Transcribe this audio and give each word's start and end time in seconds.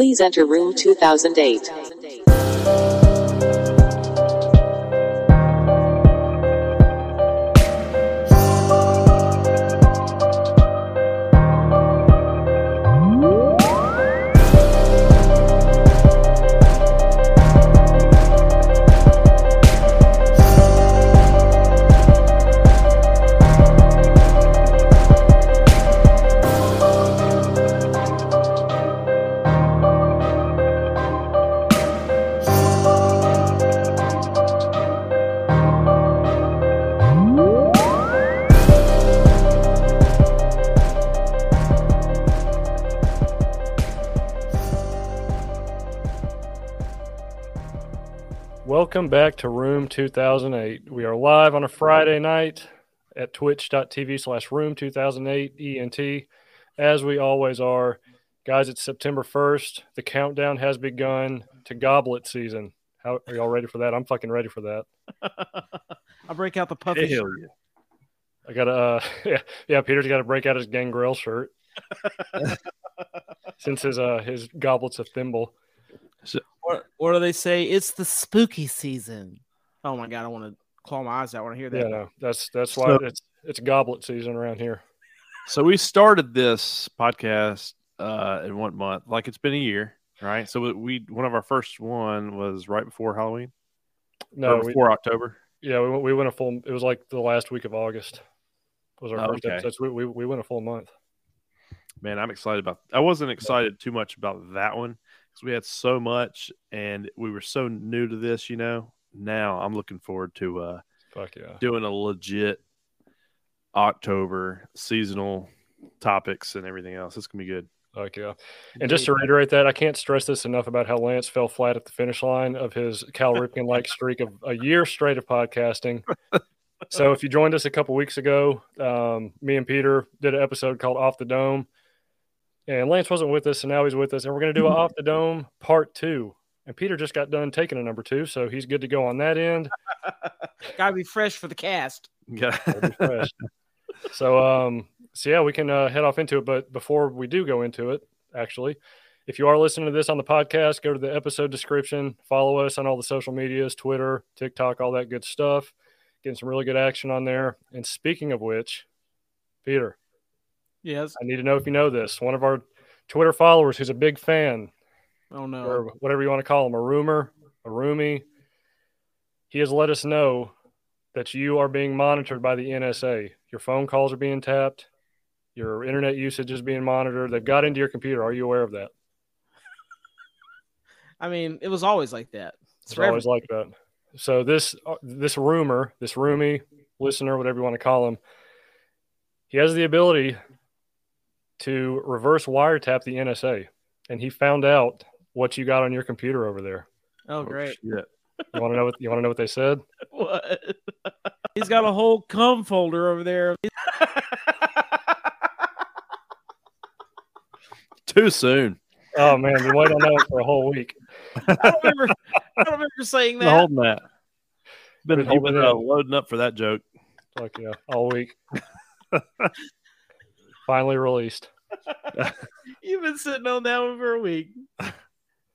Please 0.00 0.18
enter 0.18 0.46
room 0.46 0.72
2008. 0.72 1.99
Back 49.10 49.34
to 49.34 49.48
Room 49.48 49.88
2008. 49.88 50.88
We 50.88 51.04
are 51.04 51.16
live 51.16 51.56
on 51.56 51.64
a 51.64 51.68
Friday 51.68 52.20
night 52.20 52.68
at 53.16 53.32
twitch.tv 53.32 54.20
slash 54.20 54.52
room 54.52 54.76
2008 54.76 55.56
ENT, 55.58 56.26
as 56.78 57.02
we 57.02 57.18
always 57.18 57.60
are. 57.60 57.98
Guys, 58.46 58.68
it's 58.68 58.80
September 58.80 59.24
1st. 59.24 59.82
The 59.96 60.02
countdown 60.02 60.58
has 60.58 60.78
begun 60.78 61.42
to 61.64 61.74
goblet 61.74 62.28
season. 62.28 62.72
How 62.98 63.18
are 63.26 63.34
y'all 63.34 63.48
ready 63.48 63.66
for 63.66 63.78
that? 63.78 63.94
I'm 63.94 64.04
fucking 64.04 64.30
ready 64.30 64.48
for 64.48 64.60
that. 64.60 64.84
I'll 66.28 66.36
break 66.36 66.56
out 66.56 66.68
the 66.68 66.76
puffy 66.76 67.08
Hell 67.08 67.24
shirt. 67.24 67.40
yeah. 67.40 67.46
I 68.48 68.52
gotta, 68.52 68.70
uh, 68.70 69.00
yeah, 69.24 69.40
yeah. 69.66 69.80
Peter's 69.80 70.06
got 70.06 70.18
to 70.18 70.24
break 70.24 70.46
out 70.46 70.54
his 70.54 70.66
gangrel 70.68 71.14
shirt 71.14 71.50
since 73.58 73.82
his 73.82 73.98
uh 73.98 74.22
his 74.24 74.46
goblet's 74.56 75.00
a 75.00 75.04
thimble. 75.04 75.52
What, 76.74 76.86
what 76.96 77.12
do 77.12 77.20
they 77.20 77.32
say? 77.32 77.64
It's 77.64 77.92
the 77.92 78.04
spooky 78.04 78.66
season. 78.66 79.40
Oh 79.84 79.96
my 79.96 80.06
god, 80.08 80.24
I 80.24 80.28
want 80.28 80.44
to 80.52 80.56
claw 80.84 81.02
my 81.02 81.10
eyes 81.22 81.34
out 81.34 81.44
when 81.44 81.52
I 81.54 81.56
hear 81.56 81.70
that. 81.70 81.78
Yeah, 81.82 81.88
no, 81.88 82.10
that's 82.20 82.48
that's 82.52 82.76
why 82.76 82.86
So- 82.86 82.94
it's 83.04 83.20
it's 83.44 83.60
goblet 83.60 84.04
season 84.04 84.34
around 84.36 84.60
here. 84.60 84.82
So 85.46 85.62
we 85.64 85.76
started 85.76 86.34
this 86.34 86.88
podcast 86.98 87.72
uh 87.98 88.42
in 88.44 88.56
one 88.56 88.76
month, 88.76 89.04
like 89.06 89.26
it's 89.28 89.38
been 89.38 89.54
a 89.54 89.56
year, 89.56 89.94
right? 90.22 90.48
So 90.48 90.60
we, 90.60 90.72
we 90.72 91.06
one 91.08 91.24
of 91.24 91.34
our 91.34 91.42
first 91.42 91.80
one 91.80 92.36
was 92.36 92.68
right 92.68 92.84
before 92.84 93.14
Halloween, 93.14 93.50
No, 94.34 94.56
or 94.56 94.60
we, 94.60 94.66
before 94.68 94.92
October. 94.92 95.36
Yeah, 95.62 95.80
we 95.80 95.90
went, 95.90 96.02
we 96.02 96.14
went 96.14 96.28
a 96.28 96.32
full. 96.32 96.60
It 96.64 96.70
was 96.72 96.82
like 96.82 97.08
the 97.08 97.20
last 97.20 97.50
week 97.50 97.64
of 97.64 97.74
August. 97.74 98.22
Was 99.00 99.12
our 99.12 99.18
Oh, 99.18 99.28
first 99.28 99.44
okay. 99.44 99.54
episode. 99.54 99.74
So 99.74 99.84
we, 99.84 99.88
we 99.90 100.06
we 100.06 100.26
went 100.26 100.40
a 100.40 100.44
full 100.44 100.60
month. 100.60 100.90
Man, 102.02 102.18
I'm 102.18 102.30
excited 102.30 102.60
about. 102.60 102.80
I 102.92 103.00
wasn't 103.00 103.30
excited 103.30 103.80
too 103.80 103.92
much 103.92 104.16
about 104.16 104.52
that 104.54 104.76
one 104.76 104.96
because 105.40 105.46
we 105.46 105.52
had 105.52 105.64
so 105.64 105.98
much 105.98 106.50
and 106.72 107.10
we 107.16 107.30
were 107.30 107.40
so 107.40 107.68
new 107.68 108.06
to 108.06 108.16
this. 108.16 108.50
You 108.50 108.56
know, 108.56 108.92
now 109.14 109.60
I'm 109.60 109.74
looking 109.74 109.98
forward 109.98 110.34
to 110.36 110.60
uh 110.60 110.80
Fuck 111.12 111.36
yeah. 111.36 111.56
doing 111.60 111.84
a 111.84 111.90
legit 111.90 112.62
October 113.74 114.68
seasonal 114.76 115.48
topics 116.00 116.54
and 116.54 116.66
everything 116.66 116.94
else. 116.94 117.16
It's 117.16 117.26
gonna 117.26 117.44
be 117.44 117.48
good. 117.48 117.68
Fuck 117.94 118.16
yeah. 118.16 118.34
And 118.80 118.88
just 118.88 119.06
to 119.06 119.14
reiterate 119.14 119.50
that, 119.50 119.66
I 119.66 119.72
can't 119.72 119.96
stress 119.96 120.24
this 120.24 120.44
enough 120.44 120.68
about 120.68 120.86
how 120.86 120.96
Lance 120.96 121.28
fell 121.28 121.48
flat 121.48 121.76
at 121.76 121.84
the 121.84 121.92
finish 121.92 122.22
line 122.22 122.54
of 122.54 122.72
his 122.72 123.02
Cal 123.12 123.34
Ripken 123.34 123.66
like 123.66 123.88
streak 123.88 124.20
of 124.20 124.28
a 124.46 124.54
year 124.54 124.86
straight 124.86 125.18
of 125.18 125.26
podcasting. 125.26 126.04
So 126.88 127.12
if 127.12 127.22
you 127.22 127.28
joined 127.28 127.54
us 127.54 127.66
a 127.66 127.70
couple 127.70 127.94
weeks 127.94 128.16
ago, 128.16 128.62
um, 128.78 129.32
me 129.42 129.56
and 129.56 129.66
Peter 129.66 130.08
did 130.20 130.34
an 130.34 130.42
episode 130.42 130.78
called 130.78 130.96
Off 130.96 131.18
the 131.18 131.24
Dome. 131.24 131.66
And 132.70 132.88
Lance 132.88 133.10
wasn't 133.10 133.30
with 133.30 133.48
us, 133.48 133.64
and 133.64 133.72
now 133.72 133.82
he's 133.82 133.96
with 133.96 134.14
us. 134.14 134.24
And 134.24 134.32
we're 134.32 134.40
going 134.40 134.54
to 134.54 134.60
do 134.60 134.68
an 134.68 134.72
Off 134.76 134.92
the 134.96 135.02
Dome 135.02 135.48
part 135.58 135.92
two. 135.92 136.36
And 136.66 136.76
Peter 136.76 136.96
just 136.96 137.14
got 137.14 137.30
done 137.30 137.50
taking 137.50 137.78
a 137.78 137.82
number 137.82 138.04
two, 138.04 138.26
so 138.26 138.48
he's 138.48 138.66
good 138.66 138.82
to 138.82 138.88
go 138.88 139.06
on 139.06 139.18
that 139.18 139.36
end. 139.36 139.68
Gotta 140.76 140.94
be 140.94 141.02
fresh 141.02 141.36
for 141.36 141.48
the 141.48 141.54
cast. 141.54 142.10
Yeah. 142.28 142.56
It'll 142.68 142.80
be 142.80 142.94
fresh. 142.94 143.28
so 144.12 144.38
um 144.38 144.86
so 145.12 145.30
yeah 145.30 145.40
we 145.40 145.52
can 145.52 145.68
uh, 145.68 145.88
head 145.88 146.04
off 146.04 146.18
into 146.18 146.38
it 146.38 146.44
but 146.44 146.72
before 146.72 147.08
we 147.08 147.26
do 147.26 147.44
go 147.44 147.62
into 147.62 147.90
it 147.90 148.00
actually 148.34 148.76
if 149.26 149.38
you 149.38 149.46
are 149.48 149.58
listening 149.58 149.86
to 149.86 149.92
this 149.92 150.08
on 150.08 150.16
the 150.16 150.24
podcast 150.24 150.82
go 150.82 150.92
to 150.92 150.98
the 150.98 151.14
episode 151.14 151.50
description 151.50 152.16
follow 152.28 152.58
us 152.58 152.78
on 152.78 152.86
all 152.86 152.96
the 152.96 153.02
social 153.02 153.32
medias 153.32 153.74
twitter 153.74 154.24
tiktok 154.36 154.80
all 154.80 154.92
that 154.92 155.10
good 155.10 155.24
stuff 155.24 155.72
getting 156.22 156.36
some 156.36 156.48
really 156.48 156.64
good 156.64 156.76
action 156.76 157.10
on 157.10 157.24
there 157.24 157.56
and 157.72 157.84
speaking 157.84 158.32
of 158.32 158.40
which 158.40 158.86
peter 159.64 159.98
Yes. 160.82 161.14
i 161.20 161.24
need 161.24 161.36
to 161.36 161.42
know 161.42 161.56
if 161.56 161.66
you 161.66 161.72
know 161.72 161.90
this 161.90 162.20
one 162.20 162.34
of 162.34 162.42
our 162.42 162.62
twitter 163.08 163.32
followers 163.32 163.76
who's 163.76 163.90
a 163.90 163.94
big 163.94 164.18
fan 164.18 164.70
Oh 165.32 165.46
no. 165.46 165.64
or 165.64 165.92
whatever 166.00 166.22
you 166.22 166.28
want 166.28 166.40
to 166.40 166.44
call 166.48 166.66
him, 166.66 166.74
a 166.74 166.80
rumor, 166.80 167.30
a 167.64 167.68
roomie. 167.68 168.24
He 169.48 169.60
has 169.60 169.70
let 169.70 169.88
us 169.88 170.04
know 170.04 170.50
that 171.14 171.34
you 171.34 171.58
are 171.58 171.68
being 171.68 171.96
monitored 171.96 172.42
by 172.42 172.56
the 172.56 172.64
NSA. 172.68 173.30
Your 173.52 173.60
phone 173.60 173.86
calls 173.86 174.12
are 174.12 174.16
being 174.16 174.40
tapped. 174.40 174.86
Your 175.54 175.84
internet 175.84 176.16
usage 176.16 176.50
is 176.50 176.62
being 176.62 176.82
monitored. 176.82 177.30
They've 177.30 177.44
got 177.44 177.64
into 177.64 177.78
your 177.78 177.86
computer. 177.88 178.24
Are 178.24 178.32
you 178.32 178.44
aware 178.44 178.62
of 178.64 178.72
that? 178.72 178.88
I 181.20 181.28
mean, 181.28 181.60
it 181.62 181.68
was 181.68 181.82
always 181.84 182.12
like 182.12 182.32
that. 182.32 182.54
It's 182.82 182.94
forever. 182.94 183.10
always 183.12 183.26
like 183.26 183.44
that. 183.50 183.70
So 184.16 184.42
this 184.42 184.74
uh, 184.84 184.96
this 185.02 185.38
rumor, 185.38 185.92
this 186.00 186.14
roomie, 186.14 186.62
listener, 186.98 187.38
whatever 187.38 187.58
you 187.58 187.62
want 187.62 187.74
to 187.74 187.78
call 187.78 188.08
him, 188.08 188.18
he 189.46 189.58
has 189.58 189.74
the 189.74 189.84
ability 189.84 190.36
to 191.60 192.02
reverse 192.04 192.46
wiretap 192.46 193.02
the 193.04 193.14
NSA, 193.16 193.66
and 194.08 194.20
he 194.20 194.30
found 194.30 194.64
out 194.64 195.04
what 195.32 195.56
you 195.56 195.64
got 195.64 195.82
on 195.82 195.92
your 195.92 196.02
computer 196.02 196.46
over 196.46 196.60
there. 196.60 196.86
Oh 197.28 197.42
great. 197.44 197.70
shit. 197.82 198.04
You 198.54 198.60
want 198.60 198.72
to 198.72 198.76
know 198.78 198.84
what 198.86 198.94
you 198.98 199.08
want 199.10 199.18
to 199.18 199.22
know 199.22 199.28
what 199.28 199.36
they 199.36 199.46
said? 199.46 199.80
What? 200.10 200.60
He's 201.54 201.68
got 201.68 201.84
a 201.84 201.92
whole 201.92 202.22
cum 202.22 202.64
folder 202.64 203.10
over 203.10 203.24
there. 203.24 203.56
Too 208.06 208.30
soon. 208.30 208.78
Oh 209.16 209.36
man, 209.36 209.54
been 209.54 209.74
waiting 209.76 209.94
on 209.94 210.00
that 210.00 210.26
for 210.28 210.40
a 210.40 210.44
whole 210.44 210.70
week. 210.70 210.94
I 211.46 211.54
don't 211.62 211.74
remember. 211.84 212.14
I 212.58 212.64
don't 212.64 212.72
remember 212.74 213.02
saying 213.02 213.38
Been 213.38 213.46
that. 213.46 213.58
holding 213.58 213.76
that. 213.76 214.02
Been, 215.06 215.18
Been 215.18 215.26
holding 215.26 215.54
been 215.54 215.56
it 215.62 215.64
uh, 215.64 215.70
in. 215.76 215.86
loading 215.86 216.14
up 216.14 216.28
for 216.28 216.38
that 216.38 216.54
joke. 216.54 216.82
Fuck 217.38 217.58
yeah, 217.58 217.72
all 217.88 218.08
week. 218.08 218.34
Finally 220.70 220.98
released. 220.98 221.48
You've 222.84 223.02
been 223.02 223.18
sitting 223.18 223.44
on 223.48 223.64
that 223.64 223.80
one 223.80 223.98
for 223.98 224.14
a 224.14 224.20
week. 224.20 224.52
Oh 224.78 224.92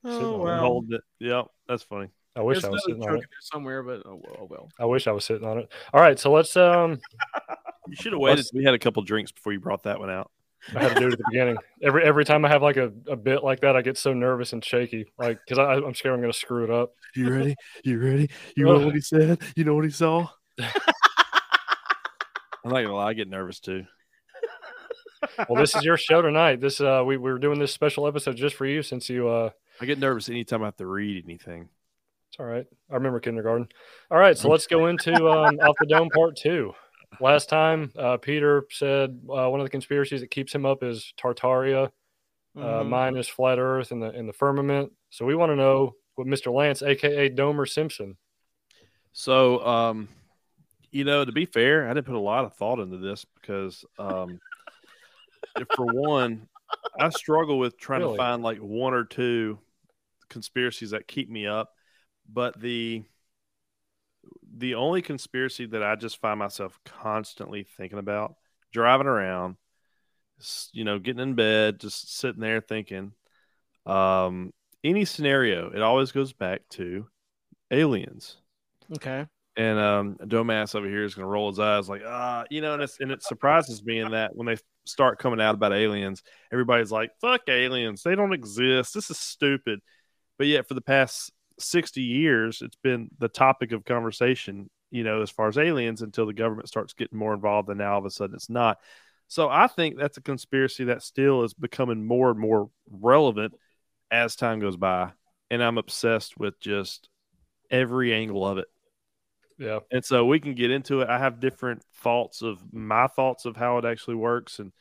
on 0.04 0.14
it. 0.14 0.20
Been 0.20 0.38
wow. 0.40 0.58
holding 0.58 0.92
it. 0.92 1.00
Yep, 1.20 1.46
that's 1.66 1.84
funny. 1.84 2.08
I 2.36 2.42
wish 2.42 2.56
There's 2.56 2.66
I 2.66 2.68
was 2.68 2.84
sitting 2.86 3.02
on 3.02 3.16
it. 3.16 3.24
somewhere, 3.40 3.82
but 3.82 4.02
oh 4.04 4.20
well. 4.22 4.36
Oh, 4.38 4.46
well. 4.50 4.68
I 4.78 4.84
wish 4.84 5.06
I 5.06 5.12
was 5.12 5.24
sitting 5.24 5.48
on 5.48 5.56
it. 5.56 5.72
All 5.94 6.02
right, 6.02 6.18
so 6.18 6.30
let's 6.30 6.54
um 6.54 6.98
You 7.88 7.96
should 7.96 8.12
have 8.12 8.20
waited. 8.20 8.44
till 8.44 8.58
We 8.58 8.64
had 8.64 8.74
a 8.74 8.78
couple 8.78 9.02
drinks 9.04 9.32
before 9.32 9.54
you 9.54 9.60
brought 9.60 9.84
that 9.84 9.98
one 9.98 10.10
out. 10.10 10.30
I 10.74 10.82
had 10.82 10.96
to 10.96 11.00
do 11.00 11.06
it 11.06 11.12
at 11.14 11.18
the 11.18 11.24
beginning. 11.30 11.56
Every 11.82 12.04
every 12.04 12.26
time 12.26 12.44
I 12.44 12.50
have 12.50 12.60
like 12.60 12.76
a, 12.76 12.92
a 13.08 13.16
bit 13.16 13.42
like 13.42 13.60
that, 13.60 13.74
I 13.74 13.80
get 13.80 13.96
so 13.96 14.12
nervous 14.12 14.52
and 14.52 14.62
shaky, 14.62 15.06
like 15.18 15.38
because 15.48 15.58
I'm 15.58 15.94
scared 15.94 16.14
I'm 16.14 16.20
gonna 16.20 16.34
screw 16.34 16.62
it 16.62 16.70
up. 16.70 16.92
You 17.14 17.30
ready? 17.30 17.56
You 17.84 17.98
ready? 17.98 18.28
You 18.54 18.66
know 18.66 18.84
what 18.84 18.94
he 18.94 19.00
said? 19.00 19.40
You 19.56 19.64
know 19.64 19.74
what 19.74 19.86
he 19.86 19.90
saw? 19.90 20.28
I'm 22.66 22.66
not 22.66 22.82
gonna 22.82 22.94
lie, 22.94 23.08
I 23.08 23.14
get 23.14 23.28
nervous 23.28 23.60
too. 23.60 23.84
Well, 25.48 25.60
this 25.60 25.74
is 25.76 25.84
your 25.84 25.96
show 25.96 26.22
tonight. 26.22 26.60
This 26.60 26.80
uh 26.80 27.02
we 27.06 27.16
we're 27.16 27.38
doing 27.38 27.58
this 27.58 27.72
special 27.72 28.06
episode 28.06 28.36
just 28.36 28.54
for 28.56 28.66
you 28.66 28.82
since 28.82 29.08
you 29.08 29.28
uh 29.28 29.50
I 29.80 29.84
get 29.86 29.98
nervous 29.98 30.28
anytime 30.28 30.62
I 30.62 30.66
have 30.66 30.76
to 30.76 30.86
read 30.86 31.24
anything. 31.24 31.68
it's 32.30 32.38
all 32.40 32.46
right. 32.46 32.66
I 32.90 32.94
remember 32.94 33.20
kindergarten. 33.20 33.68
All 34.10 34.18
right, 34.18 34.36
so 34.36 34.48
let's 34.48 34.66
go 34.66 34.86
into 34.86 35.28
um 35.28 35.58
off 35.60 35.76
the 35.80 35.86
dome 35.86 36.10
part 36.10 36.36
two. 36.36 36.72
Last 37.20 37.48
time, 37.48 37.92
uh, 37.98 38.18
Peter 38.18 38.64
said 38.70 39.18
uh, 39.30 39.48
one 39.48 39.60
of 39.60 39.64
the 39.64 39.70
conspiracies 39.70 40.20
that 40.20 40.30
keeps 40.30 40.54
him 40.54 40.66
up 40.66 40.82
is 40.82 41.12
Tartaria. 41.18 41.90
Uh, 42.54 42.60
Mhm. 42.60 42.88
mine 42.88 43.16
is 43.16 43.28
flat 43.28 43.58
Earth 43.58 43.90
and 43.90 44.02
the 44.02 44.10
in 44.10 44.26
the 44.26 44.32
firmament. 44.32 44.92
So 45.10 45.24
we 45.24 45.34
want 45.34 45.50
to 45.50 45.56
know 45.56 45.94
what 46.16 46.26
Mr. 46.26 46.52
Lance, 46.52 46.82
aka 46.82 47.28
Domer 47.30 47.66
Simpson. 47.68 48.16
So, 49.12 49.64
um, 49.66 50.08
you 50.90 51.04
know, 51.04 51.24
to 51.24 51.32
be 51.32 51.46
fair, 51.46 51.88
I 51.88 51.94
didn't 51.94 52.06
put 52.06 52.14
a 52.16 52.18
lot 52.18 52.44
of 52.44 52.54
thought 52.54 52.80
into 52.80 52.98
this 52.98 53.24
because, 53.40 53.84
um, 53.98 54.40
for 55.74 55.86
one, 55.86 56.48
I 56.98 57.10
struggle 57.10 57.58
with 57.58 57.78
trying 57.78 58.00
Really? 58.00 58.08
to 58.08 58.14
find 58.14 58.42
like 58.42 58.58
one 58.58 58.94
or 58.94 59.04
two 59.04 59.58
conspiracies 60.30 60.90
that 60.90 61.08
keep 61.08 61.30
me 61.30 61.46
up. 61.46 61.70
But 62.28 62.60
the 62.60 63.04
the 64.56 64.74
only 64.74 65.02
conspiracy 65.02 65.66
that 65.66 65.82
I 65.82 65.96
just 65.96 66.20
find 66.20 66.38
myself 66.38 66.78
constantly 66.84 67.64
thinking 67.64 67.98
about, 67.98 68.36
driving 68.72 69.06
around, 69.06 69.56
you 70.72 70.84
know, 70.84 70.98
getting 70.98 71.22
in 71.22 71.34
bed, 71.34 71.80
just 71.80 72.16
sitting 72.16 72.40
there 72.40 72.60
thinking, 72.60 73.12
Um, 73.86 74.52
any 74.84 75.04
scenario, 75.06 75.70
it 75.70 75.82
always 75.82 76.12
goes 76.12 76.32
back 76.32 76.62
to 76.72 77.08
aliens. 77.70 78.36
Okay. 78.94 79.26
And 79.56 79.78
um, 79.78 80.16
over 80.20 80.86
here 80.86 81.04
is 81.04 81.14
going 81.14 81.24
to 81.24 81.30
roll 81.30 81.48
his 81.48 81.58
eyes 81.58 81.88
like, 81.88 82.02
ah, 82.06 82.44
you 82.50 82.60
know, 82.60 82.74
and, 82.74 82.82
it's, 82.82 83.00
and 83.00 83.10
it 83.10 83.22
surprises 83.22 83.82
me 83.82 84.00
in 84.00 84.10
that 84.10 84.36
when 84.36 84.46
they 84.46 84.58
start 84.84 85.18
coming 85.18 85.40
out 85.40 85.54
about 85.54 85.72
aliens, 85.72 86.22
everybody's 86.52 86.92
like, 86.92 87.10
fuck 87.22 87.42
aliens. 87.48 88.02
They 88.02 88.14
don't 88.14 88.34
exist. 88.34 88.92
This 88.92 89.10
is 89.10 89.18
stupid. 89.18 89.80
But 90.36 90.48
yet, 90.48 90.68
for 90.68 90.74
the 90.74 90.82
past 90.82 91.32
60 91.58 92.02
years, 92.02 92.60
it's 92.60 92.76
been 92.82 93.08
the 93.18 93.28
topic 93.28 93.72
of 93.72 93.84
conversation, 93.84 94.68
you 94.90 95.04
know, 95.04 95.22
as 95.22 95.30
far 95.30 95.48
as 95.48 95.56
aliens 95.56 96.02
until 96.02 96.26
the 96.26 96.34
government 96.34 96.68
starts 96.68 96.92
getting 96.92 97.18
more 97.18 97.32
involved. 97.32 97.70
And 97.70 97.78
now 97.78 97.94
all 97.94 97.98
of 98.00 98.04
a 98.04 98.10
sudden 98.10 98.36
it's 98.36 98.50
not. 98.50 98.78
So 99.28 99.48
I 99.48 99.66
think 99.66 99.96
that's 99.96 100.18
a 100.18 100.22
conspiracy 100.22 100.84
that 100.84 101.02
still 101.02 101.42
is 101.42 101.54
becoming 101.54 102.04
more 102.04 102.30
and 102.30 102.38
more 102.38 102.70
relevant 102.90 103.54
as 104.10 104.36
time 104.36 104.60
goes 104.60 104.76
by. 104.76 105.12
And 105.50 105.62
I'm 105.62 105.78
obsessed 105.78 106.36
with 106.38 106.60
just 106.60 107.08
every 107.70 108.12
angle 108.12 108.46
of 108.46 108.58
it. 108.58 108.66
Yeah. 109.58 109.80
And 109.90 110.04
so 110.04 110.26
we 110.26 110.40
can 110.40 110.54
get 110.54 110.70
into 110.70 111.00
it. 111.00 111.08
I 111.08 111.18
have 111.18 111.40
different 111.40 111.82
thoughts 112.02 112.42
of 112.42 112.60
my 112.72 113.06
thoughts 113.06 113.44
of 113.44 113.56
how 113.56 113.78
it 113.78 113.84
actually 113.84 114.16
works 114.16 114.58
and 114.58 114.72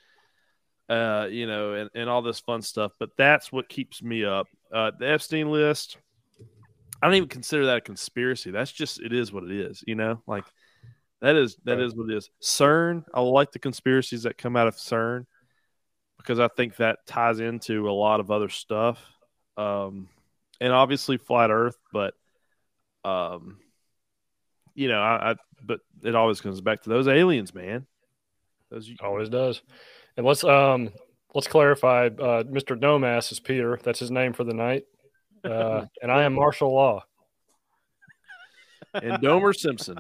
uh, 0.89 1.27
you 1.30 1.48
know, 1.48 1.74
and, 1.74 1.89
and 1.95 2.10
all 2.10 2.22
this 2.22 2.39
fun 2.39 2.62
stuff. 2.62 2.92
But 3.00 3.12
that's 3.18 3.51
what 3.51 3.69
keeps 3.69 4.04
me 4.04 4.24
up. 4.24 4.48
Uh, 4.72 4.92
the 4.98 5.10
Epstein 5.10 5.51
list, 5.51 5.98
I 7.01 7.07
don't 7.07 7.16
even 7.16 7.30
consider 7.30 7.68
that 7.68 7.77
a 7.77 7.81
conspiracy. 7.81 8.51
That's 8.51 8.72
just 8.72 9.01
it 9.01 9.13
is 9.13 9.31
what 9.31 9.44
it 9.44 9.51
is, 9.51 9.83
you 9.88 9.95
know? 9.95 10.22
Like 10.27 10.45
that 11.22 11.36
is 11.36 11.57
that 11.63 11.80
is 11.80 11.95
what 11.95 12.10
it 12.10 12.18
is. 12.18 12.30
CERN, 12.42 13.04
I 13.13 13.22
like 13.22 13.51
the 13.51 13.60
conspiracies 13.60 14.24
that 14.24 14.38
come 14.38 14.56
out 14.56 14.68
of 14.68 14.75
CERN 14.75 15.25
because 16.18 16.39
I 16.39 16.48
think 16.48 16.77
that 16.77 17.06
ties 17.06 17.39
into 17.39 17.89
a 17.89 17.92
lot 17.92 18.19
of 18.19 18.31
other 18.31 18.50
stuff. 18.50 19.04
Um 19.57 20.10
and 20.62 20.72
obviously 20.72 21.18
flat 21.18 21.51
earth, 21.51 21.77
but 21.92 22.13
um 23.04 23.57
you 24.75 24.88
know, 24.89 25.01
I, 25.01 25.31
I 25.31 25.36
but 25.63 25.80
it 26.04 26.16
always 26.16 26.42
comes 26.42 26.62
back 26.62 26.83
to 26.83 26.89
those 26.89 27.07
aliens, 27.07 27.54
man. 27.54 27.88
Those 28.69 28.92
Always 29.01 29.30
does. 29.30 29.62
And 30.18 30.25
let's 30.25 30.44
um 30.44 30.92
let's 31.33 31.48
clarify. 31.48 32.07
Uh, 32.07 32.44
Mr. 32.44 32.80
Domas 32.80 33.31
is 33.31 33.39
Peter. 33.39 33.80
That's 33.81 34.00
his 34.00 34.12
name 34.12 34.33
for 34.33 34.44
the 34.44 34.54
night. 34.54 34.83
Uh, 35.44 35.86
and 36.01 36.12
I 36.12 36.24
am 36.24 36.33
martial 36.33 36.74
law. 36.74 37.04
and 38.94 39.13
Domer 39.24 39.56
Simpson. 39.56 39.98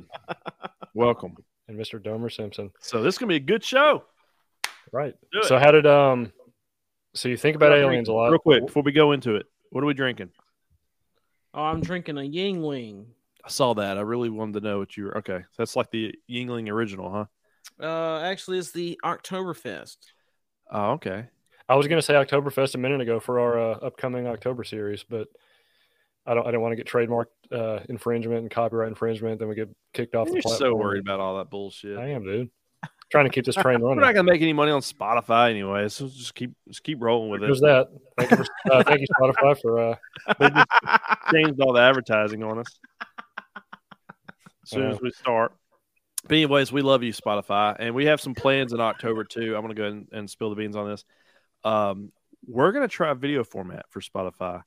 Welcome. 0.93 1.35
And 1.67 1.79
Mr. 1.79 2.01
Domer 2.01 2.33
Simpson. 2.33 2.71
So 2.79 3.01
this 3.01 3.15
is 3.15 3.17
gonna 3.17 3.29
be 3.29 3.35
a 3.35 3.39
good 3.39 3.63
show. 3.63 4.03
Right. 4.91 5.15
So 5.43 5.57
how 5.57 5.71
did 5.71 5.85
um? 5.85 6.31
So 7.13 7.29
you 7.29 7.37
think 7.37 7.55
about 7.55 7.69
What 7.69 7.79
are 7.79 7.83
aliens 7.83 8.09
a 8.09 8.13
lot. 8.13 8.29
Real 8.29 8.39
quick 8.39 8.65
before 8.65 8.83
we 8.83 8.91
go 8.91 9.13
into 9.13 9.35
it, 9.35 9.45
what 9.69 9.83
are 9.83 9.87
we 9.87 9.93
drinking? 9.93 10.29
Oh, 11.53 11.63
I'm 11.63 11.81
drinking 11.81 12.17
a 12.17 12.21
Yuengling. 12.21 13.05
I 13.45 13.49
saw 13.49 13.75
that. 13.75 13.97
I 13.97 14.01
really 14.01 14.29
wanted 14.29 14.59
to 14.59 14.67
know 14.67 14.79
what 14.79 14.97
you 14.97 15.05
were. 15.05 15.17
Okay, 15.19 15.39
so 15.39 15.55
that's 15.57 15.75
like 15.75 15.91
the 15.91 16.15
Yuengling 16.29 16.69
original, 16.69 17.11
huh? 17.11 17.25
Uh, 17.79 18.21
actually, 18.21 18.57
it's 18.57 18.71
the 18.71 18.99
Oktoberfest. 19.03 19.97
Oh, 20.71 20.91
okay. 20.93 21.25
I 21.67 21.75
was 21.75 21.87
going 21.87 21.99
to 21.99 22.01
say 22.01 22.13
Oktoberfest 22.13 22.75
a 22.75 22.77
minute 22.77 23.01
ago 23.01 23.19
for 23.19 23.39
our 23.39 23.59
uh, 23.59 23.77
upcoming 23.85 24.27
October 24.27 24.63
series, 24.63 25.03
but 25.03 25.27
I 26.25 26.33
don't. 26.33 26.47
I 26.47 26.51
don't 26.51 26.61
want 26.61 26.71
to 26.71 26.75
get 26.75 26.87
trademark 26.87 27.29
uh, 27.51 27.79
infringement 27.87 28.41
and 28.41 28.51
copyright 28.51 28.89
infringement. 28.89 29.39
Then 29.39 29.47
we 29.47 29.55
get 29.55 29.69
kicked 29.93 30.15
off 30.15 30.27
You're 30.27 30.41
the 30.41 30.49
so 30.49 30.75
worried 30.75 31.01
about 31.01 31.19
all 31.19 31.37
that 31.37 31.49
bullshit. 31.51 31.97
I 31.97 32.09
am, 32.09 32.23
dude. 32.23 32.49
Trying 33.11 33.25
to 33.25 33.31
keep 33.31 33.45
this 33.45 33.55
train 33.55 33.79
running. 33.81 33.97
We're 33.97 34.05
not 34.05 34.15
gonna 34.15 34.31
make 34.31 34.41
any 34.41 34.53
money 34.53 34.71
on 34.71 34.81
Spotify 34.81 35.51
anyway, 35.51 35.87
so 35.89 36.07
just 36.07 36.33
keep 36.33 36.51
just 36.67 36.83
keep 36.83 37.01
rolling 37.01 37.29
with 37.29 37.41
There's 37.41 37.59
it. 37.59 37.61
There's 37.61 37.85
that. 37.85 37.99
Thank 38.17 38.31
you, 38.31 38.37
for, 38.37 38.73
uh, 38.73 38.83
thank 38.83 39.01
you 39.01 39.07
Spotify, 39.19 39.61
for 39.61 39.79
uh, 39.79 39.95
They 41.31 41.43
changed 41.43 41.61
all 41.61 41.73
the 41.73 41.81
advertising 41.81 42.43
on 42.43 42.59
us 42.59 42.79
as 44.65 44.69
soon 44.71 44.91
as 44.91 45.01
we 45.01 45.11
start. 45.11 45.53
But 46.23 46.33
anyways, 46.33 46.71
we 46.71 46.81
love 46.81 47.03
you, 47.03 47.13
Spotify, 47.13 47.75
and 47.77 47.93
we 47.93 48.05
have 48.05 48.19
some 48.19 48.33
plans 48.33 48.73
in 48.73 48.79
October 48.81 49.23
too. 49.23 49.55
I'm 49.55 49.61
gonna 49.61 49.75
go 49.75 49.83
ahead 49.83 49.93
and, 49.93 50.07
and 50.11 50.29
spill 50.29 50.49
the 50.49 50.55
beans 50.55 50.75
on 50.75 50.89
this. 50.89 51.05
Um, 51.63 52.11
we're 52.47 52.71
gonna 52.71 52.87
try 52.87 53.11
a 53.11 53.15
video 53.15 53.43
format 53.43 53.85
for 53.89 54.01
Spotify. 54.01 54.63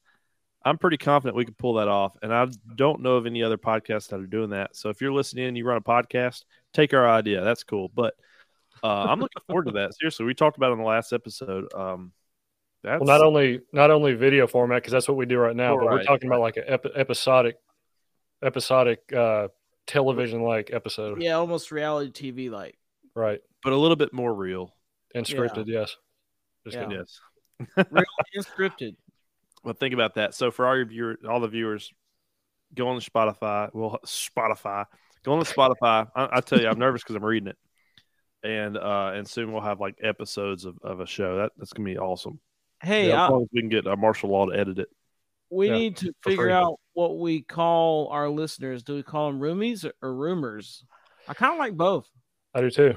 I'm 0.65 0.79
pretty 0.79 0.97
confident 0.99 1.37
we 1.37 1.45
can 1.45 1.55
pull 1.55 1.75
that 1.75 1.89
off, 1.89 2.17
and 2.23 2.33
I 2.33 2.47
don't 2.77 3.00
know 3.00 3.17
of 3.17 3.27
any 3.27 3.43
other 3.43 3.59
podcasts 3.59 4.09
that 4.09 4.21
are 4.21 4.27
doing 4.27 4.50
that. 4.50 4.77
So 4.77 4.89
if 4.89 5.00
you're 5.00 5.12
listening 5.12 5.47
and 5.47 5.56
you 5.56 5.65
run 5.65 5.79
a 5.79 5.81
podcast, 5.81 6.44
take 6.73 6.94
our 6.94 7.09
idea. 7.09 7.43
That's 7.43 7.65
cool. 7.65 7.91
But 7.93 8.15
uh, 8.83 9.06
I'm 9.09 9.21
looking 9.21 9.43
forward 9.47 9.67
to 9.67 9.73
that. 9.73 9.94
Seriously, 9.94 10.27
we 10.27 10.35
talked 10.35 10.56
about 10.56 10.71
it 10.71 10.75
in 10.75 10.79
the 10.79 10.85
last 10.85 11.12
episode. 11.12 11.73
Um, 11.75 12.12
that's 12.85 13.01
well, 13.01 13.19
not 13.19 13.25
only 13.25 13.61
not 13.73 13.91
only 13.91 14.15
video 14.15 14.47
format 14.47 14.83
because 14.83 14.93
that's 14.93 15.09
what 15.09 15.17
we 15.17 15.27
do 15.27 15.39
right 15.39 15.56
now, 15.56 15.77
but 15.77 15.87
we're 15.87 15.97
Right, 15.97 16.06
talking 16.06 16.29
about 16.29 16.41
like 16.41 16.56
an 16.56 16.65
ep- 16.67 16.97
episodic, 16.97 17.56
episodic 18.43 19.12
uh, 19.12 19.49
television 19.88 20.43
like 20.43 20.70
episode, 20.73 21.20
Yeah, 21.20 21.32
almost 21.35 21.73
reality 21.73 22.31
TV 22.32 22.50
like. 22.50 22.79
right? 23.17 23.40
but 23.64 23.73
a 23.73 23.76
little 23.76 23.96
bit 23.96 24.12
more 24.12 24.32
real. 24.32 24.73
And 25.17 25.29
Yeah. 25.29 25.37
scripted, 25.37 25.64
yes. 25.67 25.96
Just 26.64 26.76
Yeah. 26.76 26.85
kidding. 26.85 26.99
Yes. 26.99 27.20
Real 27.90 28.05
and 28.35 28.46
scripted. 28.46 28.94
Well, 29.64 29.75
think 29.75 29.93
about 29.94 30.14
that. 30.14 30.35
So 30.35 30.52
for 30.52 30.64
all 30.69 30.76
your 30.76 30.87
viewers, 30.87 31.17
all 31.29 31.40
the 31.40 31.49
viewers, 31.49 31.93
go 32.75 32.87
on 32.88 33.00
to 33.00 33.11
Spotify. 33.11 33.70
Well, 33.75 33.99
Spotify. 34.06 34.85
Go 35.25 35.32
on 35.32 35.44
to 35.44 35.52
Spotify. 35.52 36.08
I, 36.14 36.29
I 36.37 36.41
tell 36.41 36.61
you, 36.61 36.69
I'm 36.69 36.79
nervous 36.79 37.02
because 37.02 37.17
I'm 37.17 37.25
reading 37.25 37.49
it, 37.49 37.56
and 38.44 38.76
uh, 38.76 39.11
and 39.14 39.26
soon 39.26 39.52
we'll 39.52 39.62
have 39.62 39.81
like 39.81 39.96
episodes 40.00 40.64
of, 40.64 40.79
of 40.82 41.00
a 41.00 41.06
show. 41.06 41.38
That 41.38 41.52
that's 41.56 41.73
gonna 41.73 41.88
be 41.88 41.99
awesome. 41.99 42.38
Hey, 42.81 43.08
Yeah, 43.08 43.23
I- 43.23 43.25
as 43.26 43.31
long 43.32 43.43
as 43.43 43.49
we 43.52 43.61
can 43.62 43.69
get 43.70 43.87
a 43.88 43.96
martial 43.96 44.31
law 44.31 44.46
to 44.46 44.56
edit 44.56 44.79
it. 44.79 44.88
we 45.50 45.67
Yeah, 45.67 45.75
need 45.75 45.96
to 45.96 46.12
figure 46.23 46.44
free. 46.44 46.52
out 46.52 46.79
what 46.99 47.19
we 47.21 47.43
call 47.43 48.09
our 48.09 48.29
listeners. 48.29 48.83
Do 48.83 48.95
we 48.97 49.05
call 49.05 49.31
them 49.31 49.41
roomies 49.41 49.85
or, 49.85 49.93
or 50.03 50.12
rumors? 50.12 50.83
I 51.29 51.35
kind 51.35 51.53
of 51.53 51.59
like 51.61 51.77
both. 51.77 52.09
I 52.53 52.61
do 52.61 52.71
too. 52.71 52.95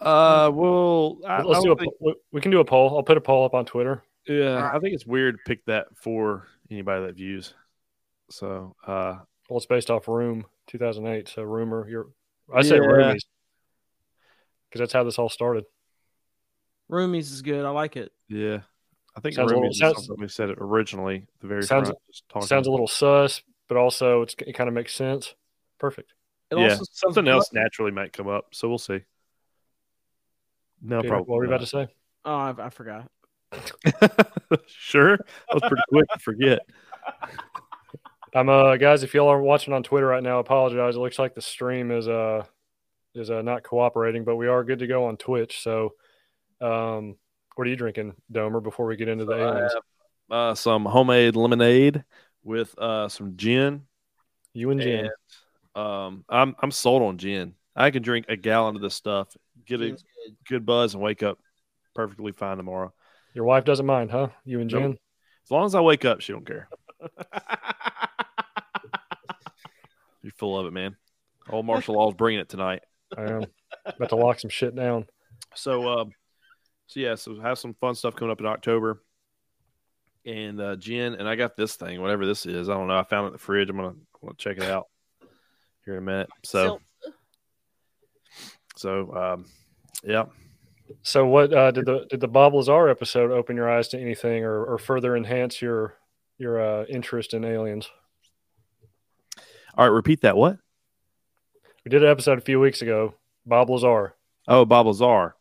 Uh, 0.00 0.48
well, 0.54 1.18
I, 1.26 1.42
Let's 1.42 1.58
I 1.58 1.62
do 1.62 1.72
a. 1.72 1.74
don't 1.74 1.80
think- 1.80 1.94
we- 2.00 2.14
We 2.30 2.40
can 2.40 2.52
do 2.52 2.60
a 2.60 2.64
poll. 2.64 2.96
I'll 2.96 3.02
put 3.02 3.16
a 3.16 3.20
poll 3.20 3.44
up 3.44 3.54
on 3.54 3.64
Twitter. 3.64 4.04
yeah, 4.28 4.70
I 4.72 4.78
think 4.78 4.94
it's 4.94 5.04
weird 5.06 5.36
to 5.38 5.42
pick 5.44 5.64
that 5.66 5.86
for 5.96 6.46
anybody 6.70 7.04
that 7.06 7.16
views. 7.16 7.52
So, 8.30 8.76
uh, 8.86 9.18
Well, 9.50 9.56
it's 9.58 9.66
based 9.66 9.90
off 9.90 10.06
Room 10.08 10.46
2008. 10.68 11.28
So 11.28 11.42
rumor, 11.42 11.88
you're. 11.88 12.06
I 12.54 12.62
say 12.62 12.76
Yeah. 12.76 12.82
roomies 12.82 13.20
because 14.68 14.78
that's 14.80 14.92
how 14.92 15.02
this 15.04 15.18
all 15.18 15.28
started. 15.28 15.64
Roomies 16.90 17.32
is 17.32 17.42
good. 17.42 17.64
I 17.64 17.70
like 17.70 17.96
it. 17.96 18.12
yeah, 18.28 18.60
I 19.16 19.20
think 19.20 19.34
Sounds 19.36 19.52
a 19.52 19.54
little- 19.54 19.72
sounds- 19.72 20.06
something 20.06 20.22
we 20.22 20.28
said 20.28 20.50
it 20.50 20.58
originally. 20.60 21.26
The 21.40 21.46
very 21.46 21.62
Sounds- 21.62 21.88
front, 21.88 21.98
just. 22.06 22.48
Sounds 22.48 22.66
a 22.66 22.70
little 22.70 22.88
sus, 22.88 23.42
but 23.68 23.76
also 23.76 24.22
it's, 24.22 24.34
it 24.46 24.54
kind 24.54 24.68
of 24.68 24.74
makes 24.74 24.94
sense. 24.94 25.34
Perfect. 25.78 26.12
It 26.50 26.58
yeah, 26.58 26.70
also 26.70 26.84
something 26.92 27.26
else 27.28 27.48
fun. 27.48 27.62
naturally 27.62 27.90
might 27.90 28.12
come 28.12 28.28
up, 28.28 28.46
so 28.52 28.68
we'll 28.68 28.78
see. 28.78 29.00
No 30.82 30.98
Peter, 30.98 31.08
problem. 31.08 31.28
what 31.28 31.36
were 31.38 31.44
you 31.44 31.50
about 31.50 31.60
to 31.60 31.66
say? 31.66 31.88
Oh, 32.24 32.34
I, 32.34 32.54
I 32.58 32.70
forgot. 32.70 33.10
sure, 34.66 35.16
that 35.16 35.26
was 35.54 35.62
pretty 35.62 35.82
quick 35.88 36.06
to 36.12 36.18
forget. 36.18 36.60
I'm 38.34 38.48
uh 38.48 38.76
guys, 38.76 39.04
if 39.04 39.14
y'all 39.14 39.28
are 39.28 39.40
watching 39.40 39.72
on 39.72 39.82
Twitter 39.84 40.06
right 40.08 40.22
now, 40.22 40.38
I 40.38 40.40
apologize. 40.40 40.96
It 40.96 40.98
looks 40.98 41.18
like 41.20 41.34
the 41.34 41.40
stream 41.42 41.90
is 41.92 42.08
uh 42.08 42.44
is 43.14 43.30
uh, 43.30 43.42
not 43.42 43.62
cooperating, 43.62 44.24
but 44.24 44.34
we 44.36 44.48
are 44.48 44.64
good 44.64 44.80
to 44.80 44.88
go 44.88 45.04
on 45.04 45.16
Twitch. 45.16 45.62
So, 45.62 45.94
um, 46.60 47.16
what 47.54 47.66
are 47.66 47.70
you 47.70 47.76
drinking, 47.76 48.14
Domer? 48.32 48.62
Before 48.62 48.86
we 48.86 48.96
get 48.96 49.08
into 49.08 49.24
the 49.24 49.34
aliens, 49.34 49.72
have, 49.74 49.82
uh, 50.30 50.54
some 50.54 50.84
homemade 50.84 51.36
lemonade 51.36 52.04
with 52.42 52.76
uh, 52.78 53.08
some 53.08 53.36
gin. 53.36 53.82
you 54.52 54.70
and 54.70 54.80
gin. 54.80 55.06
And, 55.06 55.10
um, 55.84 56.24
I'm 56.28 56.54
I'm 56.60 56.70
sold 56.70 57.02
on 57.02 57.18
gin. 57.18 57.54
I 57.76 57.90
can 57.90 58.02
drink 58.02 58.26
a 58.28 58.36
gallon 58.36 58.76
of 58.76 58.82
this 58.82 58.94
stuff, 58.94 59.36
get 59.66 59.80
a 59.80 59.86
Seems 59.88 60.02
good. 60.02 60.36
good 60.48 60.66
buzz, 60.66 60.94
and 60.94 61.02
wake 61.02 61.22
up 61.22 61.38
perfectly 61.94 62.32
fine 62.32 62.56
tomorrow. 62.56 62.92
Your 63.34 63.44
wife 63.44 63.64
doesn't 63.64 63.86
mind, 63.86 64.10
huh? 64.10 64.28
You 64.44 64.60
and 64.60 64.70
Nope. 64.70 64.82
Jen. 64.82 64.98
As 65.44 65.50
long 65.50 65.66
as 65.66 65.74
I 65.74 65.80
wake 65.80 66.04
up, 66.04 66.20
she 66.20 66.32
don't 66.32 66.46
care. 66.46 66.68
You're 70.22 70.32
full 70.32 70.58
of 70.58 70.66
it, 70.66 70.72
man. 70.72 70.96
Old 71.50 71.66
martial 71.66 71.96
law's 71.96 72.14
bringing 72.14 72.40
it 72.40 72.48
tonight. 72.48 72.82
I 73.16 73.24
am 73.24 73.44
about 73.84 74.08
to 74.08 74.16
lock 74.16 74.40
some 74.40 74.48
shit 74.50 74.74
down. 74.74 75.06
So, 75.54 75.86
um, 75.88 76.12
so 76.86 77.00
yeah, 77.00 77.14
so 77.14 77.40
have 77.40 77.58
some 77.58 77.74
fun 77.74 77.94
stuff 77.94 78.16
coming 78.16 78.32
up 78.32 78.40
in 78.40 78.46
October. 78.46 79.02
And 80.26 80.60
uh, 80.60 80.76
gin, 80.76 81.14
and 81.14 81.28
I 81.28 81.36
got 81.36 81.54
this 81.56 81.76
thing, 81.76 82.00
whatever 82.00 82.24
this 82.24 82.46
is. 82.46 82.68
I 82.68 82.74
don't 82.74 82.88
know. 82.88 82.98
I 82.98 83.02
found 83.02 83.24
it 83.24 83.26
in 83.28 83.32
the 83.34 83.38
fridge. 83.38 83.68
I'm 83.68 83.76
gonna, 83.76 83.94
gonna 84.20 84.34
check 84.38 84.56
it 84.56 84.62
out 84.62 84.86
here 85.84 85.94
in 85.94 85.98
a 85.98 86.02
minute. 86.02 86.30
So, 86.44 86.80
so 88.76 89.14
um, 89.14 89.44
yeah. 90.02 90.24
So, 91.02 91.26
what 91.26 91.52
uh, 91.52 91.70
did 91.72 91.84
the 91.84 92.06
did 92.08 92.20
the 92.20 92.28
Bob 92.28 92.54
Lazar 92.54 92.88
episode 92.88 93.30
open 93.30 93.56
your 93.56 93.70
eyes 93.70 93.88
to 93.88 94.00
anything, 94.00 94.44
or, 94.44 94.64
or 94.64 94.78
further 94.78 95.14
enhance 95.14 95.60
your 95.60 95.94
your 96.38 96.60
uh, 96.60 96.84
interest 96.86 97.34
in 97.34 97.44
aliens? 97.44 97.90
All 99.76 99.84
right, 99.84 99.92
repeat 99.92 100.22
that. 100.22 100.36
What? 100.36 100.58
We 101.84 101.90
did 101.90 102.02
an 102.02 102.10
episode 102.10 102.38
a 102.38 102.42
few 102.42 102.60
weeks 102.60 102.80
ago. 102.80 103.14
Bob 103.44 103.68
Lazar. 103.68 104.14
Oh, 104.48 104.64
Bob 104.64 104.86
Lazar. 104.86 105.34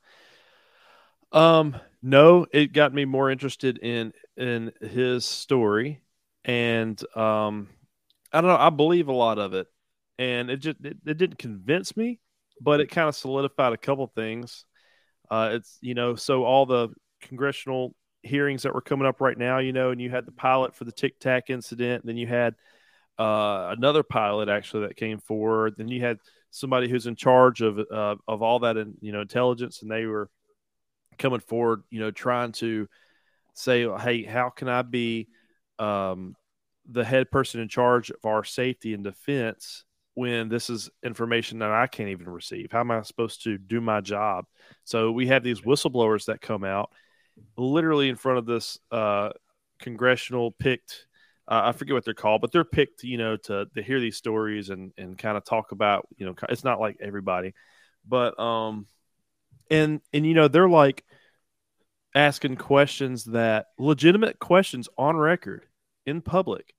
Um, 1.33 1.75
No, 2.01 2.45
it 2.51 2.73
got 2.73 2.93
me 2.93 3.05
more 3.05 3.31
interested 3.31 3.77
in 3.77 4.13
in 4.37 4.73
his 4.81 5.25
story, 5.25 6.01
and 6.43 6.99
um, 7.15 7.69
I 8.33 8.41
don't 8.41 8.49
know. 8.49 8.57
I 8.57 8.69
believe 8.71 9.07
a 9.07 9.13
lot 9.13 9.39
of 9.39 9.53
it, 9.53 9.67
and 10.19 10.49
it 10.49 10.57
just 10.57 10.77
it, 10.83 10.97
it 11.05 11.17
didn't 11.17 11.37
convince 11.39 11.95
me, 11.95 12.19
but 12.61 12.81
it 12.81 12.87
kind 12.91 13.07
of 13.07 13.15
solidified 13.15 13.73
a 13.73 13.77
couple 13.77 14.05
things. 14.07 14.65
Uh, 15.31 15.51
it's 15.53 15.77
you 15.81 15.95
know, 15.95 16.15
so 16.15 16.45
all 16.45 16.65
the 16.65 16.89
congressional 17.21 17.95
hearings 18.23 18.63
that 18.63 18.73
were 18.75 18.81
coming 18.81 19.07
up 19.07 19.21
right 19.21 19.37
now, 19.37 19.59
you 19.59 19.73
know, 19.73 19.91
and 19.91 20.01
you 20.01 20.09
had 20.09 20.25
the 20.25 20.31
pilot 20.33 20.75
for 20.75 20.85
the 20.85 20.91
Tic 20.93 21.19
Tac 21.19 21.49
incident, 21.49 22.05
then 22.05 22.17
you 22.17 22.27
had 22.27 22.55
uh, 23.19 23.73
another 23.77 24.03
pilot 24.03 24.49
actually 24.49 24.87
that 24.87 24.95
came 24.97 25.19
forward, 25.19 25.75
then 25.77 25.87
you 25.87 26.01
had 26.01 26.17
somebody 26.49 26.89
who's 26.89 27.07
in 27.07 27.15
charge 27.15 27.61
of 27.61 27.79
uh, 27.79 28.15
of 28.27 28.41
all 28.41 28.59
that 28.59 28.77
in 28.77 28.95
you 29.01 29.11
know 29.11 29.21
intelligence, 29.21 29.81
and 29.81 29.91
they 29.91 30.05
were 30.05 30.29
coming 31.23 31.39
forward, 31.39 31.83
you 31.89 32.01
know, 32.01 32.11
trying 32.11 32.51
to 32.51 32.89
say, 33.53 33.87
hey, 33.99 34.23
how 34.23 34.49
can 34.49 34.67
I 34.67 34.81
be 34.81 35.29
um, 35.79 36.35
the 36.85 37.05
head 37.05 37.31
person 37.31 37.61
in 37.61 37.69
charge 37.69 38.09
of 38.09 38.25
our 38.25 38.43
safety 38.43 38.93
and 38.93 39.05
defense 39.05 39.85
when 40.15 40.49
this 40.49 40.69
is 40.69 40.89
information 41.01 41.59
that 41.59 41.71
I 41.71 41.87
can't 41.87 42.09
even 42.09 42.27
receive? 42.27 42.73
How 42.73 42.81
am 42.81 42.91
I 42.91 43.01
supposed 43.03 43.45
to 43.45 43.57
do 43.57 43.79
my 43.79 44.01
job? 44.01 44.45
So 44.83 45.13
we 45.13 45.27
have 45.27 45.43
these 45.43 45.61
whistleblowers 45.61 46.25
that 46.25 46.41
come 46.41 46.65
out 46.65 46.91
literally 47.57 48.09
in 48.09 48.17
front 48.17 48.39
of 48.39 48.45
this 48.45 48.77
uh, 48.91 49.29
congressional 49.79 50.51
picked. 50.51 51.07
Uh, 51.47 51.61
I 51.63 51.71
forget 51.71 51.93
what 51.93 52.03
they're 52.03 52.13
called, 52.13 52.41
but 52.41 52.51
they're 52.51 52.65
picked, 52.65 53.03
you 53.03 53.17
know, 53.17 53.37
to 53.37 53.65
to 53.75 53.81
hear 53.81 54.01
these 54.01 54.17
stories 54.17 54.69
and 54.69 54.91
and 54.97 55.17
kind 55.17 55.37
of 55.37 55.45
talk 55.45 55.71
about, 55.71 56.05
you 56.17 56.25
know, 56.25 56.35
it's 56.49 56.65
not 56.65 56.81
like 56.81 56.97
everybody, 56.99 57.53
but 58.05 58.37
um, 58.37 58.87
and 59.69 60.01
and 60.11 60.25
you 60.25 60.33
know 60.33 60.47
they're 60.47 60.69
like 60.69 61.03
asking 62.15 62.57
questions 62.57 63.25
that 63.25 63.67
legitimate 63.77 64.39
questions 64.39 64.87
on 64.97 65.17
record 65.17 65.65
in 66.05 66.21
public, 66.21 66.73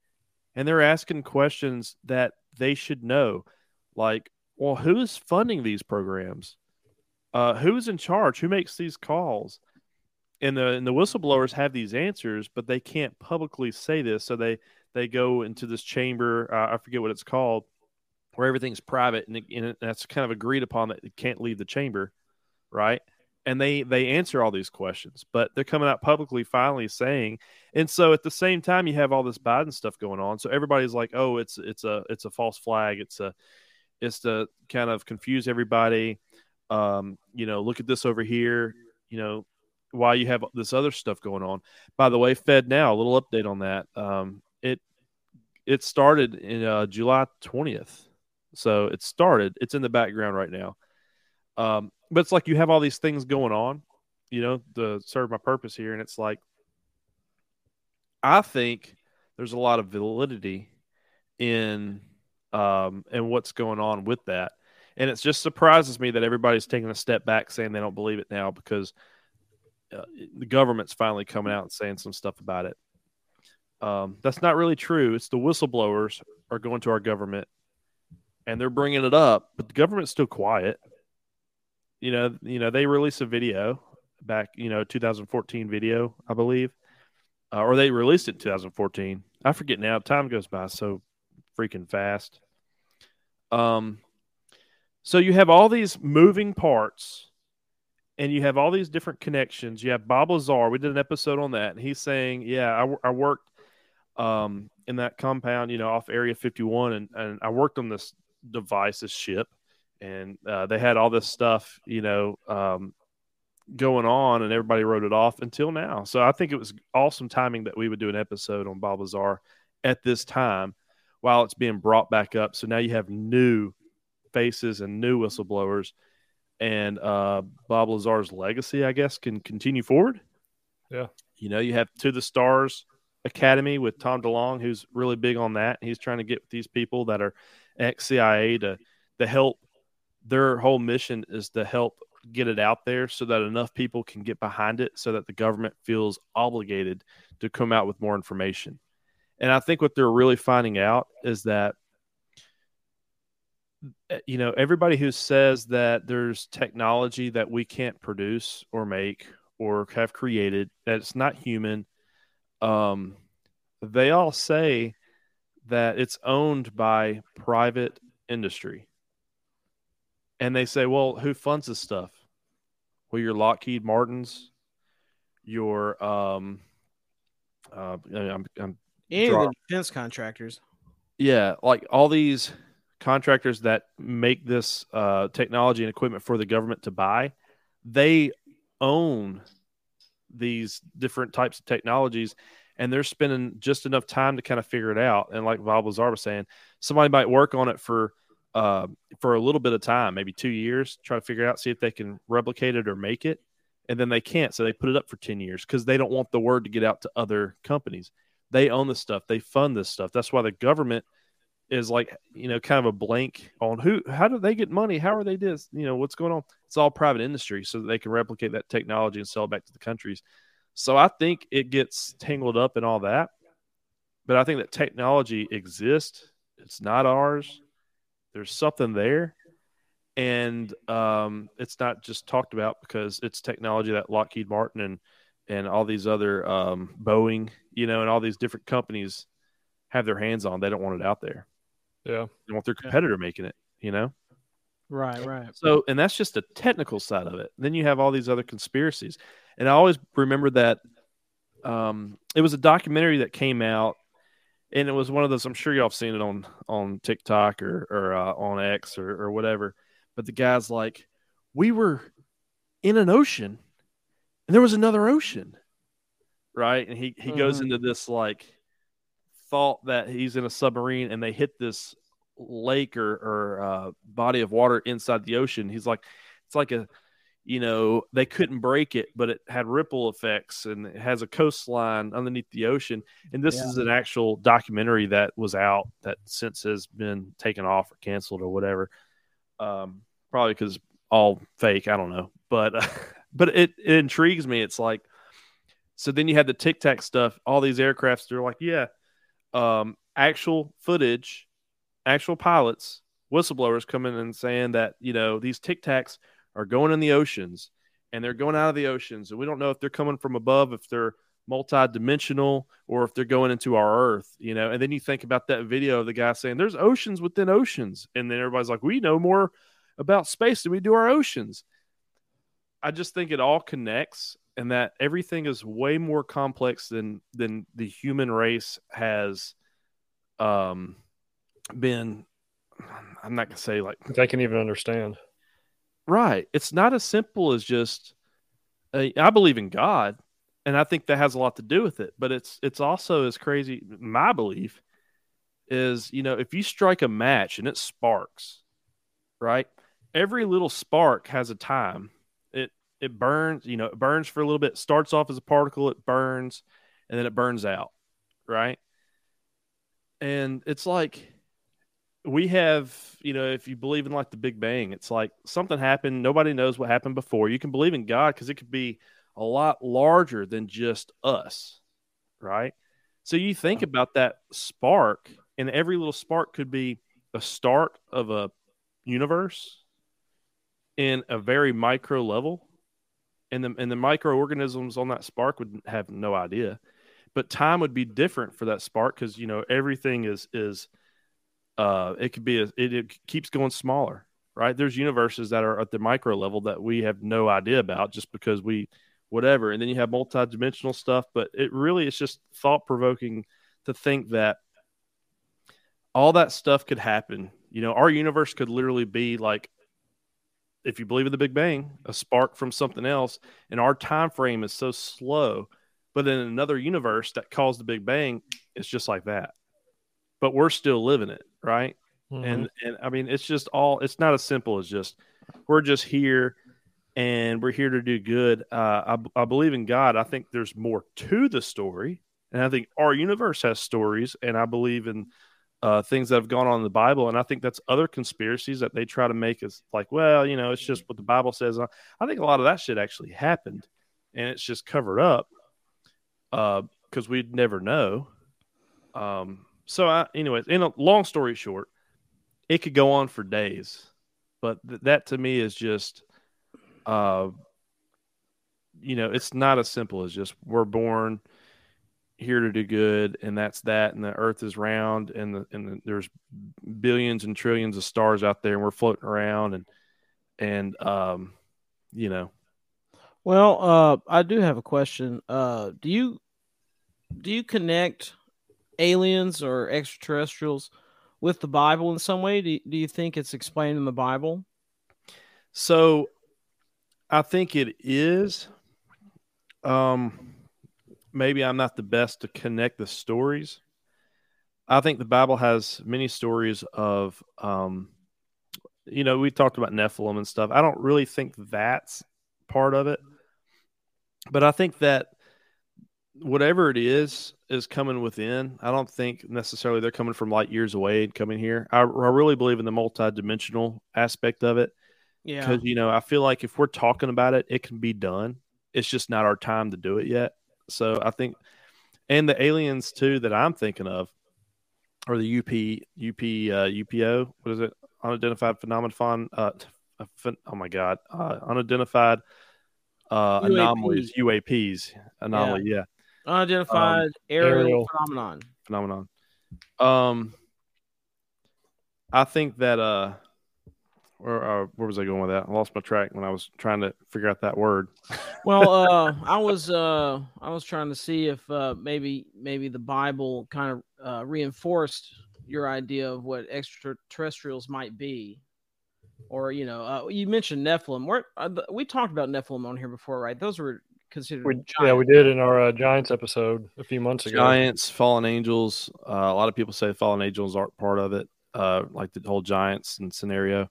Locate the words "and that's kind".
19.54-20.24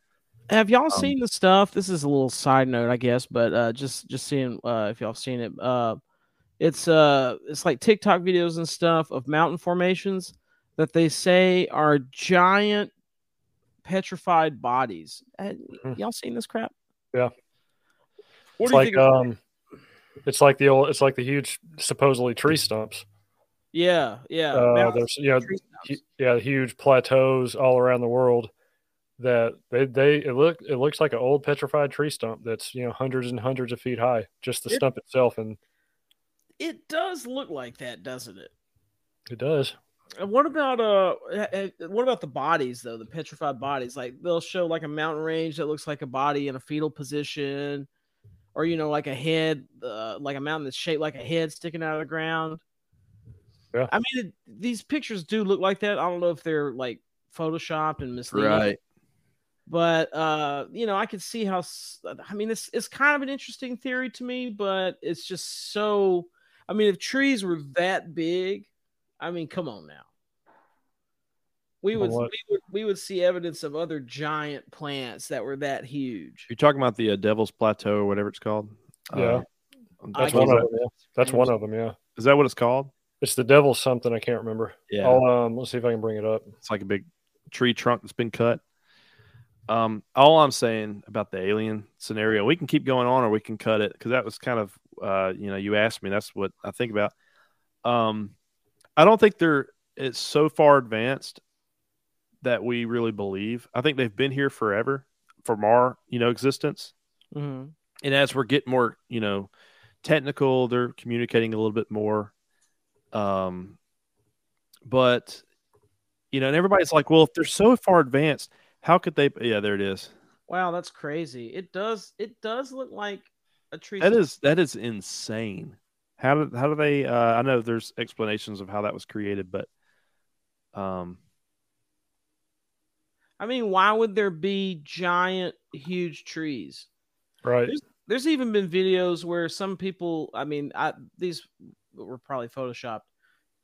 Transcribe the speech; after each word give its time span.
Have 0.50 0.70
y'all 0.70 0.84
Um, 0.84 0.90
seen 0.92 1.20
the 1.20 1.28
stuff? 1.28 1.72
This 1.72 1.90
is 1.90 2.04
a 2.04 2.08
little 2.10 2.30
side 2.30 2.68
note, 2.68 2.90
I 2.92 2.98
guess, 2.98 3.26
but 3.26 3.54
uh, 3.54 3.74
just 3.74 4.08
just 4.08 4.28
seeing 4.28 4.60
uh, 4.64 4.90
if 4.92 5.02
y'all 5.02 5.10
have 5.10 5.18
seen 5.18 5.40
it. 5.42 5.52
Uh, 5.60 5.96
it's 6.60 6.88
uh, 6.88 7.38
it's 7.50 7.66
like 7.66 7.80
TikTok 7.80 8.22
videos 8.22 8.58
and 8.58 8.70
stuff 8.70 9.12
of 9.12 9.28
mountain 9.28 9.58
formations 9.58 10.34
that 10.76 10.94
they 10.94 11.10
say 11.10 11.68
are 11.72 12.00
giant 12.00 12.92
petrified 13.84 14.62
bodies. 14.62 15.24
Uh, 15.38 15.54
Hmm. 15.84 15.94
y'all 15.98 16.12
seen 16.12 16.36
this 16.36 16.48
crap? 16.48 16.72
Yeah. 17.14 17.30
What 18.58 18.68
it's 18.68 18.72
do 18.72 18.78
you 18.78 18.78
like 18.78 18.86
think? 18.86 18.98
um, 18.98 19.38
it's 20.26 20.42
like 20.42 20.58
the 20.58 20.70
old, 20.70 20.90
it's 20.90 21.02
like 21.02 21.16
the 21.16 21.24
huge 21.24 21.60
supposedly 21.80 22.34
tree 22.34 22.58
stumps. 22.58 23.06
yeah, 23.72 24.20
yeah. 24.30 24.54
Uh, 24.54 24.92
there's 24.92 25.18
you 25.18 25.30
know, 25.30 25.40
hu- 25.88 25.96
yeah, 26.18 26.38
huge 26.40 26.78
plateaus 26.78 27.56
all 27.56 27.78
around 27.78 28.02
the 28.02 28.08
world 28.08 28.50
that 29.20 29.54
they 29.70 29.86
they 29.86 30.16
it 30.18 30.34
look 30.34 30.58
it 30.68 30.76
looks 30.78 31.00
like 31.00 31.14
an 31.14 31.20
old 31.20 31.44
petrified 31.44 31.92
tree 31.92 32.10
stump 32.10 32.42
that's 32.44 32.74
you 32.76 32.84
know 32.84 32.92
hundreds 32.92 33.30
and 33.30 33.40
hundreds 33.40 33.72
of 33.72 33.80
feet 33.82 34.00
high, 34.00 34.26
just 34.42 34.64
the 34.64 34.70
It- 34.72 34.76
stump 34.76 34.98
itself, 34.98 35.38
and 35.38 35.58
It 36.60 36.88
does 36.88 37.26
look 37.26 37.50
like 37.50 37.78
that, 37.78 38.04
doesn't 38.04 38.38
it? 38.38 38.50
it 39.32 39.38
does. 39.40 39.76
And 40.20 40.30
what 40.30 40.46
about 40.46 40.80
uh 40.80 41.16
eh, 41.32 41.48
eh, 41.80 41.86
what 41.88 42.04
about 42.04 42.22
the 42.22 42.28
bodies 42.28 42.82
though 42.82 42.98
the 42.98 43.06
petrified 43.06 43.60
bodies 43.60 43.96
like 43.98 44.14
they'll 44.22 44.42
show 44.42 44.68
like 44.68 44.84
a 44.84 44.88
mountain 44.88 45.24
range 45.24 45.58
that 45.58 45.66
looks 45.66 45.88
like 45.88 46.02
a 46.04 46.06
body 46.08 46.50
in 46.50 46.56
a 46.56 46.60
fetal 46.60 46.92
position 46.92 47.88
or 48.56 48.66
you 48.66 48.78
know 48.78 48.90
like 48.90 49.08
a 49.08 49.16
head 49.16 49.68
uh, 49.82 50.18
like 50.20 50.38
a 50.38 50.42
mountain 50.42 50.66
that's 50.66 50.76
shaped 50.76 51.02
like 51.02 51.16
a 51.16 51.24
head 51.24 51.52
sticking 51.52 51.84
out 51.84 51.96
of 51.96 52.00
the 52.00 52.06
ground 52.06 52.60
Yeah. 53.74 53.88
i 53.92 53.98
mean 53.98 54.26
it, 54.26 54.34
these 54.48 54.82
pictures 54.84 55.24
do 55.24 55.44
look 55.44 55.60
like 55.60 55.80
that 55.80 56.00
i 56.00 56.04
don't 56.04 56.22
know 56.22 56.30
if 56.30 56.44
they're 56.44 56.72
like 56.72 57.00
photoshopped 57.36 58.02
and 58.02 58.16
misleading 58.16 58.50
Right. 58.50 58.78
but 59.68 60.14
uh 60.14 60.66
you 60.72 60.86
know 60.86 60.96
i 60.96 61.06
could 61.06 61.22
see 61.22 61.46
how 61.46 61.64
I 62.30 62.34
mean 62.34 62.52
it's 62.52 62.70
it's 62.74 62.88
kind 62.88 63.16
of 63.16 63.22
an 63.22 63.30
interesting 63.30 63.78
theory 63.78 64.10
to 64.12 64.24
me 64.24 64.50
but 64.50 64.98
it's 65.02 65.26
just 65.26 65.72
so 65.72 66.28
i 66.70 66.74
mean 66.74 66.90
if 66.90 67.00
trees 67.00 67.44
were 67.44 67.60
that 67.76 68.14
big 68.14 68.68
i 69.20 69.32
mean 69.32 69.48
come 69.48 69.68
on 69.68 69.88
now 69.88 70.04
we 71.84 71.96
would, 71.96 72.10
what? 72.10 72.32
we 72.32 72.40
would 72.50 72.62
we 72.72 72.86
would 72.86 72.98
see 72.98 73.24
evidence 73.24 73.64
of 73.64 73.76
other 73.76 74.00
giant 74.00 74.72
plants 74.72 75.28
that 75.28 75.44
were 75.44 75.58
that 75.58 75.86
huge 75.86 76.48
You're 76.50 76.56
talking 76.56 76.82
about 76.82 76.96
the 76.96 77.12
uh, 77.12 77.16
Devil's 77.16 77.52
Plateau 77.52 77.98
or 77.98 78.06
whatever 78.06 78.30
it's 78.30 78.40
called. 78.40 78.70
Yeah. 79.16 79.24
Uh, 79.24 79.42
That's 80.18 80.34
I 80.34 80.38
one 80.38 80.50
of 80.50 80.58
them. 80.58 80.68
Yeah. 80.72 80.88
That's 81.16 81.32
one 81.32 81.50
of 81.50 81.62
them. 81.62 81.74
Yeah, 81.74 81.92
is 82.18 82.24
that 82.24 82.36
what 82.36 82.46
it's 82.46 82.56
called? 82.56 82.90
it's 83.24 83.36
the 83.36 83.44
devil's 83.44 83.80
something 83.80 84.14
I 84.14 84.20
can't 84.20 84.40
remember. 84.40 84.74
Yeah. 84.92 85.08
I'll 85.08 85.24
um, 85.26 85.56
let's 85.56 85.72
see 85.72 85.78
if 85.78 85.86
I 85.86 85.92
can 85.92 86.02
bring 86.02 86.18
it 86.18 86.26
up. 86.26 86.44
It's 86.58 86.70
like 86.70 86.82
a 86.82 86.86
big 86.86 87.06
tree 87.52 87.74
trunk 87.74 88.02
that's 88.02 88.12
been 88.12 88.32
cut. 88.32 88.60
Um, 89.70 90.04
all 90.14 90.42
I'm 90.42 90.52
saying 90.52 91.04
about 91.08 91.32
the 91.32 91.40
alien 91.40 91.86
scenario, 92.00 92.44
we 92.44 92.58
can 92.58 92.68
keep 92.68 92.84
going 92.84 93.08
on 93.08 93.24
or 93.24 93.30
we 93.30 93.40
can 93.40 93.58
cut 93.58 93.80
it 93.80 93.94
because 93.94 94.12
that 94.12 94.26
was 94.26 94.38
kind 94.38 94.60
of, 94.60 94.78
uh, 95.02 95.32
you 95.38 95.50
know, 95.50 95.56
you 95.56 95.78
asked 95.78 96.04
me. 96.04 96.10
That's 96.10 96.36
what 96.36 96.52
I 96.66 96.72
think 96.72 96.92
about. 96.92 97.14
Um, 97.86 98.32
I 98.98 99.06
don't 99.06 99.20
think 99.20 99.38
they're 99.38 99.68
it's 99.96 100.20
so 100.20 100.50
far 100.50 100.78
advanced 100.78 101.40
that 102.44 102.64
we 102.64 102.86
really 102.86 103.12
believe. 103.12 103.68
I 103.74 103.82
think 103.82 103.98
they've 103.98 104.16
been 104.16 104.32
here 104.32 104.50
forever 104.50 105.06
from 105.44 105.64
our, 105.64 105.98
you 106.08 106.20
know, 106.20 106.30
existence. 106.30 106.94
Mhm. 107.36 107.72
and 108.04 108.14
as 108.14 108.36
we're 108.36 108.44
getting 108.44 108.70
more 108.72 108.98
you 109.10 109.20
know 109.20 109.50
technical 110.04 110.68
they're 110.68 110.90
communicating 110.94 111.54
a 111.54 111.58
little 111.58 111.72
bit 111.72 111.90
more 111.90 112.34
um 113.14 113.78
but 114.86 115.42
you 116.32 116.40
know 116.40 116.48
and 116.48 116.56
everybody's 116.56 116.92
like 116.92 117.10
well 117.10 117.24
if 117.24 117.34
they're 117.34 117.44
so 117.44 117.76
far 117.76 118.00
advanced 118.00 118.52
how 118.82 118.98
could 118.98 119.16
they 119.16 119.30
yeah 119.42 119.60
there 119.60 119.76
it 119.76 119.82
is 119.82 120.10
wow 120.48 120.72
that's 120.72 120.92
crazy 120.92 121.48
it 121.48 121.72
does 121.72 122.14
it 122.20 122.40
does 122.42 122.72
look 122.72 122.92
like 122.92 123.22
a 123.72 123.78
tree 123.78 124.00
that 124.00 124.14
is 124.14 124.38
that 124.44 124.60
is 124.60 124.76
insane 124.76 125.76
how 126.18 126.44
do 126.44 126.56
how 126.56 126.68
do 126.68 126.76
they 126.76 127.06
uh 127.06 127.34
i 127.36 127.42
know 127.42 127.62
there's 127.62 127.94
explanations 127.98 128.62
of 128.62 128.70
how 128.70 128.82
that 128.82 128.94
was 128.94 129.06
created 129.06 129.52
but 129.52 129.68
um 130.74 131.18
i 133.44 133.46
mean 133.46 133.70
why 133.70 133.92
would 133.92 134.16
there 134.16 134.30
be 134.30 134.82
giant 134.84 135.54
huge 135.74 136.24
trees? 136.24 136.88
Right. 137.44 137.70
there's 138.08 138.26
even 138.26 138.54
been 138.54 138.70
videos 138.70 139.26
where 139.26 139.50
some 139.50 139.76
people 139.76 140.30
i 140.34 140.46
mean 140.46 140.72
I, 140.74 140.94
these 141.18 141.46
were 141.94 142.18
probably 142.18 142.48
photoshopped 142.48 143.02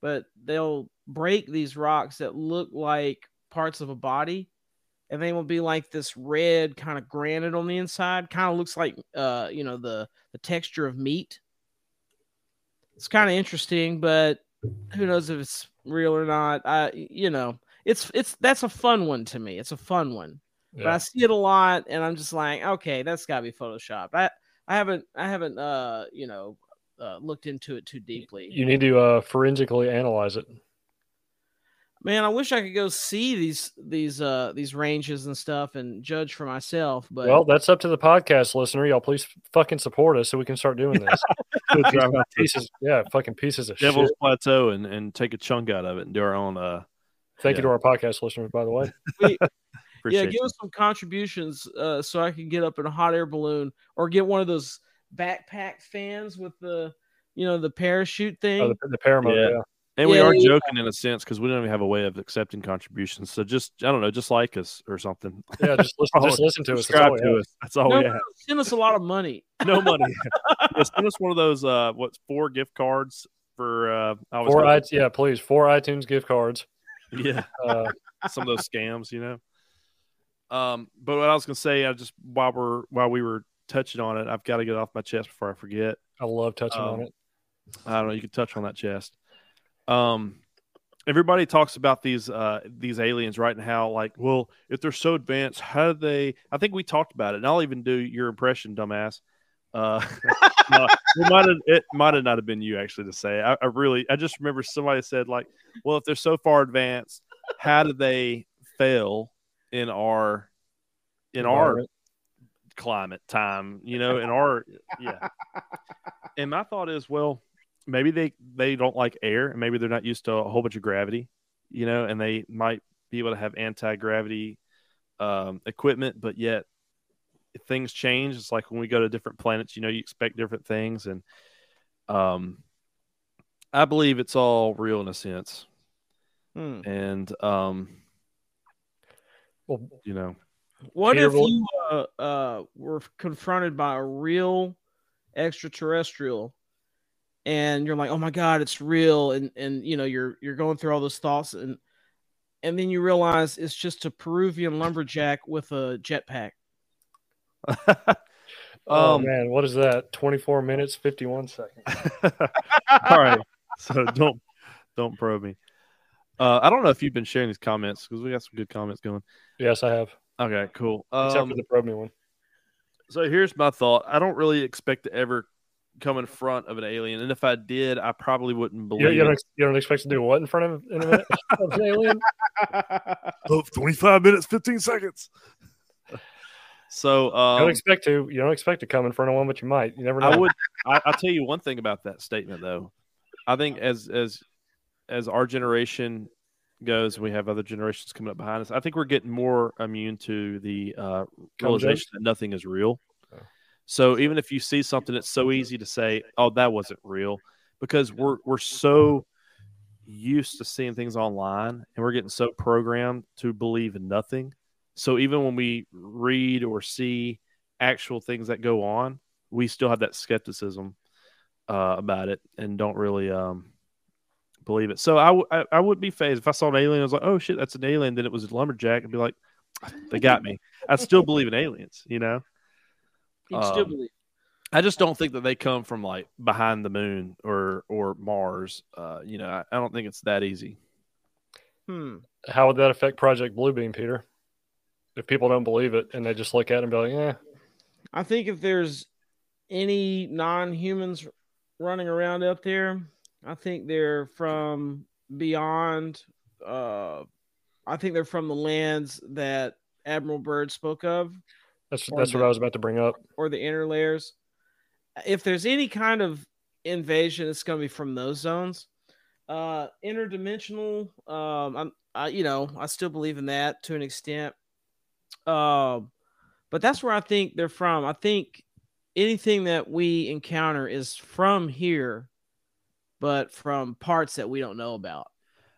but 0.02 0.26
they'll 0.44 0.90
break 1.08 1.48
these 1.48 1.78
rocks 1.78 2.18
that 2.18 2.36
look 2.36 2.70
like 2.72 3.20
parts 3.50 3.80
of 3.82 3.90
a 3.90 3.96
body 3.96 4.50
and 5.10 5.22
they 5.22 5.34
will 5.34 5.44
be 5.44 5.60
like 5.60 5.90
this 5.90 6.16
red 6.16 6.76
kind 6.76 6.98
of 6.98 7.08
granite 7.08 7.56
on 7.56 7.68
the 7.68 7.78
inside 7.78 8.30
kind 8.30 8.52
of 8.52 8.58
looks 8.58 8.78
like 8.78 8.96
uh 9.16 9.48
you 9.52 9.64
know 9.64 9.78
the 9.78 10.08
the 10.32 10.38
texture 10.38 10.86
of 10.86 10.98
meat. 10.98 11.40
It's 12.96 13.08
kind 13.08 13.30
of 13.30 13.36
interesting 13.36 14.00
but 14.00 14.40
who 14.94 15.06
knows 15.06 15.30
if 15.30 15.40
it's 15.40 15.68
real 15.86 16.16
or 16.16 16.26
not. 16.26 16.62
I 16.66 16.92
you 16.94 17.30
know 17.30 17.60
it's 17.90 18.12
it's 18.14 18.38
that's 18.40 18.64
a 18.64 18.70
fun 18.70 19.06
one 19.06 19.26
to 19.26 19.40
me 19.40 19.60
it's 19.60 19.72
a 19.72 19.78
fun 19.78 20.14
one 20.14 20.40
but 20.74 20.88
I 20.88 20.98
see 21.00 21.24
it 21.24 21.30
a 21.30 21.36
lot, 21.36 21.86
and 21.90 22.04
I'm 22.04 22.16
just 22.16 22.34
like, 22.34 22.64
okay, 22.64 23.04
that's 23.04 23.26
got 23.26 23.38
to 23.38 23.42
be 23.44 23.52
Photoshop. 23.52 24.10
I 24.14 24.30
I 24.68 24.76
haven't 24.76 25.06
I 25.16 25.28
haven't 25.28 25.58
uh 25.58 26.06
you 26.12 26.28
know 26.28 26.58
uh, 27.00 27.18
looked 27.18 27.46
into 27.46 27.76
it 27.76 27.86
too 27.86 28.00
deeply. 28.00 28.50
You 28.52 28.66
need 28.66 28.82
to 28.82 29.00
uh, 29.00 29.22
forensically 29.22 29.90
analyze 29.90 30.36
it. 30.36 30.46
Man, 32.02 32.24
I 32.24 32.30
wish 32.30 32.52
I 32.52 32.62
could 32.62 32.74
go 32.74 32.88
see 32.88 33.36
these 33.36 33.72
these 33.78 34.22
uh 34.22 34.54
these 34.56 34.76
ranges 34.76 35.26
and 35.26 35.38
stuff 35.38 35.76
and 35.76 36.04
judge 36.04 36.36
for 36.36 36.46
myself. 36.46 37.08
But 37.10 37.28
well, 37.28 37.44
that's 37.44 37.68
up 37.68 37.80
to 37.82 37.88
the 37.88 37.98
podcast 37.98 38.56
listener. 38.56 38.86
Y'all 38.86 39.02
please 39.02 39.28
fucking 39.52 39.80
support 39.80 40.18
us 40.18 40.30
so 40.30 40.38
we 40.38 40.46
can 40.46 40.56
start 40.56 40.78
doing 40.78 41.00
this. 41.00 41.22
drive 41.92 42.16
out 42.16 42.28
to 42.32 42.38
pieces, 42.38 42.70
yeah, 42.82 43.04
fucking 43.12 43.34
pieces 43.36 43.70
of 43.70 43.78
devil's 43.80 44.10
shit. 44.10 44.20
plateau 44.20 44.70
and 44.70 44.86
and 44.86 45.14
take 45.14 45.34
a 45.34 45.38
chunk 45.38 45.70
out 45.70 45.86
of 45.86 45.98
it 45.98 46.06
and 46.06 46.14
do 46.14 46.22
our 46.22 46.36
own 46.36 46.58
uh 46.58 46.84
Thank 47.42 47.58
you 47.58 47.64
to 47.64 47.70
our 47.70 47.80
podcast 47.80 48.22
listeners, 48.22 48.50
by 48.52 48.66
the 48.66 48.72
way. 48.72 48.92
yeah, 49.22 50.24
give 50.26 50.34
you. 50.34 50.42
us 50.44 50.54
some 50.60 50.70
contributions 50.70 51.68
uh, 51.78 52.02
so 52.02 52.22
I 52.22 52.32
can 52.32 52.50
get 52.50 52.64
up 52.64 52.80
in 52.80 52.86
a 52.86 52.92
hot 52.92 53.14
air 53.14 53.26
balloon 53.26 53.72
or 53.96 54.10
get 54.10 54.26
one 54.26 54.42
of 54.42 54.48
those 54.48 54.80
backpack 55.16 55.82
fans 55.82 56.38
with 56.38 56.54
the 56.60 56.94
you 57.36 57.46
know 57.46 57.58
the 57.58 57.70
parachute 57.70 58.40
thing. 58.42 58.62
Oh, 58.62 58.74
the, 58.82 58.88
the 58.90 58.98
paramotor, 58.98 59.36
Yeah. 59.36 59.56
yeah. 59.56 59.62
And 59.98 60.10
we 60.10 60.18
are 60.20 60.34
yeah. 60.34 60.48
joking 60.48 60.78
in 60.78 60.88
a 60.88 60.94
sense 60.94 61.26
because 61.26 61.42
we 61.42 61.50
don't 61.50 61.58
even 61.58 61.70
have 61.70 61.82
a 61.82 61.88
way 61.88 62.06
of 62.06 62.18
accepting 62.18 62.62
contributions. 62.62 63.32
So 63.32 63.44
just 63.44 63.74
I 63.82 63.92
don't 63.92 64.00
know, 64.00 64.10
just 64.12 64.32
like 64.32 64.56
us 64.56 64.82
or 64.88 64.98
something. 64.98 65.44
Yeah, 65.60 65.76
just 65.76 65.94
listen, 66.00 66.22
just 66.24 66.40
listen 66.40 66.64
to 66.66 66.74
us. 66.76 66.86
Subscribe 66.88 67.18
to 67.18 67.38
us. 67.38 67.46
That's 67.62 67.76
all 67.76 67.90
no, 67.90 67.98
we 67.98 68.04
no, 68.06 68.14
have. 68.14 68.22
send 68.36 68.60
us 68.62 68.72
a 68.72 68.78
lot 68.78 68.96
of 68.96 69.02
money. 69.02 69.44
No 69.66 69.82
money. 69.82 70.06
yeah, 70.78 70.84
send 70.84 71.06
us 71.06 71.20
one 71.20 71.32
of 71.32 71.38
those 71.38 71.66
uh 71.66 71.92
what's 71.94 72.18
four 72.30 72.50
gift 72.50 72.74
cards 72.76 73.28
for 73.58 73.92
uh 73.92 74.16
I 74.32 74.40
was 74.40 74.54
Four 74.54 74.62
gonna- 74.62 74.76
i 74.76 74.82
yeah, 74.90 75.10
please. 75.10 75.38
Four 75.42 75.66
iTunes 75.66 76.08
gift 76.08 76.30
cards. 76.30 76.66
Yeah, 77.12 77.44
Uh, 77.66 77.92
some 78.30 78.48
of 78.48 78.48
those 78.48 78.68
scams, 78.68 79.12
you 79.12 79.22
know. 79.22 79.38
Um, 80.52 80.88
but 81.02 81.18
what 81.18 81.30
I 81.30 81.34
was 81.34 81.46
gonna 81.46 81.56
say, 81.56 81.86
I 81.86 81.94
just 81.94 82.14
while 82.24 82.52
we're 82.52 82.84
while 82.90 83.10
we 83.10 83.22
were 83.22 83.44
touching 83.68 84.02
on 84.02 84.18
it, 84.18 84.28
I've 84.28 84.44
got 84.44 84.58
to 84.58 84.66
get 84.66 84.76
off 84.76 84.90
my 84.96 85.02
chest 85.02 85.30
before 85.30 85.52
I 85.52 85.54
forget. 85.54 85.96
I 86.20 86.26
love 86.26 86.56
touching 86.56 86.82
on 86.82 86.94
Um, 86.96 87.02
it. 87.02 87.14
I 87.86 88.00
don't 88.00 88.08
know. 88.08 88.14
You 88.14 88.22
can 88.22 88.32
touch 88.32 88.58
on 88.58 88.64
that 88.64 88.76
chest. 88.76 89.16
Um, 89.88 90.40
everybody 91.08 91.46
talks 91.46 91.76
about 91.76 92.02
these 92.02 92.30
uh 92.30 92.62
these 92.66 93.00
aliens, 93.00 93.38
right? 93.38 93.56
And 93.56 93.64
how 93.64 93.90
like, 93.92 94.14
well, 94.18 94.50
if 94.70 94.82
they're 94.82 94.92
so 94.92 95.14
advanced, 95.16 95.60
how 95.60 95.94
do 95.94 96.00
they? 96.00 96.36
I 96.52 96.58
think 96.58 96.74
we 96.74 96.84
talked 96.84 97.14
about 97.14 97.36
it, 97.36 97.38
and 97.38 97.48
I'll 97.48 97.62
even 97.62 97.84
do 97.84 97.94
your 97.94 98.28
impression, 98.28 98.76
dumbass. 98.76 99.22
Uh, 99.74 100.06
no, 100.72 100.86
it 100.86 101.30
might 101.30 101.48
have 101.48 101.58
it 101.66 101.84
might 101.94 102.14
have 102.14 102.24
not 102.24 102.38
have 102.38 102.46
been 102.46 102.62
you 102.62 102.80
actually 102.80 103.06
to 103.06 103.14
say. 103.14 103.42
I, 103.42 103.56
I 103.62 103.66
really, 103.66 104.06
I 104.10 104.16
just 104.16 104.40
remember 104.40 104.64
somebody 104.64 105.02
said 105.02 105.28
like, 105.28 105.48
well, 105.84 105.98
if 105.98 106.04
they're 106.04 106.16
so 106.16 106.38
far 106.38 106.62
advanced, 106.62 107.22
how 107.60 107.84
do 107.84 107.94
they 107.94 108.46
fail 108.78 109.32
in 109.72 109.90
our 109.90 110.50
in 111.34 111.46
our 111.46 111.84
climate 112.76 113.22
time, 113.28 113.82
you 113.84 114.00
know, 114.00 114.20
in 114.20 114.30
our 114.30 114.66
yeah. 115.00 115.28
And 116.38 116.50
my 116.50 116.64
thought 116.64 116.90
is, 116.90 117.10
well, 117.10 117.44
maybe 117.86 118.12
they 118.12 118.34
they 118.56 118.76
don't 118.76 118.96
like 118.96 119.18
air, 119.22 119.50
and 119.50 119.60
maybe 119.60 119.78
they're 119.78 119.90
not 119.90 120.06
used 120.06 120.26
to 120.26 120.34
a 120.34 120.50
whole 120.50 120.62
bunch 120.62 120.76
of 120.76 120.82
gravity, 120.82 121.30
you 121.70 121.86
know, 121.86 122.06
and 122.06 122.20
they 122.20 122.46
might 122.48 122.82
be 123.12 123.20
able 123.20 123.32
to 123.32 123.38
have 123.38 123.56
anti 123.56 123.96
gravity 123.98 124.58
um, 125.20 125.62
equipment, 125.66 126.20
but 126.20 126.38
yet 126.38 126.64
things 127.68 127.94
change. 127.94 128.36
It's 128.36 128.52
like 128.52 128.72
when 128.72 128.80
we 128.80 128.88
go 128.88 129.00
to 129.00 129.10
different 129.10 129.38
planets, 129.38 129.76
you 129.76 129.82
know, 129.82 129.88
you 129.88 130.00
expect 130.00 130.38
different 130.38 130.66
things, 130.66 131.06
and 131.06 131.24
um, 132.08 132.64
I 133.72 133.86
believe 133.86 134.20
it's 134.20 134.36
all 134.36 134.74
real 134.74 135.02
in 135.02 135.08
a 135.08 135.14
sense, 135.14 135.68
Hmm. 136.56 136.82
and 136.86 137.44
um, 137.44 137.90
Well, 139.68 139.88
you 140.04 140.14
know, 140.14 140.36
What 140.94 141.14
Peter 141.14 141.28
if 141.28 141.34
will- 141.34 141.50
you 141.50 141.66
uh, 141.92 142.06
uh, 142.18 142.64
were 142.76 143.02
confronted 143.18 143.76
by 143.78 143.96
a 143.96 144.04
real 144.04 144.76
extraterrestrial, 145.36 146.56
and 147.46 147.86
you're 147.86 147.96
like, 147.96 148.10
"Oh 148.10 148.18
my 148.18 148.32
god, 148.32 148.62
it's 148.62 148.82
real," 148.82 149.32
and 149.32 149.52
and 149.56 149.86
you 149.86 149.98
know 149.98 150.06
you're 150.06 150.38
you're 150.42 150.56
going 150.56 150.78
through 150.78 150.94
all 150.94 151.00
those 151.02 151.20
thoughts, 151.20 151.54
and 151.54 151.78
and 152.64 152.78
then 152.78 152.90
you 152.90 153.02
realize 153.02 153.58
it's 153.58 153.76
just 153.76 154.06
a 154.06 154.12
Peruvian 154.12 154.80
lumberjack 154.80 155.48
with 155.48 155.72
a 155.72 155.98
jetpack. 156.02 156.52
oh 158.88 159.16
Um, 159.16 159.26
man, 159.26 159.50
what 159.50 159.64
is 159.66 159.74
that? 159.76 160.12
Twenty 160.12 160.38
four 160.38 160.62
minutes, 160.62 160.96
fifty 160.96 161.26
one 161.26 161.48
seconds. 161.48 161.86
all 163.10 163.20
right. 163.20 163.40
So 163.78 164.06
don't 164.06 164.42
don't 164.98 165.18
probe 165.18 165.44
me. 165.44 165.56
Uh, 166.40 166.60
I 166.64 166.70
don't 166.70 166.84
know 166.84 166.90
if 166.90 167.04
you've 167.04 167.14
been 167.14 167.26
sharing 167.26 167.50
these 167.50 167.58
comments 167.58 168.08
because 168.08 168.24
we 168.24 168.32
got 168.32 168.42
some 168.44 168.56
good 168.56 168.70
comments 168.70 169.02
going. 169.02 169.22
Yes, 169.60 169.84
I 169.84 169.94
have. 169.94 170.10
Okay, 170.40 170.72
cool. 170.74 171.06
Except 171.12 171.36
Um, 171.44 171.50
for 171.50 171.56
the 171.56 171.64
probe 171.64 171.86
me 171.86 171.94
one. 171.94 172.10
So 173.10 173.24
here's 173.30 173.56
my 173.58 173.72
thought. 173.72 174.06
I 174.08 174.20
don't 174.20 174.36
really 174.38 174.62
expect 174.62 175.04
to 175.04 175.14
ever 175.14 175.48
come 176.00 176.18
in 176.18 176.26
front 176.26 176.68
of 176.68 176.78
an 176.78 176.86
alien, 176.86 177.20
and 177.20 177.30
if 177.32 177.44
I 177.44 177.56
did, 177.56 178.00
I 178.00 178.14
probably 178.14 178.54
wouldn't 178.54 178.88
believe 178.88 179.12
you, 179.12 179.20
don't, 179.20 179.32
it. 179.32 179.34
ex- 179.34 179.44
you 179.58 179.66
don't 179.66 179.76
expect 179.76 180.04
to 180.04 180.10
do 180.10 180.22
what 180.22 180.40
in 180.40 180.48
front 180.48 180.72
of 180.74 180.84
in 180.92 181.04
a 181.04 181.06
minute? 181.08 181.26
of 181.60 181.72
an 181.74 181.82
alien? 181.82 182.20
Oh, 183.50 183.62
25 183.74 184.22
minutes, 184.24 184.46
15 184.46 184.80
seconds. 184.80 185.30
So 186.90 187.28
You 187.28 187.32
don't 187.32 187.62
um, 187.64 187.70
expect 187.70 188.04
to. 188.06 188.28
You 188.32 188.40
don't 188.40 188.52
expect 188.52 188.80
to 188.82 188.88
come 188.88 189.06
in 189.06 189.12
front 189.12 189.30
of 189.30 189.36
one, 189.36 189.48
but 189.48 189.62
you 189.62 189.68
might. 189.68 189.96
You 189.98 190.04
never 190.04 190.20
know. 190.20 190.30
I 190.30 190.38
would. 190.38 190.52
I, 190.86 191.02
I'll 191.06 191.14
tell 191.14 191.32
you 191.32 191.46
one 191.46 191.60
thing 191.60 191.80
about 191.80 192.04
that 192.04 192.22
statement, 192.22 192.62
though. 192.62 192.92
I 193.48 193.56
think 193.56 193.78
as 193.78 194.10
as 194.10 194.42
as 195.08 195.28
our 195.28 195.46
generation 195.46 196.28
goes, 196.84 197.20
we 197.20 197.32
have 197.32 197.48
other 197.48 197.64
generations 197.64 198.14
coming 198.14 198.32
up 198.32 198.38
behind 198.38 198.62
us. 198.62 198.72
I 198.72 198.80
think 198.80 198.96
we're 198.96 199.06
getting 199.06 199.30
more 199.30 199.74
immune 199.80 200.18
to 200.18 200.60
the 200.60 200.96
uh, 200.98 201.26
realization 201.62 202.08
that 202.14 202.22
nothing 202.22 202.54
is 202.54 202.66
real. 202.66 203.00
Oh. 203.34 203.38
So 203.86 204.18
even 204.18 204.38
if 204.38 204.52
you 204.52 204.60
see 204.60 204.82
something, 204.82 205.16
it's 205.16 205.30
so 205.30 205.52
easy 205.52 205.78
to 205.78 205.86
say, 205.86 206.24
"Oh, 206.38 206.50
that 206.52 206.72
wasn't 206.72 207.00
real," 207.04 207.38
because 207.80 208.12
we're 208.12 208.38
we're 208.46 208.58
so 208.58 209.26
used 210.06 210.58
to 210.58 210.66
seeing 210.66 210.96
things 210.96 211.16
online, 211.16 211.84
and 211.96 212.04
we're 212.04 212.14
getting 212.14 212.30
so 212.30 212.50
programmed 212.58 213.26
to 213.38 213.54
believe 213.54 213.96
in 213.96 214.08
nothing. 214.08 214.54
So 215.00 215.18
even 215.18 215.44
when 215.44 215.56
we 215.56 215.88
read 215.92 216.64
or 216.64 216.82
see 216.82 217.40
actual 217.80 218.22
things 218.22 218.48
that 218.48 218.62
go 218.62 218.84
on, 218.84 219.20
we 219.52 219.68
still 219.68 219.90
have 219.90 220.00
that 220.00 220.16
skepticism 220.16 220.96
uh, 221.70 221.96
about 221.98 222.30
it 222.30 222.42
and 222.58 222.78
don't 222.78 222.98
really 222.98 223.32
um, 223.32 223.72
believe 224.66 224.90
it. 224.90 225.00
So 225.00 225.18
I, 225.18 225.28
w- 225.28 225.46
I, 225.52 225.66
I 225.72 225.80
would 225.80 226.00
be 226.00 226.12
phased 226.12 226.40
if 226.42 226.48
I 226.48 226.52
saw 226.52 226.70
an 226.70 226.76
alien. 226.76 227.00
I 227.00 227.04
was 227.04 227.14
like, 227.14 227.24
oh 227.24 227.40
shit, 227.40 227.58
that's 227.58 227.76
an 227.76 227.86
alien. 227.86 228.16
Then 228.16 228.26
it 228.26 228.32
was 228.32 228.44
a 228.44 228.54
lumberjack. 228.54 229.04
I'd 229.04 229.12
be 229.12 229.18
like, 229.18 229.36
they 230.12 230.20
got 230.20 230.44
me. 230.44 230.60
I 230.88 230.98
still 230.98 231.24
believe 231.24 231.48
in 231.48 231.54
aliens. 231.54 232.04
You 232.08 232.20
know, 232.20 232.42
You 233.50 233.64
still 233.64 233.86
Um, 233.86 233.90
believe? 233.92 234.10
I 234.72 234.82
just 234.82 235.00
don't 235.00 235.18
think 235.18 235.34
that 235.34 235.42
they 235.42 235.56
come 235.56 235.84
from 235.84 236.04
like 236.04 236.28
behind 236.44 236.86
the 236.86 236.90
moon 236.90 237.36
or 237.44 237.84
or 237.88 238.16
Mars. 238.16 238.84
Uh, 238.96 239.22
you 239.26 239.38
know, 239.38 239.50
I, 239.50 239.64
I 239.72 239.78
don't 239.78 239.92
think 239.94 240.08
it's 240.08 240.22
that 240.22 240.44
easy. 240.44 240.78
Hmm. 241.88 242.18
How 242.48 242.68
would 242.68 242.78
that 242.78 242.92
affect 242.92 243.18
Project 243.18 243.56
Bluebeam, 243.56 243.94
Peter? 243.96 244.26
If 245.20 245.28
people 245.28 245.50
don't 245.50 245.66
believe 245.66 245.94
it 245.96 246.08
and 246.14 246.26
they 246.26 246.34
just 246.34 246.54
look 246.54 246.72
at 246.72 246.78
it 246.78 246.84
and 246.84 246.92
be 246.92 246.98
like, 246.98 247.12
"Yeah, 247.12 247.34
I 248.14 248.24
think 248.24 248.48
if 248.48 248.62
there's 248.62 249.06
any 249.70 250.28
non-humans 250.28 251.28
running 251.78 252.08
around 252.08 252.44
up 252.44 252.64
there, 252.64 253.02
I 253.46 253.56
think 253.56 253.86
they're 253.86 254.28
from 254.28 255.06
beyond. 255.36 256.24
Uh, 256.66 257.24
I 257.86 257.98
think 257.98 258.14
they're 258.14 258.24
from 258.24 258.48
the 258.48 258.56
lands 258.56 259.20
that 259.32 259.76
Admiral 260.06 260.40
Byrd 260.40 260.72
spoke 260.72 261.04
of, 261.04 261.36
that's 261.92 262.10
that's 262.16 262.34
what 262.34 262.42
I 262.42 262.48
was 262.48 262.58
about 262.58 262.72
to 262.74 262.80
bring 262.80 262.98
up." 262.98 263.16
or 263.36 263.50
the 263.50 263.62
inner 263.62 263.86
layers. 263.86 264.32
If 265.26 265.44
there's 265.44 265.66
any 265.66 265.90
kind 265.90 266.22
of 266.22 266.48
invasion, 266.86 267.50
it's 267.50 267.64
going 267.64 267.80
to 267.80 267.84
be 267.84 267.90
from 267.90 268.16
those 268.16 268.40
zones. 268.40 268.88
Uh, 269.50 269.88
interdimensional. 270.06 271.10
Um, 271.28 271.76
I'm, 271.76 271.92
I, 272.16 272.30
you 272.30 272.46
know, 272.46 272.70
I 272.78 272.86
still 272.86 273.10
believe 273.10 273.38
in 273.38 273.48
that 273.48 273.84
to 273.84 273.96
an 273.96 274.02
extent. 274.02 274.56
Um, 275.50 276.12
but 276.70 276.82
that's 276.82 277.02
where 277.02 277.14
I 277.14 277.20
think 277.20 277.56
they're 277.56 277.70
from. 277.70 278.06
I 278.06 278.14
think 278.14 278.64
anything 279.16 279.66
that 279.66 279.90
we 279.90 280.30
encounter 280.30 280.88
is 280.88 281.16
from 281.16 281.68
here, 281.68 282.30
but 283.20 283.52
from 283.52 283.96
parts 283.96 284.36
that 284.36 284.50
we 284.50 284.60
don't 284.60 284.78
know 284.78 284.94
about. 284.94 285.28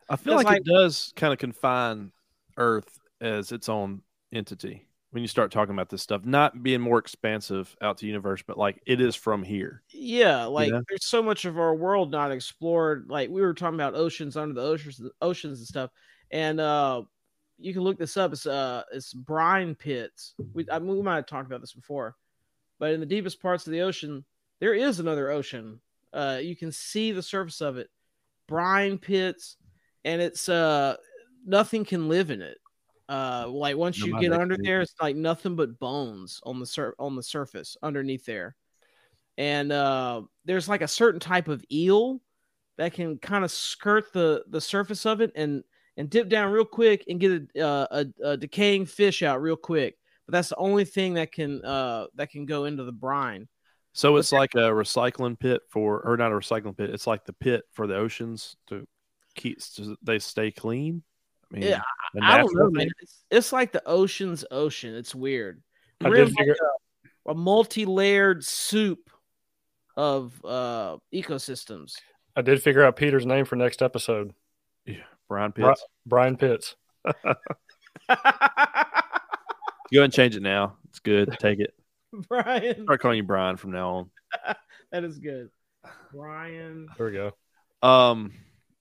I 0.09 0.17
feel 0.17 0.35
like, 0.35 0.45
like- 0.45 0.61
it 0.61 0.65
does 0.65 1.13
kind 1.15 1.31
of 1.31 1.39
confine 1.39 2.11
Earth 2.57 2.99
as 3.21 3.51
its 3.51 3.69
own 3.69 4.01
entity 4.33 4.87
when 5.11 5.21
you 5.21 5.27
start 5.27 5.51
talking 5.51 5.73
about 5.73 5.89
this 5.89 6.01
stuff, 6.01 6.25
not 6.25 6.63
being 6.63 6.81
more 6.81 6.97
expansive 6.97 7.75
out 7.81 7.97
to 7.97 8.01
the 8.01 8.07
universe, 8.07 8.41
but 8.45 8.57
like 8.57 8.81
it 8.85 9.01
is 9.01 9.15
from 9.15 9.43
here. 9.43 9.83
Yeah, 9.89 10.45
like 10.45 10.71
know? 10.71 10.81
there's 10.87 11.05
so 11.05 11.21
much 11.21 11.45
of 11.45 11.59
our 11.59 11.75
world 11.75 12.11
not 12.11 12.31
explored. 12.31 13.07
Like 13.09 13.29
we 13.29 13.41
were 13.41 13.53
talking 13.53 13.75
about 13.75 13.93
oceans 13.93 14.37
under 14.37 14.53
the 14.53 14.61
oceans, 14.61 15.01
oceans 15.21 15.59
and 15.59 15.67
stuff. 15.67 15.91
And 16.31 16.59
uh 16.59 17.03
you 17.61 17.73
can 17.73 17.83
look 17.83 17.97
this 17.97 18.17
up. 18.17 18.31
It's 18.33 18.45
uh 18.45 18.83
it's 18.91 19.13
brine 19.13 19.75
pits. 19.75 20.35
We 20.53 20.65
I 20.71 20.79
mean, 20.79 20.95
we 20.95 21.01
might 21.01 21.15
have 21.15 21.25
talked 21.25 21.47
about 21.47 21.61
this 21.61 21.73
before, 21.73 22.15
but 22.79 22.91
in 22.93 22.99
the 22.99 23.05
deepest 23.05 23.41
parts 23.41 23.67
of 23.67 23.71
the 23.71 23.81
ocean, 23.81 24.25
there 24.59 24.73
is 24.73 24.99
another 24.99 25.29
ocean. 25.29 25.81
Uh, 26.13 26.39
you 26.41 26.55
can 26.55 26.71
see 26.71 27.11
the 27.11 27.23
surface 27.23 27.61
of 27.61 27.77
it, 27.77 27.89
brine 28.47 28.97
pits, 28.97 29.57
and 30.05 30.21
it's 30.21 30.49
uh 30.49 30.97
nothing 31.45 31.85
can 31.85 32.09
live 32.09 32.31
in 32.31 32.41
it. 32.41 32.57
Uh, 33.09 33.45
like 33.49 33.75
once 33.75 34.05
you 34.05 34.17
get 34.19 34.31
under 34.33 34.57
there, 34.63 34.81
it's 34.81 34.95
like 35.01 35.15
nothing 35.17 35.55
but 35.55 35.77
bones 35.79 36.39
on 36.43 36.59
the 36.59 36.65
sur- 36.65 36.95
on 36.99 37.15
the 37.15 37.23
surface 37.23 37.77
underneath 37.83 38.25
there 38.25 38.55
and 39.37 39.71
uh, 39.71 40.21
there's 40.45 40.69
like 40.69 40.81
a 40.81 40.87
certain 40.87 41.19
type 41.19 41.47
of 41.47 41.63
eel 41.71 42.21
that 42.77 42.93
can 42.93 43.17
kind 43.17 43.43
of 43.43 43.51
skirt 43.51 44.11
the 44.13 44.43
the 44.47 44.61
surface 44.61 45.05
of 45.05 45.21
it 45.21 45.31
and 45.35 45.63
and 45.97 46.09
dip 46.09 46.29
down 46.29 46.51
real 46.51 46.65
quick 46.65 47.05
and 47.07 47.19
get 47.19 47.43
a, 47.55 47.61
uh, 47.65 47.87
a, 47.91 48.29
a 48.29 48.37
decaying 48.37 48.85
fish 48.85 49.23
out 49.23 49.41
real 49.41 49.55
quick. 49.55 49.97
But 50.25 50.33
that's 50.33 50.49
the 50.49 50.57
only 50.57 50.85
thing 50.85 51.15
that 51.15 51.31
can 51.31 51.63
uh, 51.63 52.07
that 52.15 52.29
can 52.29 52.45
go 52.45 52.65
into 52.65 52.83
the 52.83 52.91
brine. 52.91 53.47
So 53.93 54.15
it's 54.15 54.31
like 54.31 54.55
a 54.55 54.69
recycling 54.69 55.37
pit 55.37 55.61
for, 55.69 55.99
or 56.01 56.15
not 56.15 56.31
a 56.31 56.35
recycling 56.35 56.77
pit. 56.77 56.91
It's 56.91 57.07
like 57.07 57.25
the 57.25 57.33
pit 57.33 57.63
for 57.73 57.87
the 57.87 57.95
oceans 57.95 58.55
to 58.67 58.87
keep 59.35 59.61
so 59.61 59.95
they 60.01 60.19
stay 60.19 60.51
clean. 60.51 61.03
I 61.51 61.55
mean, 61.55 61.69
Yeah, 61.69 61.81
a 62.15 62.23
I 62.23 62.37
don't 62.37 62.55
know, 62.55 62.69
man. 62.69 62.87
It's, 63.01 63.23
it's 63.29 63.51
like 63.51 63.73
the 63.73 63.83
ocean's 63.85 64.45
ocean. 64.49 64.95
It's 64.95 65.13
weird. 65.13 65.61
We're 66.01 66.15
did 66.15 66.29
in 66.29 66.35
like 66.35 66.47
a, 67.25 67.31
a 67.31 67.35
multi-layered 67.35 68.45
soup 68.45 69.09
of 69.97 70.39
uh, 70.45 70.97
ecosystems. 71.13 71.95
I 72.35 72.41
did 72.41 72.63
figure 72.63 72.83
out 72.83 72.95
Peter's 72.95 73.25
name 73.25 73.43
for 73.43 73.57
next 73.57 73.81
episode. 73.81 74.33
Brian 75.31 75.51
Bri- 75.51 75.63
Pitts. 75.63 75.85
Brian 76.05 76.35
Pitts. 76.35 76.75
Go 77.05 77.13
ahead 78.09 80.03
and 80.03 80.11
change 80.11 80.35
it 80.35 80.41
now. 80.41 80.75
It's 80.89 80.99
good. 80.99 81.33
Take 81.39 81.59
it. 81.61 81.73
Brian, 82.27 82.83
Start 82.83 82.99
calling 82.99 83.15
you 83.15 83.23
Brian 83.23 83.55
from 83.55 83.71
now 83.71 83.89
on. 83.91 84.09
that 84.91 85.05
is 85.05 85.19
good. 85.19 85.49
Brian. 86.13 86.89
There 86.97 87.05
we 87.05 87.13
go. 87.13 87.31
Um, 87.81 88.33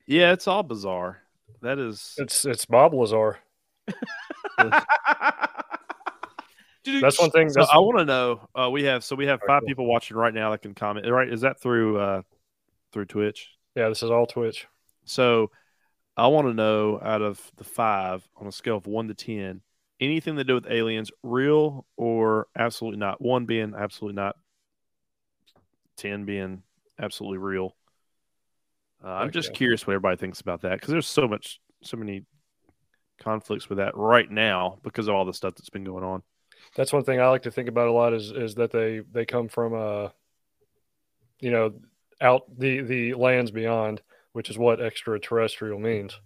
yeah, 0.08 0.32
it's 0.32 0.48
all 0.48 0.64
bizarre. 0.64 1.22
That 1.62 1.78
is. 1.78 2.16
It's 2.18 2.44
it's 2.44 2.66
Bob 2.66 2.94
Lazar. 2.94 3.38
Dude, 6.82 7.04
That's 7.04 7.20
one 7.20 7.30
thing. 7.30 7.48
So 7.50 7.60
That's, 7.60 7.70
I 7.72 7.78
want 7.78 7.98
to 7.98 8.04
know. 8.04 8.48
Uh, 8.56 8.70
we 8.70 8.82
have 8.84 9.04
so 9.04 9.14
we 9.14 9.26
have 9.26 9.40
All 9.42 9.46
right, 9.46 9.54
five 9.54 9.60
cool. 9.60 9.68
people 9.68 9.86
watching 9.86 10.16
right 10.16 10.34
now 10.34 10.50
that 10.50 10.62
can 10.62 10.74
comment. 10.74 11.08
Right? 11.08 11.32
Is 11.32 11.42
that 11.42 11.60
through 11.60 12.00
uh 12.00 12.22
through 12.92 13.04
Twitch? 13.04 13.50
yeah, 13.76 13.88
this 13.88 14.02
is 14.02 14.10
all 14.10 14.26
Twitch. 14.26 14.66
So 15.04 15.52
I 16.20 16.26
want 16.26 16.48
to 16.48 16.52
know 16.52 17.00
out 17.02 17.22
of 17.22 17.40
the 17.56 17.64
five 17.64 18.28
on 18.36 18.46
a 18.46 18.52
scale 18.52 18.76
of 18.76 18.86
one 18.86 19.08
to 19.08 19.14
ten, 19.14 19.62
anything 20.00 20.36
to 20.36 20.44
do 20.44 20.54
with 20.54 20.66
aliens, 20.68 21.10
real 21.22 21.86
or 21.96 22.46
absolutely 22.54 22.98
not. 22.98 23.22
One 23.22 23.46
being 23.46 23.74
absolutely 23.74 24.16
not, 24.16 24.36
ten 25.96 26.26
being 26.26 26.62
absolutely 27.00 27.38
real. 27.38 27.74
Uh, 29.02 29.08
I'm 29.08 29.30
just 29.30 29.54
curious 29.54 29.86
what 29.86 29.94
everybody 29.94 30.18
thinks 30.18 30.42
about 30.42 30.60
that 30.60 30.72
because 30.72 30.90
there's 30.90 31.06
so 31.06 31.26
much, 31.26 31.58
so 31.82 31.96
many 31.96 32.26
conflicts 33.18 33.70
with 33.70 33.78
that 33.78 33.96
right 33.96 34.30
now 34.30 34.78
because 34.82 35.08
of 35.08 35.14
all 35.14 35.24
the 35.24 35.32
stuff 35.32 35.54
that's 35.54 35.70
been 35.70 35.84
going 35.84 36.04
on. 36.04 36.22
That's 36.76 36.92
one 36.92 37.04
thing 37.04 37.18
I 37.18 37.28
like 37.28 37.44
to 37.44 37.50
think 37.50 37.70
about 37.70 37.88
a 37.88 37.92
lot 37.92 38.12
is 38.12 38.30
is 38.30 38.56
that 38.56 38.72
they 38.72 39.00
they 39.10 39.24
come 39.24 39.48
from 39.48 39.72
uh 39.72 40.08
you 41.38 41.50
know 41.50 41.72
out 42.20 42.42
the 42.58 42.82
the 42.82 43.14
lands 43.14 43.50
beyond, 43.50 44.02
which 44.32 44.50
is 44.50 44.58
what 44.58 44.80
extraterrestrial 44.80 45.78
means. 45.78 46.18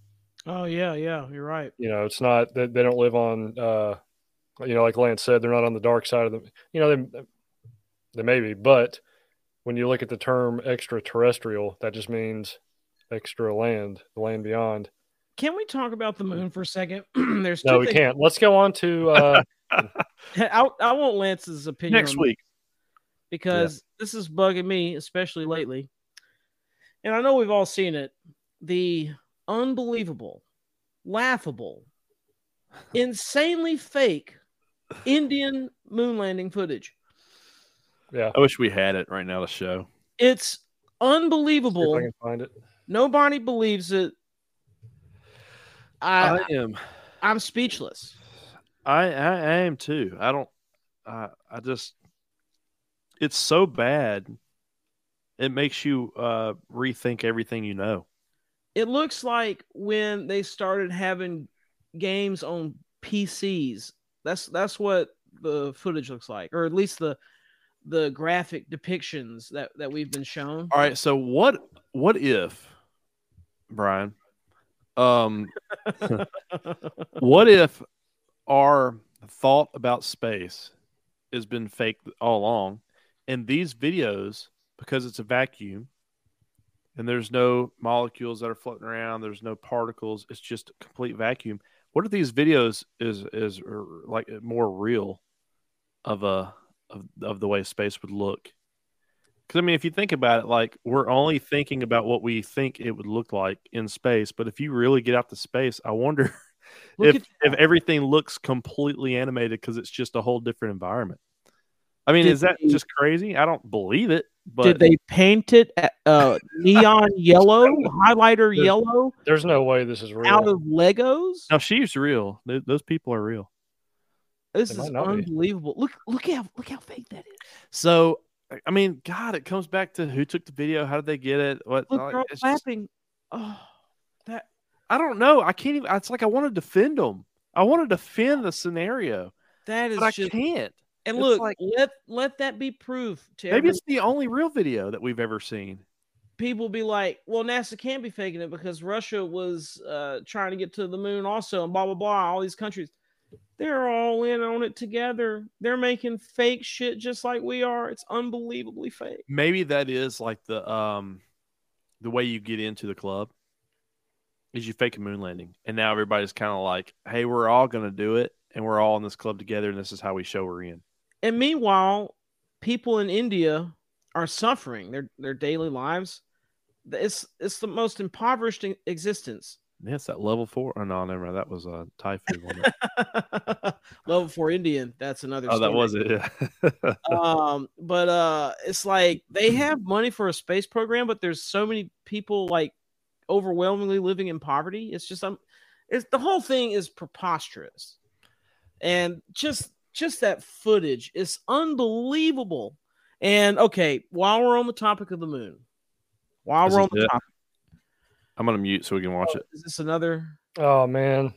Oh 0.47 0.65
yeah, 0.65 0.95
yeah, 0.95 1.29
you're 1.31 1.45
right. 1.45 1.73
You 1.79 1.89
know, 1.89 2.05
it's 2.05 2.21
not 2.21 2.55
that 2.55 2.75
they 2.75 2.83
don't 2.83 2.97
live 2.99 3.15
on 3.15 3.59
uh 3.59 3.95
you 4.61 4.75
know 4.75 4.83
like 4.83 4.97
Lance 4.97 5.23
said 5.23 5.41
they're 5.43 5.51
not 5.51 5.65
on 5.65 5.75
the 5.75 5.81
dark 5.81 6.07
side 6.07 6.27
of 6.27 6.33
the 6.33 6.43
you 6.73 6.81
know 6.81 6.95
they 6.95 7.21
they 8.17 8.23
may 8.23 8.41
be, 8.41 8.55
but 8.55 9.01
when 9.65 9.77
you 9.77 9.89
look 9.89 10.03
at 10.03 10.09
the 10.11 10.17
term 10.19 10.61
extraterrestrial, 10.61 11.77
that 11.81 11.95
just 11.95 12.09
means 12.11 12.59
extra 13.11 13.55
land, 13.55 14.03
the 14.15 14.21
land 14.21 14.45
beyond. 14.45 14.91
Can 15.37 15.57
we 15.57 15.65
talk 15.65 15.93
about 15.93 16.17
the 16.19 16.25
moon 16.25 16.51
for 16.51 16.61
a 16.63 16.67
second? 16.67 17.05
There's 17.15 17.65
No, 17.65 17.73
two 17.75 17.79
we 17.81 17.87
things- 17.87 17.97
can't. 17.97 18.19
Let's 18.21 18.39
go 18.39 18.55
on 18.57 18.73
to 18.75 19.11
uh 19.11 19.43
I, 20.37 20.69
I 20.81 20.93
want 20.93 21.17
Lance's 21.17 21.67
opinion 21.67 22.01
Next 22.01 22.17
week. 22.17 22.37
because 23.31 23.83
this 23.99 24.15
is 24.15 24.29
bugging 24.29 24.67
me, 24.67 24.95
especially 24.95 25.47
lately. 25.47 25.89
And 27.05 27.15
I 27.15 27.21
know 27.21 27.37
we've 27.37 27.51
all 27.51 27.67
seen 27.67 27.95
it. 27.95 28.13
The 28.63 29.11
unbelievable, 29.47 30.43
laughable, 31.05 31.85
insanely 32.95 33.77
fake 33.77 34.35
Indian 35.05 35.71
moon 35.89 36.19
landing 36.19 36.51
footage. 36.51 36.97
yeah. 38.13 38.33
I 38.35 38.41
wish 38.41 38.59
we 38.59 38.71
had 38.71 38.95
it 38.95 39.09
right 39.11 39.27
now 39.27 39.41
to 39.41 39.47
show. 39.47 39.87
It's 40.19 40.45
See 40.53 40.57
if 40.57 41.01
unbelievable. 41.01 41.95
I 41.97 42.01
can 42.01 42.15
find 42.23 42.43
it. 42.43 42.51
Nobody 42.89 43.39
believes 43.39 43.93
it. 43.93 44.15
I, 46.01 46.39
I 46.39 46.53
am. 46.53 46.77
I'm 47.23 47.39
speechless. 47.39 48.15
I, 48.85 49.13
I 49.13 49.35
I 49.37 49.57
am 49.61 49.77
too. 49.77 50.17
I 50.21 50.33
don't. 50.33 50.49
I 51.07 51.29
I 51.51 51.61
just. 51.61 51.95
It's 53.21 53.37
so 53.37 53.67
bad. 53.67 54.27
It 55.39 55.51
makes 55.51 55.85
you 55.85 56.13
uh, 56.17 56.55
rethink 56.73 57.25
everything 57.25 57.65
you 57.65 57.75
know. 57.75 58.07
It 58.75 58.89
looks 58.89 59.25
like 59.25 59.65
when 59.75 60.27
they 60.27 60.43
started 60.43 60.91
having 60.93 61.49
games 61.97 62.43
on 62.43 62.75
PCs. 63.03 63.93
That's 64.25 64.47
that's 64.47 64.79
what 64.79 65.09
the 65.41 65.73
footage 65.75 66.11
looks 66.11 66.29
like, 66.29 66.51
or 66.53 66.65
at 66.65 66.73
least 66.73 66.99
the 66.99 67.17
the 67.87 68.11
graphic 68.11 68.69
depictions 68.71 69.49
that 69.51 69.71
that 69.77 69.93
we've 69.93 70.11
been 70.11 70.25
shown. 70.25 70.69
All 70.73 70.81
right. 70.81 70.97
So 70.97 71.17
what? 71.17 71.59
What 71.93 72.17
if, 72.17 72.69
Brian? 73.71 74.15
Um, 74.97 75.49
what 77.21 77.49
if 77.49 77.83
our 78.47 78.97
thought 79.29 79.69
about 79.75 80.05
space 80.05 80.71
has 81.33 81.47
been 81.47 81.69
fake 81.69 81.99
all 82.21 82.41
along, 82.41 82.81
and 83.29 83.47
these 83.47 83.75
videos, 83.75 84.49
because 84.79 85.07
it's 85.07 85.19
a 85.19 85.23
vacuum, 85.25 85.89
and 86.97 87.09
there's 87.09 87.31
no 87.31 87.73
molecules 87.81 88.41
that 88.41 88.51
are 88.51 88.55
floating 88.55 88.87
around, 88.87 89.21
there's 89.21 89.43
no 89.43 89.57
particles, 89.57 90.27
it's 90.31 90.41
just 90.41 90.71
a 90.71 90.85
complete 90.85 91.17
vacuum. 91.17 91.61
What 91.93 92.05
if 92.05 92.11
these 92.11 92.33
videos 92.33 92.85
is 93.01 93.25
is 93.33 93.61
like 94.07 94.29
more 94.43 94.71
real 94.71 95.21
of 96.05 96.23
a 96.23 96.55
of, 96.91 97.07
of 97.23 97.41
the 97.41 97.49
way 97.49 97.63
space 97.63 98.01
would 98.03 98.11
look? 98.11 98.53
Because 99.47 99.59
I 99.59 99.63
mean, 99.63 99.75
if 99.75 99.85
you 99.85 99.91
think 99.91 100.13
about 100.13 100.41
it, 100.45 100.47
like 100.47 100.77
we're 100.85 101.11
only 101.11 101.39
thinking 101.39 101.83
about 101.83 102.05
what 102.05 102.23
we 102.23 102.43
think 102.43 102.81
it 102.81 102.93
would 102.93 103.07
look 103.07 103.33
like 103.33 103.59
in 103.73 103.89
space, 103.89 104.33
but 104.33 104.49
if 104.49 104.59
you 104.61 104.73
really 104.73 105.03
get 105.03 105.15
out 105.15 105.29
to 105.31 105.37
space, 105.37 105.81
I 105.85 105.93
wonder 105.93 106.35
Look 106.99 107.17
if 107.17 107.23
if 107.43 107.55
everything 107.55 108.03
looks 108.03 108.39
completely 108.39 109.17
animated 109.17 109.61
because 109.61 109.77
it's 109.77 109.91
just 109.91 110.17
a 110.17 110.23
whole 110.23 110.41
different 110.41 110.73
environment. 110.73 111.21
I 112.07 112.13
mean, 112.13 112.25
Did 112.25 112.33
is 112.33 112.41
that 112.41 112.57
they- 112.61 112.69
just 112.69 112.87
crazy? 112.89 113.37
I 113.37 113.45
don't 113.47 113.71
believe 113.71 114.11
it, 114.11 114.27
but 114.47 114.65
Did 114.65 114.79
they 114.79 114.97
paint 115.09 115.53
it 115.55 115.73
uh, 116.05 116.39
neon 116.59 117.09
yellow, 117.17 117.67
highlighter 118.07 118.55
There's- 118.55 118.59
yellow, 118.65 119.13
There's 119.25 119.45
no 119.45 119.63
way 119.63 119.85
this 119.85 120.03
is 120.03 120.13
real. 120.13 120.27
out 120.33 120.47
of 120.47 120.61
Legos? 120.61 121.47
no, 121.51 121.59
she's 121.59 121.97
real. 121.97 122.43
Th- 122.47 122.63
those 122.67 122.83
people 122.83 123.15
are 123.15 123.23
real. 123.23 123.51
This 124.53 124.71
It 124.71 124.79
is 124.79 124.91
not 124.91 125.07
be. 125.07 125.13
unbelievable. 125.15 125.75
Look, 125.77 125.93
look 126.07 126.27
how 126.31 126.45
look 126.57 126.69
how 126.69 126.79
fake 126.79 127.09
that 127.11 127.27
is. 127.27 127.39
So, 127.71 128.21
I- 128.67 128.71
mean, 128.71 129.01
God, 129.05 129.35
it 129.35 129.45
comes 129.45 129.67
back 129.67 129.95
to 129.95 130.07
who 130.07 130.25
took 130.25 130.45
the 130.45 130.53
video, 130.53 130.85
how 130.85 130.97
did 130.97 131.07
they 131.07 131.19
get 131.19 131.41
it? 131.41 131.63
What? 131.65 131.91
Look, 131.91 132.13
like, 132.13 132.27
it's 132.31 132.41
just- 132.41 132.67
Oh, 133.33 133.59
that 134.27 134.47
I 134.91 134.99
don't 134.99 135.19
know. 135.19 135.41
I 135.41 135.55
can't 135.55 135.77
even. 135.77 135.91
It's 135.97 136.11
like 136.11 136.23
I 136.23 136.27
want 136.27 136.47
to 136.47 136.51
defend 136.51 136.99
them. 136.99 137.25
I 137.55 137.63
want 137.63 137.83
to 137.83 137.89
defend 137.89 138.45
the 138.45 138.53
scenario, 138.53 139.33
that 139.67 139.91
is 139.91 139.99
but 139.99 140.05
I 140.05 140.29
can't. 140.29 140.73
And 141.07 141.17
it's 141.19 141.23
look, 141.23 141.41
like- 141.41 141.57
let 141.61 141.91
let 142.09 142.39
that 142.39 142.59
be 142.59 142.71
proof 142.71 143.29
to 143.39 143.51
Maybe 143.51 143.69
it's 143.69 143.81
the 143.87 144.01
only 144.01 144.27
real 144.29 144.49
video 144.49 144.91
that 144.91 145.03
we've 145.03 145.21
ever 145.21 145.39
seen. 145.41 145.81
people. 146.37 146.69
Be 146.69 146.83
like, 146.83 147.21
well, 147.27 147.45
NASA 147.45 147.79
can't 147.79 148.03
be 148.03 148.11
faking 148.11 148.41
it 148.41 148.51
because 148.51 148.83
Russia 148.83 149.25
was 149.25 149.81
uh, 149.87 150.21
trying 150.27 150.51
to 150.53 150.57
get 150.57 150.73
to 150.75 150.87
the 150.87 150.97
moon 150.99 151.27
also, 151.27 151.65
and 151.65 151.73
blah 151.73 151.85
blah 151.85 151.95
blah. 151.95 152.33
All 152.33 152.41
these 152.41 152.55
countries, 152.57 152.91
they're 153.59 153.89
all 153.89 154.25
in 154.25 154.41
on 154.43 154.63
it 154.63 154.77
together. 154.77 155.47
They're 155.61 155.77
making 155.77 156.19
fake 156.19 156.65
shit 156.65 156.99
just 156.99 157.23
like 157.23 157.43
we 157.43 157.63
are. 157.63 157.91
It's 157.91 158.05
unbelievably 158.11 158.91
fake. 158.91 159.25
maybe 159.29 159.63
that 159.65 159.91
is 159.91 160.21
like 160.21 160.43
the 160.47 160.69
um 160.71 161.21
the 162.01 162.11
way 162.11 162.25
you 162.25 162.41
get 162.41 162.61
into 162.61 162.87
the 162.87 162.95
club 162.95 163.31
is 164.53 164.67
you 164.67 164.73
fake 164.73 164.97
a 164.97 165.01
moon 165.01 165.21
landing 165.21 165.55
and 165.65 165.77
now 165.77 165.91
everybody's 165.91 166.33
kind 166.33 166.53
of 166.53 166.63
like 166.63 166.93
hey 167.09 167.25
we're 167.25 167.49
all 167.49 167.67
gonna 167.67 167.91
do 167.91 168.17
it 168.17 168.33
and 168.55 168.63
we're 168.65 168.79
all 168.79 168.97
in 168.99 169.03
this 169.03 169.17
club 169.17 169.39
together 169.39 169.71
and 169.71 169.79
this 169.79 169.91
is 169.91 170.01
how 170.01 170.13
we 170.15 170.23
show 170.23 170.45
we're 170.45 170.63
in 170.65 170.81
And 171.25 171.39
meanwhile, 171.39 172.15
people 172.61 172.99
in 172.99 173.09
India 173.09 173.73
are 174.15 174.27
suffering 174.27 174.91
their 174.91 175.09
their 175.19 175.33
daily 175.33 175.71
lives. 175.71 176.21
It's 176.93 177.27
it's 177.41 177.61
the 177.61 177.67
most 177.67 177.99
impoverished 177.99 178.63
existence. 178.87 179.57
yeah 179.83 179.95
it's 179.95 180.05
that 180.05 180.21
level 180.21 180.45
four 180.45 180.75
oh 180.77 180.85
no 180.85 181.03
never 181.07 181.25
mind 181.25 181.37
that 181.37 181.49
was 181.49 181.65
a 181.65 181.87
thai 181.99 182.19
food 182.19 182.43
wasn't 182.43 182.67
it? 182.67 183.75
Level 184.07 184.29
four 184.29 184.51
Indian. 184.51 184.93
That's 184.99 185.25
another. 185.25 185.49
oh 185.51 185.59
that 185.59 185.73
was 185.73 185.95
it 185.95 186.11
yeah 186.11 186.95
um 187.11 187.69
but 187.79 188.09
uh 188.11 188.53
it's 188.67 188.85
like 188.85 189.23
they 189.31 189.53
have 189.53 189.81
money 189.83 190.11
for 190.11 190.29
a 190.29 190.33
space 190.33 190.67
program 190.67 191.07
but 191.07 191.23
there's 191.23 191.43
so 191.43 191.67
many 191.67 191.91
people 192.05 192.49
like 192.49 192.73
overwhelmingly 193.31 193.99
living 193.99 194.29
in 194.29 194.39
poverty 194.41 194.91
it's 194.93 195.09
just 195.09 195.25
um 195.25 195.39
it's 195.89 196.05
the 196.11 196.19
whole 196.19 196.43
thing 196.43 196.73
is 196.73 196.91
preposterous 196.91 197.97
and 198.83 199.23
just 199.33 199.73
just 199.95 200.21
that 200.21 200.43
footage 200.43 201.11
is 201.15 201.39
unbelievable 201.49 202.77
and 203.21 203.59
okay 203.59 204.03
while 204.11 204.43
we're 204.43 204.59
on 204.59 204.67
the 204.67 204.73
topic 204.73 205.11
of 205.11 205.21
the 205.21 205.27
moon 205.27 205.57
while 206.43 206.67
This 206.69 206.75
we're 206.77 206.83
on 206.83 206.89
the 206.93 207.05
it. 207.05 207.09
topic 207.09 207.29
i'm 208.37 208.45
gonna 208.47 208.59
mute 208.59 208.85
so 208.85 208.97
we 208.97 209.03
can 209.03 209.13
watch 209.13 209.35
it 209.35 209.45
is 209.53 209.63
this 209.63 209.79
another 209.79 210.27
Oh 210.59 210.87
man. 210.87 211.33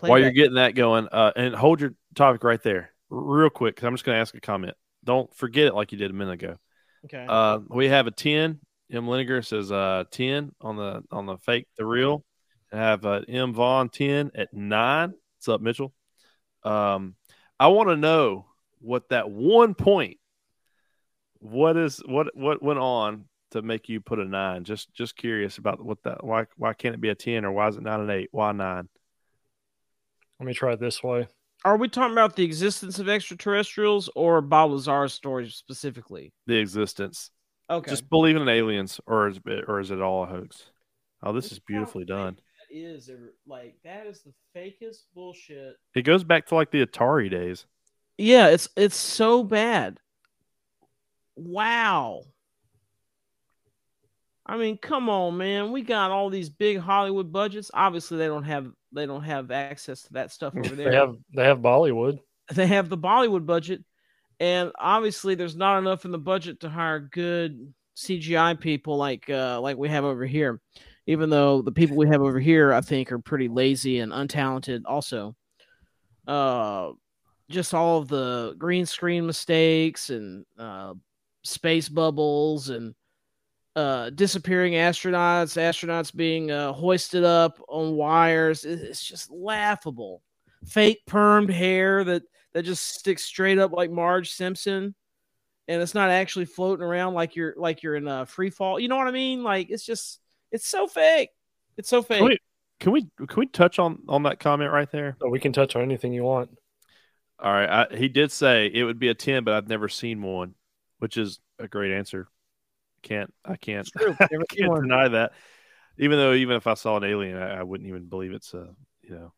while 0.00 0.18
you're 0.18 0.30
getting 0.30 0.54
that 0.54 0.74
going 0.74 1.08
uh 1.10 1.32
and 1.36 1.54
hold 1.54 1.80
your 1.80 1.94
topic 2.14 2.44
right 2.44 2.62
there 2.62 2.90
real 3.10 3.50
quick 3.50 3.76
because 3.76 3.86
i'm 3.86 3.94
just 3.94 4.04
gonna 4.04 4.18
ask 4.18 4.34
a 4.34 4.40
comment 4.40 4.74
don't 5.04 5.34
forget 5.34 5.66
it 5.66 5.74
like 5.74 5.92
you 5.92 5.98
did 5.98 6.10
a 6.10 6.14
minute 6.14 6.34
ago 6.42 6.56
okay 7.06 7.24
Uh, 7.28 7.58
we 7.68 7.88
have 7.88 8.06
a 8.06 8.10
ten. 8.12 8.60
M. 8.92 9.06
Liniger 9.06 9.44
says 9.44 9.72
uh 9.72 10.04
ten 10.10 10.52
on 10.60 10.76
the 10.76 11.02
on 11.10 11.24
the 11.26 11.38
fake 11.38 11.66
the 11.78 11.86
real. 11.86 12.24
I 12.72 12.76
have 12.76 13.04
uh, 13.06 13.22
M. 13.26 13.52
Vaughn 13.54 13.88
ten 13.88 14.30
at 14.34 14.52
nine. 14.54 15.14
What's 15.38 15.48
up, 15.48 15.60
Mitchell? 15.62 15.92
Um, 16.62 17.16
I 17.62 17.68
want 17.68 17.90
to 17.90 17.96
know 17.96 18.46
what 18.80 19.10
that 19.10 19.30
one 19.30 19.74
point. 19.74 20.16
What 21.38 21.76
is 21.76 22.02
what 22.04 22.36
what 22.36 22.60
went 22.60 22.80
on 22.80 23.26
to 23.52 23.62
make 23.62 23.88
you 23.88 24.00
put 24.00 24.18
a 24.18 24.24
nine? 24.24 24.64
Just 24.64 24.92
just 24.92 25.16
curious 25.16 25.58
about 25.58 25.80
what 25.80 26.02
that. 26.02 26.24
Why 26.24 26.46
why 26.56 26.74
can't 26.74 26.96
it 26.96 27.00
be 27.00 27.10
a 27.10 27.14
ten 27.14 27.44
or 27.44 27.52
why 27.52 27.68
is 27.68 27.76
it 27.76 27.84
not 27.84 28.00
an 28.00 28.10
eight? 28.10 28.30
Why 28.32 28.50
nine? 28.50 28.88
Let 30.40 30.46
me 30.46 30.54
try 30.54 30.72
it 30.72 30.80
this 30.80 31.04
way. 31.04 31.28
are 31.64 31.76
we 31.76 31.88
talking 31.88 32.10
about 32.10 32.34
the 32.34 32.42
existence 32.44 32.98
of 32.98 33.08
extraterrestrials 33.08 34.10
or 34.16 34.40
bob 34.40 34.72
lazar's 34.72 35.14
story 35.14 35.48
specifically 35.48 36.32
The 36.48 36.56
existence. 36.56 37.30
okay 37.70 37.90
Just 37.92 38.10
believing 38.10 38.42
in 38.42 38.48
aliens, 38.48 39.00
or 39.06 39.28
is 39.28 39.38
it, 39.46 39.64
or 39.68 39.78
is 39.78 39.92
it 39.92 40.00
all 40.00 40.24
a 40.24 40.26
hoax? 40.26 40.64
Oh, 41.22 41.32
this 41.32 41.52
is 41.52 41.60
beautifully 41.60 42.04
done. 42.04 42.40
That 42.72 42.78
is 42.78 43.08
a- 43.08 43.30
like 43.46 43.76
that 43.84 44.06
is 44.06 44.22
the 44.22 44.32
fakest 44.56 45.04
bullshit. 45.14 45.76
It 45.94 46.02
goes 46.02 46.24
back 46.24 46.46
to 46.46 46.54
like 46.54 46.70
the 46.70 46.84
Atari 46.84 47.30
days. 47.30 47.66
Yeah, 48.18 48.48
it's 48.48 48.68
it's 48.76 48.96
so 48.96 49.42
bad. 49.42 49.98
Wow. 51.36 52.22
I 54.44 54.56
mean, 54.56 54.76
come 54.76 55.08
on, 55.08 55.36
man. 55.36 55.70
We 55.70 55.82
got 55.82 56.10
all 56.10 56.28
these 56.28 56.50
big 56.50 56.78
Hollywood 56.78 57.32
budgets. 57.32 57.70
Obviously, 57.72 58.18
they 58.18 58.26
don't 58.26 58.42
have 58.44 58.70
they 58.92 59.06
don't 59.06 59.22
have 59.22 59.50
access 59.50 60.02
to 60.02 60.12
that 60.14 60.32
stuff 60.32 60.54
over 60.56 60.74
there. 60.74 60.90
They 60.90 60.96
have 60.96 61.16
they 61.34 61.44
have 61.44 61.58
Bollywood. 61.58 62.18
they 62.52 62.66
have 62.66 62.88
the 62.88 62.98
Bollywood 62.98 63.46
budget, 63.46 63.84
and 64.40 64.72
obviously, 64.78 65.34
there's 65.34 65.56
not 65.56 65.78
enough 65.78 66.04
in 66.04 66.10
the 66.10 66.18
budget 66.18 66.60
to 66.60 66.68
hire 66.68 66.98
good 67.00 67.72
CGI 67.96 68.58
people 68.58 68.96
like 68.96 69.28
uh, 69.30 69.60
like 69.60 69.76
we 69.76 69.88
have 69.88 70.04
over 70.04 70.26
here. 70.26 70.60
Even 71.06 71.30
though 71.30 71.62
the 71.62 71.72
people 71.72 71.96
we 71.96 72.08
have 72.08 72.22
over 72.22 72.38
here, 72.38 72.72
I 72.72 72.80
think, 72.80 73.10
are 73.10 73.18
pretty 73.18 73.48
lazy 73.48 73.98
and 73.98 74.12
untalented. 74.12 74.82
Also, 74.84 75.34
uh, 76.28 76.92
just 77.50 77.74
all 77.74 77.98
of 77.98 78.08
the 78.08 78.54
green 78.56 78.86
screen 78.86 79.26
mistakes 79.26 80.10
and 80.10 80.44
uh, 80.58 80.94
space 81.42 81.88
bubbles 81.88 82.70
and 82.70 82.94
uh, 83.74 84.10
disappearing 84.10 84.74
astronauts, 84.74 85.56
astronauts 85.56 86.14
being 86.14 86.50
uh, 86.50 86.72
hoisted 86.72 87.24
up 87.24 87.60
on 87.68 87.96
wires. 87.96 88.64
It's 88.64 89.02
just 89.02 89.30
laughable. 89.30 90.22
Fake 90.66 91.00
permed 91.08 91.50
hair 91.50 92.04
that 92.04 92.22
that 92.52 92.64
just 92.64 92.86
sticks 92.86 93.24
straight 93.24 93.58
up 93.58 93.72
like 93.72 93.90
Marge 93.90 94.30
Simpson, 94.30 94.94
and 95.68 95.82
it's 95.82 95.94
not 95.94 96.10
actually 96.10 96.44
floating 96.44 96.84
around 96.84 97.14
like 97.14 97.34
you're 97.34 97.54
like 97.56 97.82
you're 97.82 97.96
in 97.96 98.06
a 98.06 98.26
free 98.26 98.50
fall. 98.50 98.78
You 98.78 98.88
know 98.88 98.96
what 98.96 99.08
I 99.08 99.12
mean? 99.12 99.42
Like 99.42 99.70
it's 99.70 99.84
just 99.84 100.20
it's 100.52 100.68
so 100.68 100.86
fake. 100.86 101.30
It's 101.76 101.88
so 101.88 102.02
fake. 102.02 102.18
Can 102.18 102.28
we, 102.28 102.38
can 102.78 102.92
we 102.92 103.26
can 103.26 103.40
we 103.40 103.46
touch 103.46 103.78
on 103.78 104.00
on 104.08 104.24
that 104.24 104.38
comment 104.38 104.70
right 104.70 104.90
there? 104.90 105.16
Oh, 105.22 105.30
we 105.30 105.40
can 105.40 105.52
touch 105.52 105.74
on 105.74 105.82
anything 105.82 106.12
you 106.12 106.22
want. 106.22 106.50
All 107.38 107.52
right, 107.52 107.88
I, 107.90 107.96
he 107.96 108.08
did 108.08 108.30
say 108.30 108.70
it 108.72 108.84
would 108.84 108.98
be 108.98 109.08
a 109.08 109.14
ten, 109.14 109.44
but 109.44 109.54
I've 109.54 109.68
never 109.68 109.88
seen 109.88 110.22
one, 110.22 110.54
which 110.98 111.16
is 111.16 111.40
a 111.58 111.66
great 111.66 111.92
answer. 111.92 112.28
Can't 113.02 113.32
I 113.44 113.56
can't, 113.56 113.86
true. 113.86 114.16
I 114.20 114.26
can't 114.48 114.82
deny 114.82 115.08
that. 115.08 115.32
Even 115.98 116.18
though 116.18 116.34
even 116.34 116.56
if 116.56 116.66
I 116.66 116.74
saw 116.74 116.96
an 116.96 117.04
alien, 117.04 117.36
I, 117.36 117.60
I 117.60 117.62
wouldn't 117.62 117.88
even 117.88 118.04
believe 118.04 118.32
it's 118.32 118.54
a 118.54 118.68
you 119.02 119.32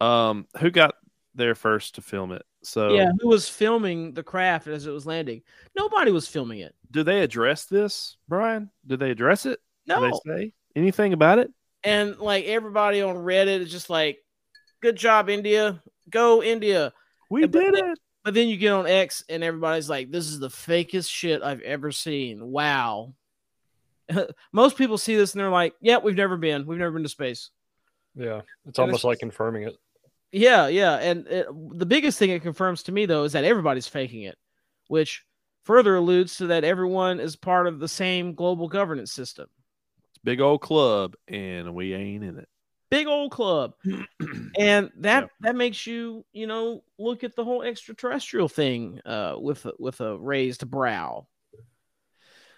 know. 0.00 0.06
Um, 0.06 0.46
who 0.58 0.70
got 0.70 0.94
there 1.34 1.54
first 1.54 1.94
to 1.94 2.02
film 2.02 2.32
it? 2.32 2.44
So 2.62 2.94
Yeah, 2.94 3.10
who 3.20 3.28
was 3.28 3.48
filming 3.48 4.12
the 4.14 4.22
craft 4.22 4.66
as 4.66 4.86
it 4.86 4.90
was 4.90 5.06
landing? 5.06 5.42
Nobody 5.76 6.10
was 6.10 6.26
filming 6.26 6.60
it. 6.60 6.74
do 6.90 7.02
they 7.02 7.20
address 7.20 7.66
this, 7.66 8.16
Brian? 8.28 8.70
Did 8.86 9.00
they 9.00 9.10
address 9.10 9.46
it? 9.46 9.60
No. 9.86 10.00
Did 10.00 10.12
they 10.12 10.18
say 10.30 10.52
anything 10.74 11.12
about 11.12 11.38
it? 11.38 11.50
and 11.84 12.18
like 12.18 12.46
everybody 12.46 13.00
on 13.02 13.14
Reddit 13.16 13.60
is 13.60 13.70
just 13.70 13.88
like, 13.90 14.18
"Good 14.82 14.96
job, 14.96 15.28
India! 15.28 15.80
Go 16.10 16.42
India!" 16.42 16.92
We 17.30 17.42
But 17.42 17.52
did 17.52 17.74
then- 17.74 17.90
it. 17.92 17.98
But 18.24 18.34
then 18.34 18.48
you 18.48 18.56
get 18.56 18.72
on 18.72 18.88
X 18.88 19.22
and 19.28 19.44
everybody's 19.44 19.88
like, 19.88 20.10
"This 20.10 20.26
is 20.26 20.40
the 20.40 20.48
fakest 20.48 21.08
shit 21.08 21.42
I've 21.42 21.60
ever 21.60 21.92
seen." 21.92 22.44
Wow. 22.50 23.14
Most 24.52 24.76
people 24.76 24.98
see 24.98 25.14
this 25.16 25.32
and 25.32 25.40
they're 25.40 25.48
like, 25.50 25.74
"Yeah, 25.80 25.98
we've 25.98 26.16
never 26.16 26.36
been. 26.36 26.66
We've 26.66 26.78
never 26.78 26.90
been 26.92 27.04
to 27.04 27.08
space." 27.08 27.50
Yeah, 28.16 28.40
it's 28.66 28.78
And 28.78 28.84
almost 28.84 28.98
it's 28.98 29.04
like 29.04 29.18
confirming 29.20 29.64
it. 29.64 29.76
Yeah, 30.32 30.66
yeah, 30.68 30.96
and 30.96 31.26
it, 31.28 31.46
the 31.78 31.86
biggest 31.86 32.18
thing 32.18 32.30
it 32.30 32.42
confirms 32.42 32.82
to 32.84 32.92
me 32.92 33.06
though 33.06 33.24
is 33.24 33.32
that 33.32 33.44
everybody's 33.44 33.86
faking 33.86 34.22
it, 34.22 34.36
which 34.88 35.24
further 35.62 35.94
alludes 35.96 36.36
to 36.38 36.48
that 36.48 36.64
everyone 36.64 37.20
is 37.20 37.36
part 37.36 37.66
of 37.68 37.78
the 37.78 37.88
same 37.88 38.34
global 38.34 38.66
governance 38.68 39.12
system. 39.12 39.46
Big 40.26 40.40
old 40.40 40.60
club, 40.60 41.14
and 41.28 41.72
we 41.72 41.94
ain't 41.94 42.24
in 42.24 42.36
it. 42.40 42.48
Big 42.90 43.06
old 43.06 43.30
club. 43.30 43.74
and 44.58 44.90
that 44.96 45.22
Yeah. 45.22 45.28
that 45.40 45.54
makes 45.54 45.86
you 45.86 46.24
you 46.32 46.48
know 46.48 46.82
look 46.98 47.22
at 47.22 47.36
the 47.36 47.44
whole 47.44 47.62
extraterrestrial 47.62 48.48
thing 48.48 49.00
uh 49.06 49.36
with 49.38 49.64
a, 49.66 49.72
with 49.78 50.00
a 50.00 50.18
raised 50.18 50.68
brow 50.68 51.28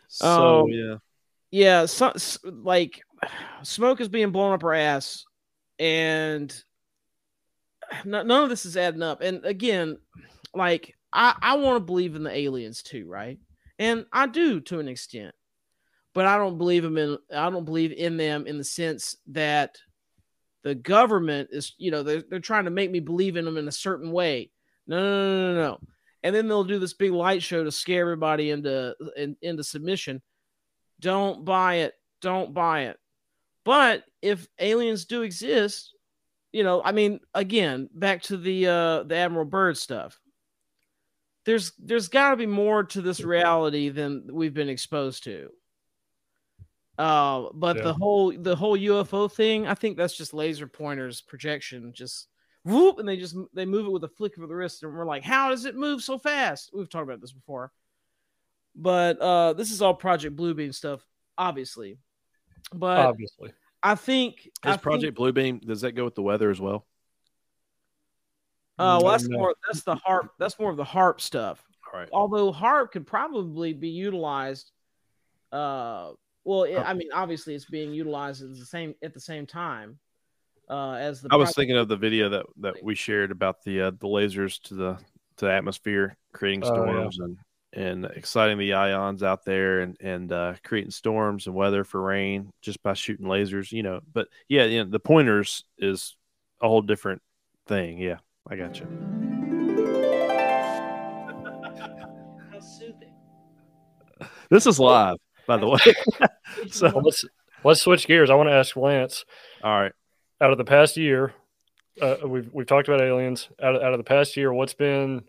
So 0.08 0.60
Um, 0.60 0.68
yeah, 0.68 0.94
yeah 1.50 1.86
so, 1.86 2.14
like 2.44 3.02
smoke 3.62 4.00
is 4.00 4.08
being 4.08 4.30
blown 4.30 4.54
up 4.54 4.64
our 4.64 4.72
ass 4.72 5.26
and 5.78 6.50
none 8.06 8.30
of 8.30 8.48
this 8.48 8.64
is 8.64 8.78
adding 8.78 9.02
up 9.02 9.20
and 9.20 9.44
again 9.44 9.98
like 10.54 10.94
i 11.12 11.34
i 11.42 11.56
want 11.56 11.76
to 11.76 11.80
believe 11.84 12.14
in 12.16 12.22
the 12.22 12.34
aliens 12.34 12.82
too 12.82 13.06
right 13.06 13.38
and 13.78 14.06
i 14.12 14.26
do 14.26 14.58
to 14.60 14.78
an 14.78 14.88
extent 14.88 15.34
but 16.18 16.26
i 16.26 16.36
don't 16.36 16.58
believe 16.58 16.82
them 16.82 16.98
in 16.98 17.16
i 17.32 17.48
don't 17.48 17.64
believe 17.64 17.92
in 17.92 18.16
them 18.16 18.44
in 18.48 18.58
the 18.58 18.64
sense 18.64 19.14
that 19.28 19.78
the 20.62 20.74
government 20.74 21.48
is 21.52 21.74
you 21.78 21.90
know 21.90 22.02
they're, 22.02 22.22
they're 22.28 22.40
trying 22.40 22.64
to 22.64 22.70
make 22.70 22.90
me 22.90 23.00
believe 23.00 23.36
in 23.36 23.44
them 23.44 23.56
in 23.56 23.68
a 23.68 23.72
certain 23.72 24.10
way. 24.10 24.50
No 24.86 25.00
no 25.00 25.28
no 25.28 25.54
no 25.54 25.60
no 25.60 25.80
and 26.22 26.34
then 26.34 26.48
they'll 26.48 26.64
do 26.64 26.78
this 26.78 26.94
big 26.94 27.12
light 27.12 27.42
show 27.42 27.62
to 27.62 27.70
scare 27.70 28.02
everybody 28.02 28.50
into 28.50 28.94
in, 29.16 29.36
into 29.40 29.62
submission. 29.62 30.20
Don't 31.00 31.44
buy 31.44 31.76
it. 31.76 31.94
Don't 32.20 32.52
buy 32.52 32.86
it. 32.86 32.98
But 33.64 34.04
if 34.20 34.48
aliens 34.58 35.04
do 35.04 35.22
exist 35.22 35.94
you 36.50 36.64
know 36.64 36.82
i 36.82 36.92
mean 36.92 37.20
again 37.34 37.90
back 37.94 38.22
to 38.22 38.38
the 38.38 38.66
uh 38.66 39.02
the 39.04 39.14
admiral 39.14 39.44
byrd 39.44 39.76
stuff. 39.76 40.18
There's 41.44 41.72
there's 41.78 42.08
got 42.08 42.30
to 42.30 42.36
be 42.36 42.46
more 42.46 42.84
to 42.84 43.00
this 43.00 43.20
reality 43.20 43.88
than 43.88 44.26
we've 44.30 44.54
been 44.54 44.68
exposed 44.68 45.24
to 45.24 45.50
uh 46.98 47.46
but 47.54 47.76
Yeah. 47.76 47.82
the 47.84 47.94
whole 47.94 48.32
the 48.36 48.56
whole 48.56 48.76
ufo 48.76 49.30
thing 49.32 49.66
i 49.66 49.74
think 49.74 49.96
that's 49.96 50.16
just 50.16 50.34
laser 50.34 50.66
pointers 50.66 51.20
projection 51.20 51.92
just 51.92 52.28
whoop 52.64 52.98
and 52.98 53.08
they 53.08 53.16
just 53.16 53.36
they 53.54 53.64
move 53.64 53.86
it 53.86 53.90
with 53.92 54.02
a 54.04 54.08
flick 54.08 54.36
of 54.36 54.48
the 54.48 54.54
wrist 54.54 54.82
and 54.82 54.92
we're 54.92 55.06
like 55.06 55.22
how 55.22 55.48
does 55.50 55.64
it 55.64 55.76
move 55.76 56.02
so 56.02 56.18
fast 56.18 56.70
we've 56.74 56.90
talked 56.90 57.04
about 57.04 57.20
this 57.20 57.32
before 57.32 57.70
but 58.74 59.18
uh 59.20 59.52
this 59.52 59.70
is 59.70 59.80
all 59.80 59.94
project 59.94 60.34
bluebeam 60.36 60.74
stuff 60.74 61.00
obviously 61.36 61.98
but 62.74 62.98
Obviously, 62.98 63.52
i 63.82 63.94
think 63.94 64.50
I 64.64 64.70
Does 64.70 64.74
think- 64.76 64.82
Project 64.82 65.16
Bluebeam 65.18 65.60
does 65.64 65.82
that 65.82 65.92
go 65.92 66.04
with 66.04 66.16
the 66.16 66.22
weather 66.22 66.50
as 66.50 66.60
well? 66.60 66.84
Uh, 68.78 69.00
well, 69.02 69.10
that's 69.12 69.28
more. 69.28 69.54
That's 69.66 69.82
the 69.82 69.96
HAARP. 69.96 70.28
That's 70.38 70.56
more 70.58 70.70
of 70.70 70.76
the 70.76 70.84
HAARP 70.84 71.20
stuff. 71.20 71.60
All 71.92 71.98
right. 71.98 72.08
Although 72.12 72.52
HAARP 72.52 72.92
could 72.92 73.06
probably 73.08 73.72
be 73.72 73.88
utilized. 73.88 74.70
Uh, 75.50 76.12
well, 76.48 76.62
it, 76.62 76.78
I 76.78 76.94
mean, 76.94 77.08
obviously, 77.12 77.54
it's 77.54 77.66
being 77.66 77.92
utilized 77.92 78.42
at 78.42 78.58
the 78.58 78.64
same 78.64 78.94
at 79.02 79.12
the 79.12 79.20
same 79.20 79.46
time. 79.46 79.98
Uh, 80.66 80.92
as 80.92 81.20
the 81.20 81.28
I 81.30 81.36
was 81.36 81.54
thinking 81.54 81.76
of 81.76 81.88
the 81.88 81.96
video 81.96 82.30
that 82.30 82.46
that 82.60 82.82
we 82.82 82.94
shared 82.94 83.30
about 83.30 83.62
the 83.64 83.82
uh, 83.82 83.90
the 83.90 84.06
lasers 84.06 84.58
to 84.62 84.74
the 84.74 84.94
to 85.36 85.44
the 85.44 85.52
atmosphere, 85.52 86.16
creating 86.32 86.64
Oh, 86.64 86.68
yeah. 86.68 86.72
storms 86.72 87.18
and 87.18 87.36
and 87.74 88.06
exciting 88.06 88.56
the 88.56 88.72
ions 88.72 89.22
out 89.22 89.44
there 89.44 89.80
and 89.80 89.98
and 90.00 90.32
uh, 90.32 90.54
creating 90.64 90.90
storms 90.90 91.46
and 91.46 91.54
weather 91.54 91.84
for 91.84 92.00
rain 92.00 92.50
just 92.62 92.82
by 92.82 92.94
shooting 92.94 93.26
lasers. 93.26 93.70
You 93.70 93.82
know, 93.82 94.00
but 94.10 94.28
yeah, 94.48 94.64
you 94.64 94.82
know, 94.82 94.90
the 94.90 94.98
pointers 94.98 95.64
is 95.76 96.16
a 96.62 96.68
whole 96.68 96.80
different 96.80 97.20
thing. 97.66 97.98
Yeah, 97.98 98.20
I 98.48 98.56
got 98.56 98.80
you. 98.80 98.86
How 102.52 102.60
soothing. 102.60 103.12
This 104.50 104.66
is 104.66 104.80
live, 104.80 105.18
by 105.48 105.56
the 105.56 105.68
way. 105.68 105.78
So- 106.70 106.92
well, 106.94 107.02
let's 107.02 107.24
let's 107.64 107.82
switch 107.82 108.06
gears. 108.06 108.30
I 108.30 108.34
want 108.34 108.48
to 108.48 108.54
ask 108.54 108.76
Lance. 108.76 109.24
All 109.62 109.80
right. 109.80 109.92
Out 110.40 110.52
of 110.52 110.58
the 110.58 110.64
past 110.64 110.96
year, 110.96 111.34
uh, 112.00 112.16
we've 112.24 112.48
we've 112.52 112.66
talked 112.66 112.86
about 112.88 113.00
aliens. 113.00 113.48
Out 113.60 113.74
of, 113.74 113.82
out 113.82 113.92
of 113.92 113.98
the 113.98 114.04
past 114.04 114.36
year, 114.36 114.52
what's 114.52 114.74
been 114.74 115.24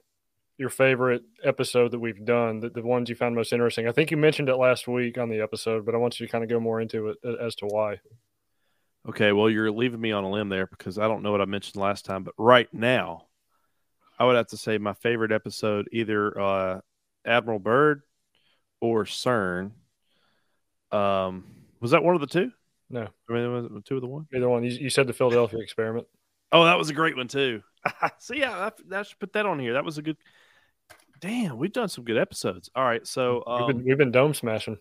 your 0.57 0.69
favorite 0.69 1.23
episode 1.43 1.91
that 1.91 1.99
we've 1.99 2.23
done? 2.25 2.59
The, 2.59 2.69
the 2.69 2.81
ones 2.83 3.09
you 3.09 3.15
found 3.15 3.35
most 3.35 3.51
interesting. 3.53 3.87
I 3.87 3.91
think 3.91 4.11
you 4.11 4.17
mentioned 4.17 4.49
it 4.49 4.55
last 4.55 4.87
week 4.87 5.17
on 5.17 5.29
the 5.29 5.41
episode, 5.41 5.85
but 5.85 5.95
I 5.95 5.97
want 5.97 6.19
you 6.19 6.25
to 6.27 6.31
kind 6.31 6.43
of 6.43 6.49
go 6.49 6.59
more 6.59 6.79
into 6.79 7.09
it 7.09 7.17
uh, 7.25 7.35
as 7.45 7.55
to 7.55 7.65
why. 7.65 7.99
Okay, 9.07 9.31
well, 9.31 9.49
you're 9.49 9.71
leaving 9.71 10.01
me 10.01 10.11
on 10.11 10.23
a 10.23 10.29
limb 10.29 10.49
there 10.49 10.67
because 10.67 10.97
I 10.99 11.07
don't 11.07 11.23
know 11.23 11.31
what 11.31 11.41
I 11.41 11.45
mentioned 11.45 11.81
last 11.81 12.05
time, 12.05 12.23
but 12.23 12.33
right 12.37 12.71
now, 12.73 13.25
I 14.19 14.25
would 14.25 14.35
have 14.35 14.47
to 14.47 14.57
say 14.57 14.77
my 14.77 14.93
favorite 14.93 15.31
episode 15.31 15.87
either 15.91 16.39
uh, 16.39 16.81
Admiral 17.25 17.59
Byrd 17.59 18.03
or 18.81 19.05
CERN. 19.05 19.71
Um, 20.91 21.45
was 21.79 21.91
that 21.91 22.03
one 22.03 22.15
of 22.15 22.21
the 22.21 22.27
two? 22.27 22.51
No. 22.89 23.07
I 23.29 23.33
mean, 23.33 23.53
was 23.53 23.65
it 23.65 23.85
two 23.85 23.95
of 23.95 24.01
the 24.01 24.07
one? 24.07 24.27
Either 24.33 24.49
one. 24.49 24.63
You, 24.63 24.71
you 24.71 24.89
said 24.89 25.07
the 25.07 25.13
Philadelphia 25.13 25.59
experiment. 25.59 26.07
Oh, 26.51 26.65
that 26.65 26.77
was 26.77 26.89
a 26.89 26.93
great 26.93 27.15
one 27.15 27.27
too. 27.27 27.61
See, 28.19 28.39
yeah, 28.39 28.69
I, 28.91 28.95
I 28.95 29.03
should 29.03 29.19
put 29.19 29.33
that 29.33 29.45
on 29.45 29.59
here. 29.59 29.73
That 29.73 29.85
was 29.85 29.97
a 29.97 30.01
good. 30.01 30.17
Damn, 31.21 31.57
we've 31.57 31.73
done 31.73 31.89
some 31.89 32.05
good 32.05 32.17
episodes. 32.17 32.69
All 32.75 32.83
right, 32.83 33.05
so 33.05 33.43
we've 33.45 33.61
um, 33.61 33.67
been 33.67 33.85
we've 33.85 33.97
been 33.97 34.11
dome 34.11 34.33
smashing. 34.33 34.77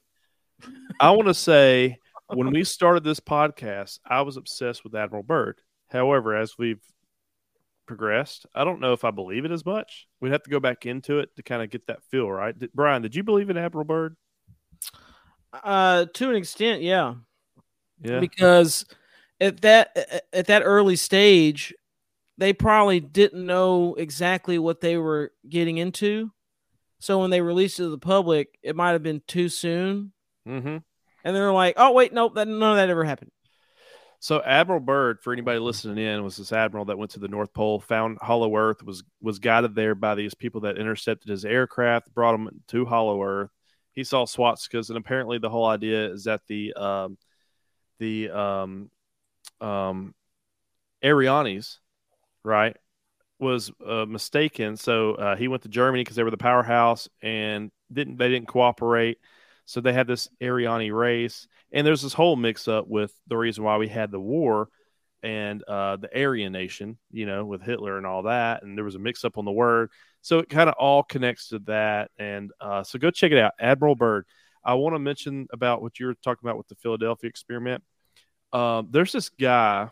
I 1.01 1.11
want 1.11 1.29
to 1.29 1.35
say 1.35 1.99
when 2.29 2.51
we 2.51 2.65
started 2.65 3.05
this 3.05 3.21
podcast, 3.21 3.99
I 4.07 4.23
was 4.23 4.37
obsessed 4.37 4.85
with 4.85 4.95
Admiral 4.95 5.23
Byrd. 5.23 5.61
However, 5.89 6.37
as 6.37 6.57
we've 6.59 6.83
progressed, 7.87 8.47
I 8.55 8.65
don't 8.65 8.81
know 8.81 8.93
if 8.93 9.05
I 9.05 9.11
believe 9.11 9.45
it 9.45 9.51
as 9.51 9.65
much. 9.65 10.07
We'd 10.21 10.33
have 10.33 10.43
to 10.43 10.51
go 10.51 10.61
back 10.61 10.87
into 10.87 11.19
it 11.19 11.35
to 11.37 11.43
kind 11.43 11.63
of 11.63 11.71
get 11.71 11.87
that 11.87 12.05
feel, 12.05 12.31
right? 12.31 12.57
Did, 12.57 12.73
Brian, 12.73 13.03
did 13.03 13.15
you 13.15 13.23
believe 13.23 13.51
in 13.51 13.57
Admiral 13.57 13.85
Byrd? 13.85 14.17
Uh, 15.53 16.07
to 16.15 16.31
an 16.31 16.37
extent, 16.37 16.83
yeah. 16.83 17.15
Yeah. 18.01 18.21
because 18.21 18.85
at 19.41 19.61
that 19.63 20.23
at 20.33 20.47
that 20.47 20.63
early 20.65 20.97
stage 20.97 21.75
they 22.37 22.53
probably 22.53 23.01
didn't 23.01 23.45
know 23.45 23.95
exactly 23.95 24.59
what 24.59 24.81
they 24.81 24.97
were 24.97 25.33
getting 25.49 25.79
into 25.79 26.31
so 27.01 27.21
when 27.21 27.31
they 27.31 27.41
released 27.41 27.81
it 27.81 27.85
to 27.85 27.89
the 27.89 27.99
public 27.99 28.57
it 28.63 28.77
might 28.77 28.93
have 28.93 29.03
been 29.03 29.23
too 29.27 29.49
soon 29.49 30.13
mm-hmm. 30.47 30.77
and 31.25 31.37
they 31.37 31.41
were 31.41 31.53
like 31.53 31.75
oh 31.77 31.93
wait 31.93 32.13
nope 32.13 32.35
that 32.35 32.47
none 32.47 32.71
of 32.71 32.77
that 32.77 32.89
ever 32.89 33.05
happened 33.05 33.33
So 34.21 34.43
Admiral 34.43 34.81
Byrd, 34.81 35.21
for 35.23 35.33
anybody 35.33 35.61
listening 35.61 36.05
in, 36.05 36.25
was 36.25 36.37
this 36.37 36.53
admiral 36.53 36.87
that 36.87 36.99
went 36.99 37.13
to 37.13 37.21
the 37.21 37.29
North 37.29 37.53
Pole, 37.53 37.79
found 37.79 38.19
Hollow 38.21 38.57
Earth, 38.57 38.83
was 38.83 39.05
was 39.23 39.39
guided 39.39 39.77
there 39.77 39.95
by 39.95 40.17
these 40.17 40.35
people 40.35 40.63
that 40.63 40.77
intercepted 40.77 41.31
his 41.31 41.45
aircraft, 41.45 42.13
brought 42.13 42.35
him 42.35 42.49
to 42.69 42.85
Hollow 42.85 43.23
Earth. 43.23 43.51
He 43.99 44.05
saw 44.05 44.27
swastikas, 44.27 44.91
and 44.91 44.97
apparently 44.97 45.39
the 45.39 45.51
whole 45.51 45.67
idea 45.67 46.13
is 46.13 46.23
that 46.23 46.43
the 46.47 46.73
um, 46.75 47.19
the 47.99 48.31
um, 48.31 48.91
um, 49.61 50.15
Ariannis, 51.03 51.79
right, 52.45 52.77
was 53.41 53.73
uh, 53.85 54.07
mistaken. 54.07 54.77
So 54.77 55.15
uh, 55.15 55.35
he 55.35 55.49
went 55.49 55.65
to 55.65 55.69
Germany 55.69 56.05
because 56.05 56.15
they 56.15 56.23
were 56.23 56.31
the 56.31 56.37
powerhouse 56.37 57.09
and 57.23 57.73
didn't 57.93 58.19
they 58.19 58.29
didn't 58.29 58.47
cooperate. 58.47 59.19
So 59.65 59.81
they 59.81 59.93
had 59.93 60.07
this 60.07 60.29
Arianni 60.41 60.97
race, 60.97 61.49
and 61.73 61.85
there's 61.85 62.03
this 62.03 62.15
whole 62.15 62.37
mix 62.37 62.69
up 62.69 62.87
with 62.87 63.13
the 63.27 63.37
reason 63.37 63.65
why 63.65 63.79
we 63.79 63.89
had 63.89 64.13
the 64.13 64.21
war 64.21 64.69
and 65.25 65.65
uh, 65.65 65.97
the 65.97 66.17
Aryan 66.17 66.53
nation, 66.53 66.99
you 67.11 67.27
know, 67.27 67.45
with 67.45 67.63
Hitler 67.63 67.97
and 67.97 68.07
all 68.07 68.23
that, 68.23 68.63
and 68.63 68.79
there 68.79 68.85
was 68.85 68.95
a 68.95 69.01
mix 69.01 69.25
up 69.25 69.39
on 69.39 69.45
the 69.45 69.51
word. 69.51 69.91
So 70.29 70.41
it 70.41 70.51
kind 70.51 70.69
of 70.69 70.75
all 70.79 71.03
connects 71.03 71.49
to 71.49 71.59
that, 71.61 72.11
and 72.19 72.51
uh, 72.61 72.83
so 72.83 72.99
go 72.99 73.11
check 73.11 73.33
it 73.33 73.39
out, 73.39 73.55
Admiral 73.59 73.95
Byrd. 73.95 74.27
I 74.63 74.75
want 74.75 74.95
to 74.95 74.99
mention 74.99 75.47
about 75.55 75.81
what 75.81 75.99
you 75.99 76.05
were 76.05 76.17
talking 76.23 76.47
about 76.47 76.59
with 76.59 76.69
the 76.69 76.75
Philadelphia 76.75 77.31
experiment. 77.31 77.83
Um, 78.53 78.89
there's 78.91 79.11
this 79.11 79.31
guy 79.31 79.89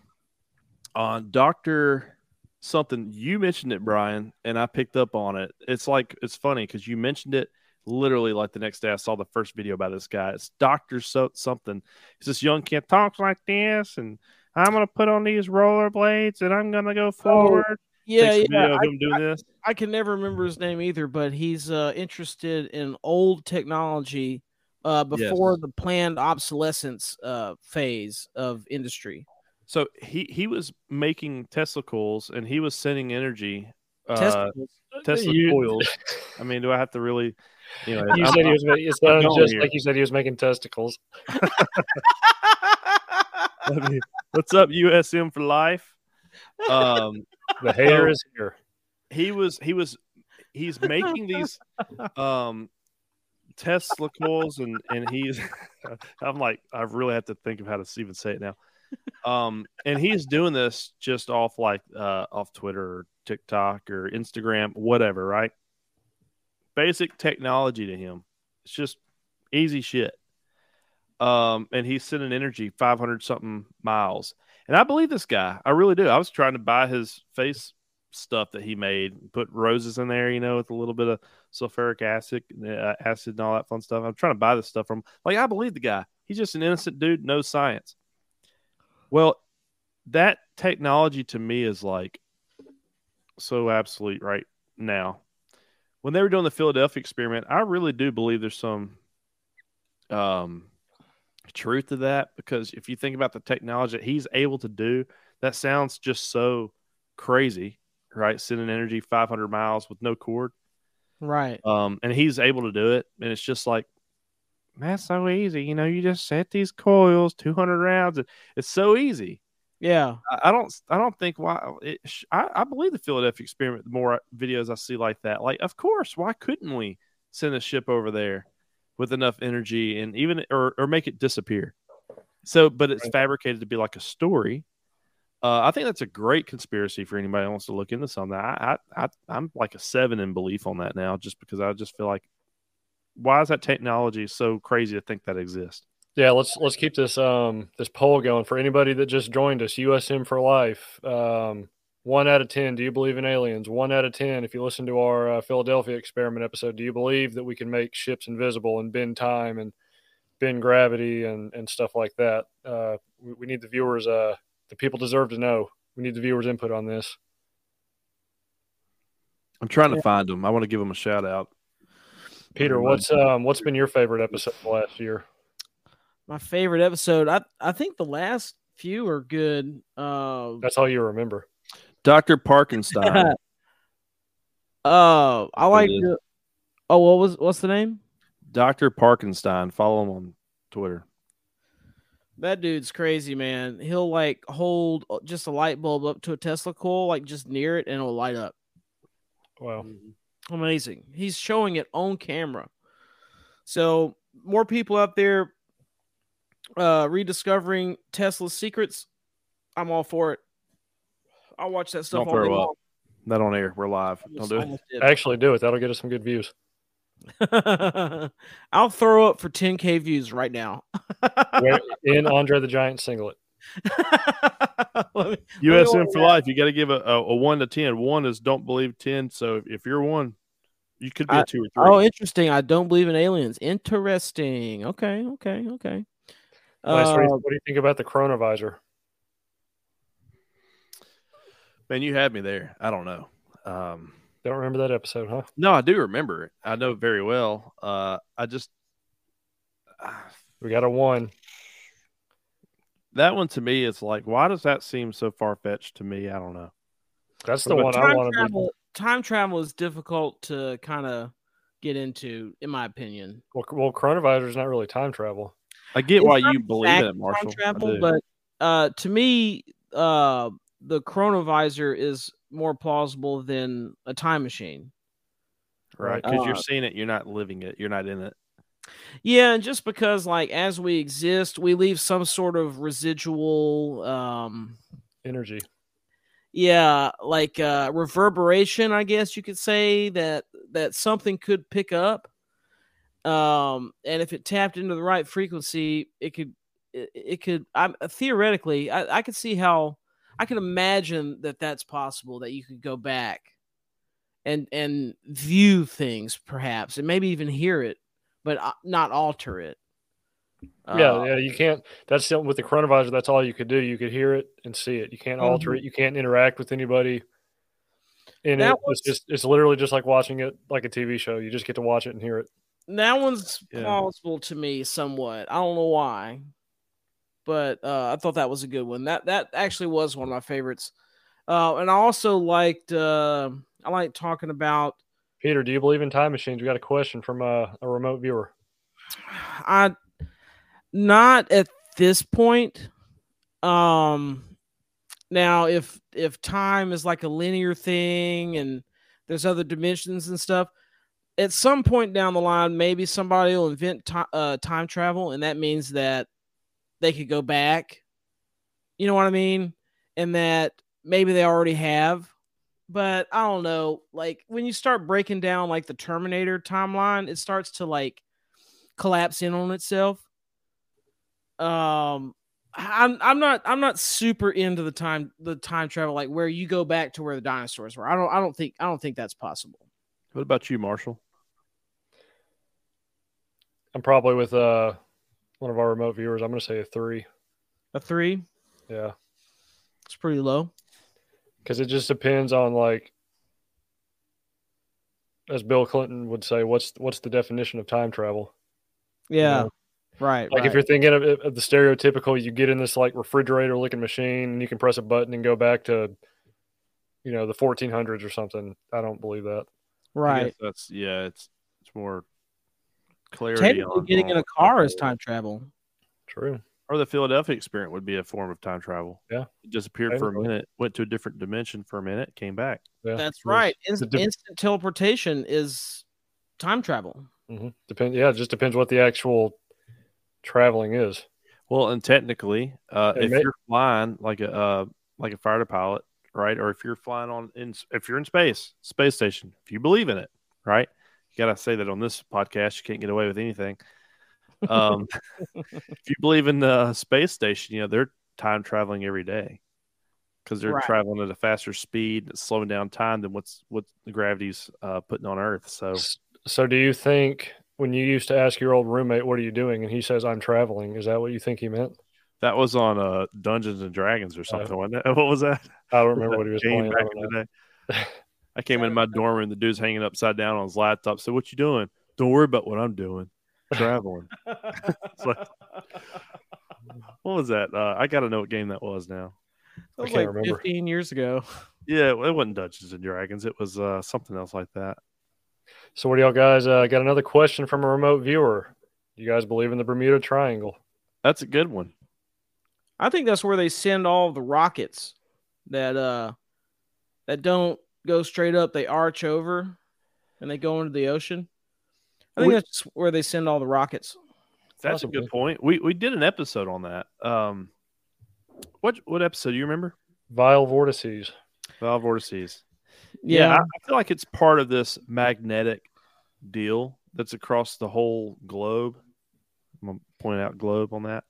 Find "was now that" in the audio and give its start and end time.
478.82-480.02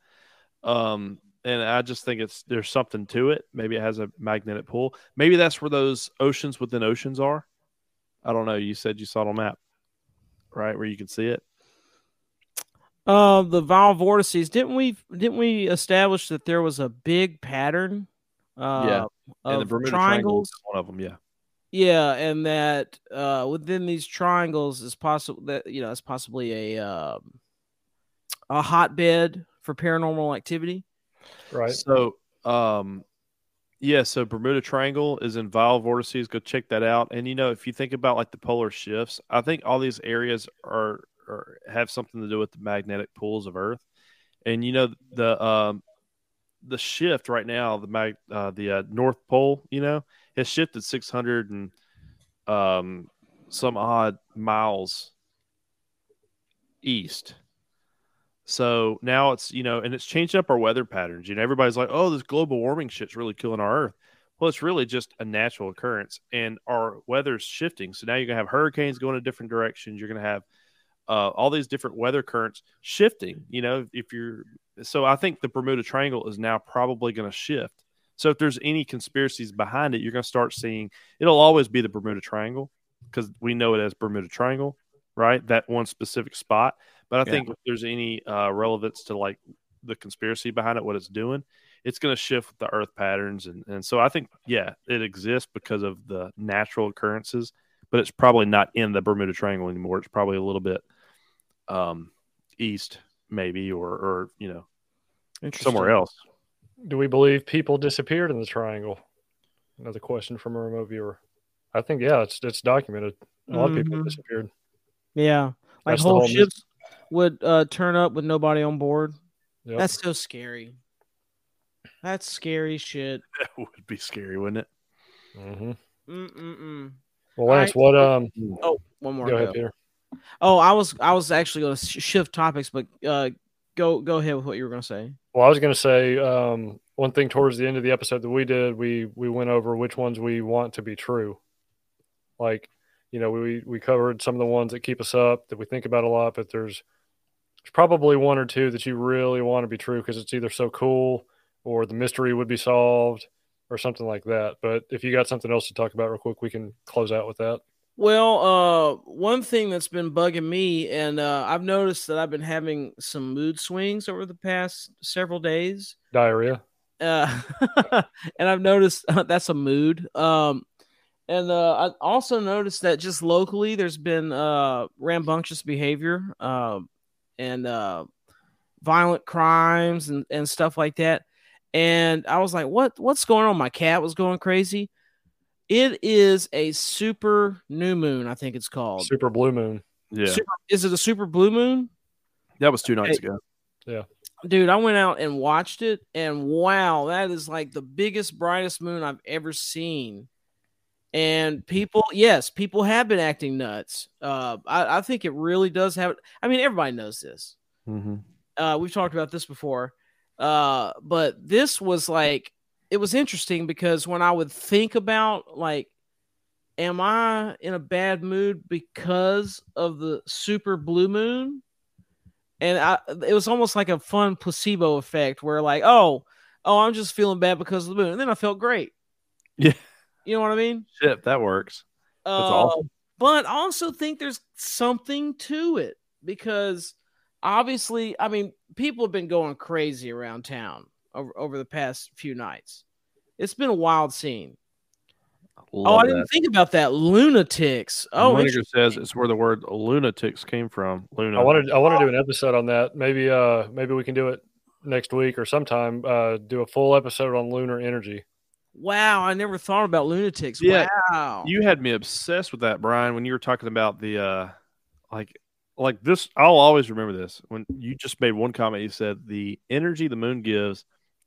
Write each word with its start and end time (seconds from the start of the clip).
Um, 0.63 1.19
and 1.47 1.63
I 1.63 1.81
just 1.83 2.05
think 2.05 2.21
it's 2.21 2.43
there's 2.43 2.69
something 2.69 3.07
to 3.07 3.31
it. 3.31 3.45
Maybe 3.55 3.77
it 3.77 3.81
has 3.81 4.01
a 4.01 4.11
magnetic 4.19 4.67
pull. 4.67 4.95
Maybe 5.17 5.37
that's 5.37 5.63
where 5.63 5.71
those 5.71 6.11
oceans 6.19 6.59
within 6.59 6.83
oceans 6.83 7.21
are. 7.21 7.47
I 8.25 8.33
don't 8.33 8.47
know. 8.47 8.57
You 8.57 8.75
said 8.75 8.99
you 8.99 9.07
saw 9.07 9.23
it 9.23 9.29
on 9.29 9.37
the 9.37 9.43
map, 9.43 9.59
right? 10.53 10.77
Where 10.77 10.87
you 10.87 10.97
can 10.97 11.07
see 11.07 11.27
it. 11.29 11.43
Uh, 13.07 13.43
the 13.43 13.61
Val 13.61 13.95
vortices. 13.95 14.51
Didn't 14.51 14.75
we? 14.75 14.97
Didn't 15.17 15.37
we 15.39 15.69
establish 15.69 16.29
that 16.29 16.45
there 16.45 16.63
was 16.63 16.81
a 16.81 16.89
big 16.89 17.41
pattern? 17.41 18.09
Uh, 18.59 18.87
Yeah, 18.89 19.05
and 19.45 19.61
the 19.61 19.67
Bermuda 19.67 19.91
Triangle 19.91 20.31
triangles. 20.31 20.51
one 20.65 20.79
of 20.79 20.87
them. 20.89 20.99
Yeah. 20.99 21.17
Yeah, 21.71 22.15
and 22.15 22.47
that 22.47 22.99
uh, 23.13 23.47
within 23.49 23.87
these 23.87 24.07
triangles 24.07 24.83
is 24.83 24.97
possible 24.97 25.43
that 25.45 25.69
you 25.69 25.81
know 25.81 25.93
it's 25.93 26.01
possibly 26.01 26.75
a 26.77 26.85
um, 26.85 27.39
a 28.51 28.63
hotbed 28.63 29.45
for 29.63 29.75
paranormal 29.75 30.37
activity. 30.37 30.85
Right. 31.53 31.73
So, 31.73 32.17
um, 32.45 33.05
yeah, 33.81 34.03
so 34.05 34.25
Bermuda 34.25 34.61
Triangle 34.61 35.19
is 35.19 35.37
in 35.37 35.51
Vile 35.51 35.81
vortices. 35.81 36.29
Go 36.29 36.39
check 36.39 36.69
that 36.69 36.83
out. 36.83 37.09
And 37.11 37.29
you 37.29 37.35
know, 37.35 37.51
if 37.51 37.67
you 37.67 37.73
think 37.73 37.93
about 37.93 38.17
like 38.17 38.31
the 38.31 38.39
polar 38.39 38.71
shifts, 38.71 39.21
I 39.29 39.43
think 39.43 39.63
all 39.65 39.79
these 39.79 40.01
areas 40.03 40.49
are, 40.65 41.01
are 41.29 41.59
have 41.71 41.91
something 41.91 42.21
to 42.23 42.29
do 42.29 42.39
with 42.39 42.53
the 42.53 42.59
magnetic 42.61 43.15
poles 43.15 43.47
of 43.47 43.57
Earth. 43.57 43.81
And 44.47 44.65
you 44.65 44.73
know, 44.73 44.89
the 45.13 45.43
um, 45.43 45.83
the 46.67 46.79
shift 46.79 47.29
right 47.29 47.47
now, 47.47 47.77
the 47.77 47.87
mag, 47.87 48.15
uh, 48.31 48.51
the 48.51 48.71
uh, 48.73 48.83
North 48.91 49.17
Pole, 49.29 49.63
you 49.71 49.81
know, 49.81 50.05
has 50.37 50.49
shifted 50.49 50.83
600 50.83 51.51
and 51.51 51.73
um, 52.47 53.09
some 53.49 53.77
odd 53.77 54.17
miles 54.35 55.13
east. 56.83 57.35
So 58.47 58.99
now 59.03 59.33
it's, 59.33 59.53
you 59.53 59.65
know, 59.65 59.81
and 59.81 59.93
it's 59.93 60.07
changed 60.07 60.37
up 60.37 60.51
our 60.51 60.59
weather 60.59 60.85
patterns. 60.85 61.29
You 61.29 61.35
know, 61.35 61.43
everybody's 61.43 61.77
like, 61.77 61.89
oh, 61.91 62.11
this 62.11 62.23
global 62.23 62.59
warming 62.59 62.89
shit's 62.89 63.17
really 63.17 63.35
killing 63.35 63.61
our 63.61 63.85
Earth. 63.85 63.95
Well, 64.39 64.49
it's 64.49 64.63
really 64.63 64.87
just 64.87 65.15
a 65.19 65.25
natural 65.25 65.71
occurrence, 65.71 66.21
and 66.31 66.59
our 66.67 66.99
weather's 67.07 67.43
shifting. 67.43 67.95
So 67.95 68.07
now 68.07 68.17
you're 68.17 68.27
going 68.27 68.37
to 68.37 68.43
have 68.43 68.49
hurricanes 68.49 68.99
going 68.99 69.17
in 69.17 69.23
different 69.23 69.51
directions. 69.51 69.99
You're 69.99 70.09
going 70.09 70.23
to 70.23 70.29
have 70.29 70.43
uh, 71.09 71.29
all 71.29 71.51
these 71.51 71.69
different 71.69 71.97
weather 71.97 72.23
currents 72.23 72.63
shifting. 72.83 73.45
You 73.49 73.63
know, 73.63 73.87
if 73.93 74.13
you're 74.13 74.45
so, 74.83 75.05
I 75.05 75.17
think 75.17 75.41
the 75.41 75.49
Bermuda 75.49 75.83
Triangle 75.83 76.29
is 76.29 76.39
now 76.39 76.59
probably 76.59 77.13
going 77.13 77.31
to 77.31 77.37
shift. 77.37 77.83
So 78.17 78.31
if 78.31 78.39
there's 78.39 78.59
any 78.63 78.85
conspiracies 78.85 79.53
behind 79.53 79.95
it, 79.95 80.01
you're 80.01 80.13
going 80.13 80.23
to 80.23 80.29
start 80.29 80.53
seeing 80.53 80.91
it'll 81.19 81.41
always 81.41 81.69
be 81.69 81.81
the 81.81 81.89
Bermuda 81.89 82.21
Triangle 82.21 82.71
because 83.11 83.31
we 83.41 83.55
know 83.55 83.75
it 83.75 83.81
as 83.81 83.95
Bermuda 83.95 84.29
Triangle, 84.29 84.77
right? 85.17 85.47
That 85.47 85.69
one 85.69 85.87
specific 85.87 86.35
spot. 86.35 86.75
But 87.09 87.21
I 87.21 87.25
Yeah. 87.25 87.33
think 87.33 87.49
if 87.51 87.57
there's 87.65 87.85
any 87.85 88.25
uh, 88.27 88.51
relevance 88.51 89.05
to 89.05 89.17
like 89.17 89.39
the 89.85 89.97
conspiracy 89.97 90.51
behind 90.51 90.79
it, 90.79 90.85
what 90.85 90.97
it's 90.97 91.09
doing, 91.09 91.45
it's 91.85 91.99
going 91.99 92.13
to 92.13 92.21
shift 92.21 92.59
the 92.59 92.73
Earth 92.73 92.95
patterns, 92.97 93.47
and 93.47 93.65
and 93.69 93.85
so 93.85 94.01
I 94.01 94.09
think 94.09 94.29
yeah, 94.47 94.75
it 94.89 95.03
exists 95.03 95.49
because 95.55 95.83
of 95.83 96.07
the 96.09 96.31
natural 96.37 96.89
occurrences, 96.89 97.53
but 97.91 98.01
it's 98.01 98.11
probably 98.11 98.47
not 98.47 98.71
in 98.75 98.93
the 98.93 99.03
Bermuda 99.03 99.33
Triangle 99.33 99.69
anymore. 99.69 99.99
It's 99.99 100.09
probably 100.09 100.37
a 100.37 100.43
little 100.43 100.61
bit 100.61 100.81
um, 101.69 102.11
east, 102.59 102.99
maybe, 103.31 103.71
or 103.71 103.89
or 103.91 104.29
you 104.39 104.49
know 104.49 104.67
somewhere 105.55 105.91
else. 105.91 106.13
Do 106.89 106.99
we 106.99 107.07
believe 107.07 107.47
people 107.47 107.79
disappeared 107.79 108.31
in 108.31 108.41
the 108.41 108.47
triangle? 108.47 108.99
Another 109.79 110.01
question 110.01 110.39
from 110.39 110.57
a 110.57 110.61
remote 110.61 110.89
viewer. 110.89 111.21
I 111.73 111.83
think 111.83 112.03
yeah, 112.03 112.23
it's 112.23 112.41
it's 112.43 112.63
documented. 112.63 113.15
A 113.53 113.57
lot 113.57 113.71
of 113.71 113.77
people 113.77 113.99
Mhm. 113.99 114.05
disappeared. 114.05 114.51
Yeah, 115.15 115.53
like 115.85 115.85
That's 115.85 116.03
whole 116.03 116.19
whole 116.19 116.29
ships 116.29 116.65
would 117.11 117.39
uh, 117.43 117.65
turn 117.71 117.97
up 117.97 118.13
with 118.13 118.25
nobody 118.25 118.63
on 118.63 118.79
board. 118.79 119.15
Yep. 119.65 119.79
That's 119.79 120.01
so 120.01 120.13
scary. 120.13 120.73
That's 122.03 122.31
scary 122.31 122.79
shit. 122.79 123.23
That 123.41 123.51
would 123.59 123.87
be 123.87 123.97
scary, 123.97 124.39
wouldn't 124.39 124.59
it? 124.59 124.69
hmm 125.37 125.73
Mm-mm-mm. 126.09 126.93
Well, 127.37 127.49
Lance, 127.49 127.71
I- 127.71 127.79
what 127.79 127.97
um? 127.97 128.29
Oh, 128.63 128.79
one 129.01 129.15
more. 129.15 129.29
Go 129.29 129.37
ahead, 129.37 129.49
go. 129.49 129.53
Peter. 129.53 129.75
Oh, 130.41 130.59
I 130.59 130.73
was 130.73 130.95
I 131.01 131.13
was 131.13 131.31
actually 131.33 131.63
going 131.63 131.77
to 131.77 131.87
shift 131.87 132.33
topics, 132.33 132.71
but 132.71 132.87
uh, 133.07 133.31
go 133.75 134.01
go 134.01 134.19
ahead 134.19 134.37
with 134.37 134.45
what 134.45 134.57
you 134.57 134.65
were 134.65 134.71
going 134.71 134.83
to 134.83 134.87
say. 134.87 135.13
Well, 135.35 135.45
I 135.45 135.49
was 135.49 135.59
going 135.59 135.75
to 135.75 135.79
say 135.79 136.17
um, 136.19 136.81
one 136.95 137.13
thing 137.13 137.29
towards 137.29 137.59
the 137.59 137.67
end 137.67 137.77
of 137.77 137.83
the 137.83 137.91
episode 137.91 138.23
that 138.23 138.31
we 138.31 138.45
did. 138.45 138.77
We 138.77 139.07
we 139.15 139.29
went 139.29 139.51
over 139.51 139.77
which 139.77 139.97
ones 139.97 140.19
we 140.19 140.41
want 140.41 140.75
to 140.75 140.83
be 140.83 140.97
true. 140.97 141.39
Like, 142.39 142.71
you 143.11 143.21
know, 143.21 143.31
we 143.31 143.63
we 143.67 143.81
covered 143.81 144.23
some 144.23 144.35
of 144.35 144.39
the 144.39 144.47
ones 144.47 144.73
that 144.73 144.81
keep 144.81 145.01
us 145.01 145.15
up 145.15 145.49
that 145.49 145.59
we 145.59 145.67
think 145.67 145.85
about 145.85 146.05
a 146.05 146.09
lot, 146.09 146.35
but 146.35 146.51
there's 146.51 146.83
there's 147.67 147.73
probably 147.73 148.15
one 148.15 148.39
or 148.39 148.45
two 148.45 148.71
that 148.71 148.87
you 148.87 148.95
really 148.95 149.43
want 149.43 149.65
to 149.65 149.69
be 149.69 149.77
true 149.77 150.01
because 150.01 150.17
it's 150.17 150.33
either 150.33 150.51
so 150.51 150.71
cool 150.71 151.27
or 151.65 151.85
the 151.85 151.95
mystery 151.95 152.33
would 152.33 152.47
be 152.47 152.57
solved 152.57 153.27
or 153.71 153.77
something 153.77 154.07
like 154.07 154.23
that. 154.25 154.59
But 154.63 154.85
if 154.89 155.03
you 155.03 155.11
got 155.11 155.27
something 155.27 155.51
else 155.51 155.67
to 155.67 155.75
talk 155.75 155.93
about 155.93 156.09
real 156.09 156.19
quick, 156.19 156.43
we 156.43 156.51
can 156.51 156.75
close 156.85 157.11
out 157.11 157.27
with 157.27 157.39
that. 157.39 157.59
Well, 157.97 158.39
uh, 158.39 158.95
one 159.11 159.43
thing 159.43 159.71
that's 159.71 159.89
been 159.89 160.13
bugging 160.13 160.49
me, 160.49 160.91
and 160.91 161.19
uh, 161.19 161.45
I've 161.49 161.63
noticed 161.63 162.07
that 162.07 162.19
I've 162.19 162.31
been 162.31 162.41
having 162.41 162.93
some 163.01 163.35
mood 163.35 163.59
swings 163.59 164.09
over 164.09 164.27
the 164.27 164.35
past 164.35 164.93
several 165.03 165.41
days. 165.41 165.97
Diarrhea. 166.13 166.63
uh, 167.01 167.43
and 168.39 168.49
I've 168.49 168.61
noticed 168.61 169.07
that's 169.27 169.49
a 169.49 169.55
mood. 169.55 170.07
Um, 170.15 170.63
and 171.27 171.51
uh, 171.51 171.73
I 171.75 171.91
also 172.01 172.39
noticed 172.39 172.83
that 172.83 173.01
just 173.01 173.23
locally, 173.23 173.75
there's 173.75 173.97
been 173.97 174.31
uh, 174.31 174.87
rambunctious 175.01 175.63
behavior 175.63 176.23
um, 176.39 176.89
and 177.39 177.67
uh, 177.67 178.05
violent 178.83 179.27
crimes 179.27 180.09
and, 180.09 180.25
and 180.31 180.49
stuff 180.49 180.77
like 180.79 180.97
that. 180.97 181.25
And 181.75 182.27
I 182.27 182.39
was 182.39 182.55
like, 182.55 182.67
"What? 182.67 182.99
What's 182.99 183.25
going 183.25 183.47
on?" 183.47 183.57
My 183.57 183.69
cat 183.69 184.03
was 184.03 184.15
going 184.15 184.39
crazy. 184.39 184.91
It 185.69 185.99
is 186.03 186.49
a 186.53 186.71
super 186.73 187.61
new 187.69 187.97
moon, 187.97 188.27
I 188.29 188.35
think 188.35 188.55
it's 188.55 188.69
called. 188.69 189.05
Super 189.07 189.31
blue 189.31 189.51
moon. 189.51 189.83
Yeah, 190.13 190.27
Super, 190.27 190.53
is 190.71 190.85
it 190.85 190.93
a 190.93 190.97
super 190.97 191.27
blue 191.27 191.51
moon? 191.51 191.91
that 192.61 192.71
was 192.73 192.83
two 192.83 192.95
nights 192.95 193.19
Hey. 193.19 193.27
ago. 193.27 193.39
Yeah. 193.87 194.03
Dude 194.47 194.69
i 194.69 194.77
went 194.77 194.97
out 194.97 195.19
and 195.19 195.39
watched 195.39 195.83
it 195.83 196.01
and 196.15 196.45
wow 196.45 197.07
that 197.07 197.31
is 197.31 197.49
like 197.49 197.73
the 197.73 197.83
biggest 197.83 198.39
brightest 198.39 198.81
moon 198.83 199.03
i've 199.03 199.21
ever 199.27 199.53
seen 199.53 200.29
and 201.13 201.67
people 201.67 202.05
yes 202.13 202.51
people 202.51 202.83
have 202.83 203.09
been 203.09 203.19
acting 203.19 203.57
nuts. 203.57 204.09
Uh 204.21 204.59
i, 204.67 204.99
I 204.99 205.01
think 205.01 205.25
it 205.25 205.33
really 205.33 205.71
does 205.71 205.95
have 205.95 206.17
i 206.43 206.49
mean 206.49 206.61
everybody 206.61 206.93
knows 206.93 207.21
this. 207.21 207.57
Mm-hmm. 207.89 208.17
uh 208.57 208.77
we've 208.77 208.93
talked 208.93 209.15
about 209.15 209.31
this 209.31 209.47
before. 209.47 209.93
Uh 210.39 210.93
but 211.03 211.37
this 211.47 211.81
was 211.81 212.09
like 212.09 212.53
it 212.91 212.99
was 212.99 213.15
interesting 213.15 213.67
because 213.67 214.07
when 214.07 214.23
i 214.23 214.31
would 214.31 214.53
think 214.53 214.95
about 214.95 215.57
like 215.57 215.89
am 216.77 217.01
i 217.01 217.57
in 217.61 217.73
a 217.75 217.79
bad 217.79 218.23
mood 218.23 218.63
because 218.69 219.63
of 219.75 219.99
the 219.99 220.21
super 220.27 220.77
blue 220.77 221.09
moon? 221.09 221.63
And 222.61 222.79
I, 222.79 222.99
it 223.27 223.35
was 223.35 223.49
almost 223.49 223.77
like 223.77 223.91
a 223.91 223.99
fun 223.99 224.35
placebo 224.37 224.97
effect 224.97 225.43
where 225.43 225.63
like 225.63 225.83
oh 225.85 226.25
oh 226.65 226.79
i'm 226.81 226.95
just 226.95 227.15
feeling 227.15 227.39
bad 227.39 227.59
because 227.59 227.89
of 227.89 227.97
the 227.97 228.03
moon. 228.03 228.13
And 228.13 228.21
then 228.21 228.29
i 228.29 228.35
felt 228.35 228.59
great. 228.59 228.93
Yeah. 229.57 229.73
You 230.27 230.35
know 230.35 230.41
what 230.41 230.53
i 230.53 230.57
mean 230.57 230.85
Shit, 231.01 231.23
that 231.25 231.41
works. 231.41 231.85
That's 232.25 232.33
uh, 232.33 232.55
awesome. 232.55 232.91
But 233.19 233.47
I 233.47 233.51
also 233.51 233.93
think 233.93 234.19
there's 234.19 234.41
something 234.57 235.35
to 235.37 235.79
it 235.79 235.97
because 236.25 236.95
obviously, 237.43 238.19
I 238.19 238.29
mean, 238.29 238.53
people 238.75 239.05
have 239.05 239.13
been 239.13 239.29
going 239.29 239.55
crazy 239.55 240.13
around 240.13 240.45
town 240.45 240.87
over, 241.15 241.33
over 241.39 241.59
the 241.59 241.65
past 241.65 242.11
few 242.15 242.35
nights. 242.35 242.85
It's 243.39 243.55
been 243.55 243.71
a 243.71 243.75
wild 243.75 244.13
scene. 244.13 244.57
oh, 245.73 245.83
Love 245.83 246.01
I 246.01 246.07
didn't 246.07 246.27
think 246.27 246.47
about 246.47 246.73
that. 246.73 246.93
Lunatics. 246.93 248.07
Oh, 248.13 248.35
Winiger 248.35 248.67
says 248.67 248.97
it's 248.97 249.15
where 249.15 249.29
the 249.29 249.37
word 249.37 249.65
lunatics 249.69 250.45
came 250.45 250.69
from. 250.69 251.07
Luna. 251.17 251.41
I 251.41 251.45
wanted 251.45 251.71
I 251.71 251.79
want 251.79 251.99
to 251.99 252.05
do 252.05 252.09
an 252.09 252.19
episode 252.19 252.55
on 252.55 252.67
that. 252.67 252.97
Maybe 252.97 253.31
uh 253.31 253.69
maybe 253.69 253.95
we 253.95 254.05
can 254.05 254.15
do 254.15 254.29
it 254.29 254.41
next 254.85 255.13
week 255.13 255.39
or 255.39 255.45
sometime. 255.45 256.03
Uh, 256.05 256.39
do 256.39 256.63
a 256.63 256.67
full 256.67 256.97
episode 256.97 257.35
on 257.37 257.51
lunar 257.51 257.81
energy. 257.81 258.25
Wow, 258.79 259.23
I 259.23 259.35
never 259.35 259.59
thought 259.59 259.85
about 259.85 260.07
lunatics. 260.07 260.61
Yeah, 260.63 260.87
wow. 261.11 261.45
You 261.47 261.63
had 261.63 261.81
me 261.81 261.93
obsessed 261.93 262.53
with 262.53 262.61
that, 262.61 262.81
Brian, 262.81 263.15
when 263.15 263.25
you 263.25 263.33
were 263.33 263.39
talking 263.39 263.69
about 263.69 264.01
the 264.01 264.19
uh 264.19 264.49
like 265.13 265.37
like 265.77 266.01
this 266.03 266.29
I'll 266.37 266.57
always 266.57 266.91
remember 266.91 267.17
this. 267.17 267.43
When 267.49 267.67
you 267.79 267.95
just 267.95 268.21
made 268.21 268.33
one 268.33 268.53
comment, 268.53 268.83
you 268.83 268.89
said 268.89 269.27
the 269.27 269.59
energy 269.71 270.09
the 270.09 270.17
moon 270.17 270.43
gives, 270.43 270.85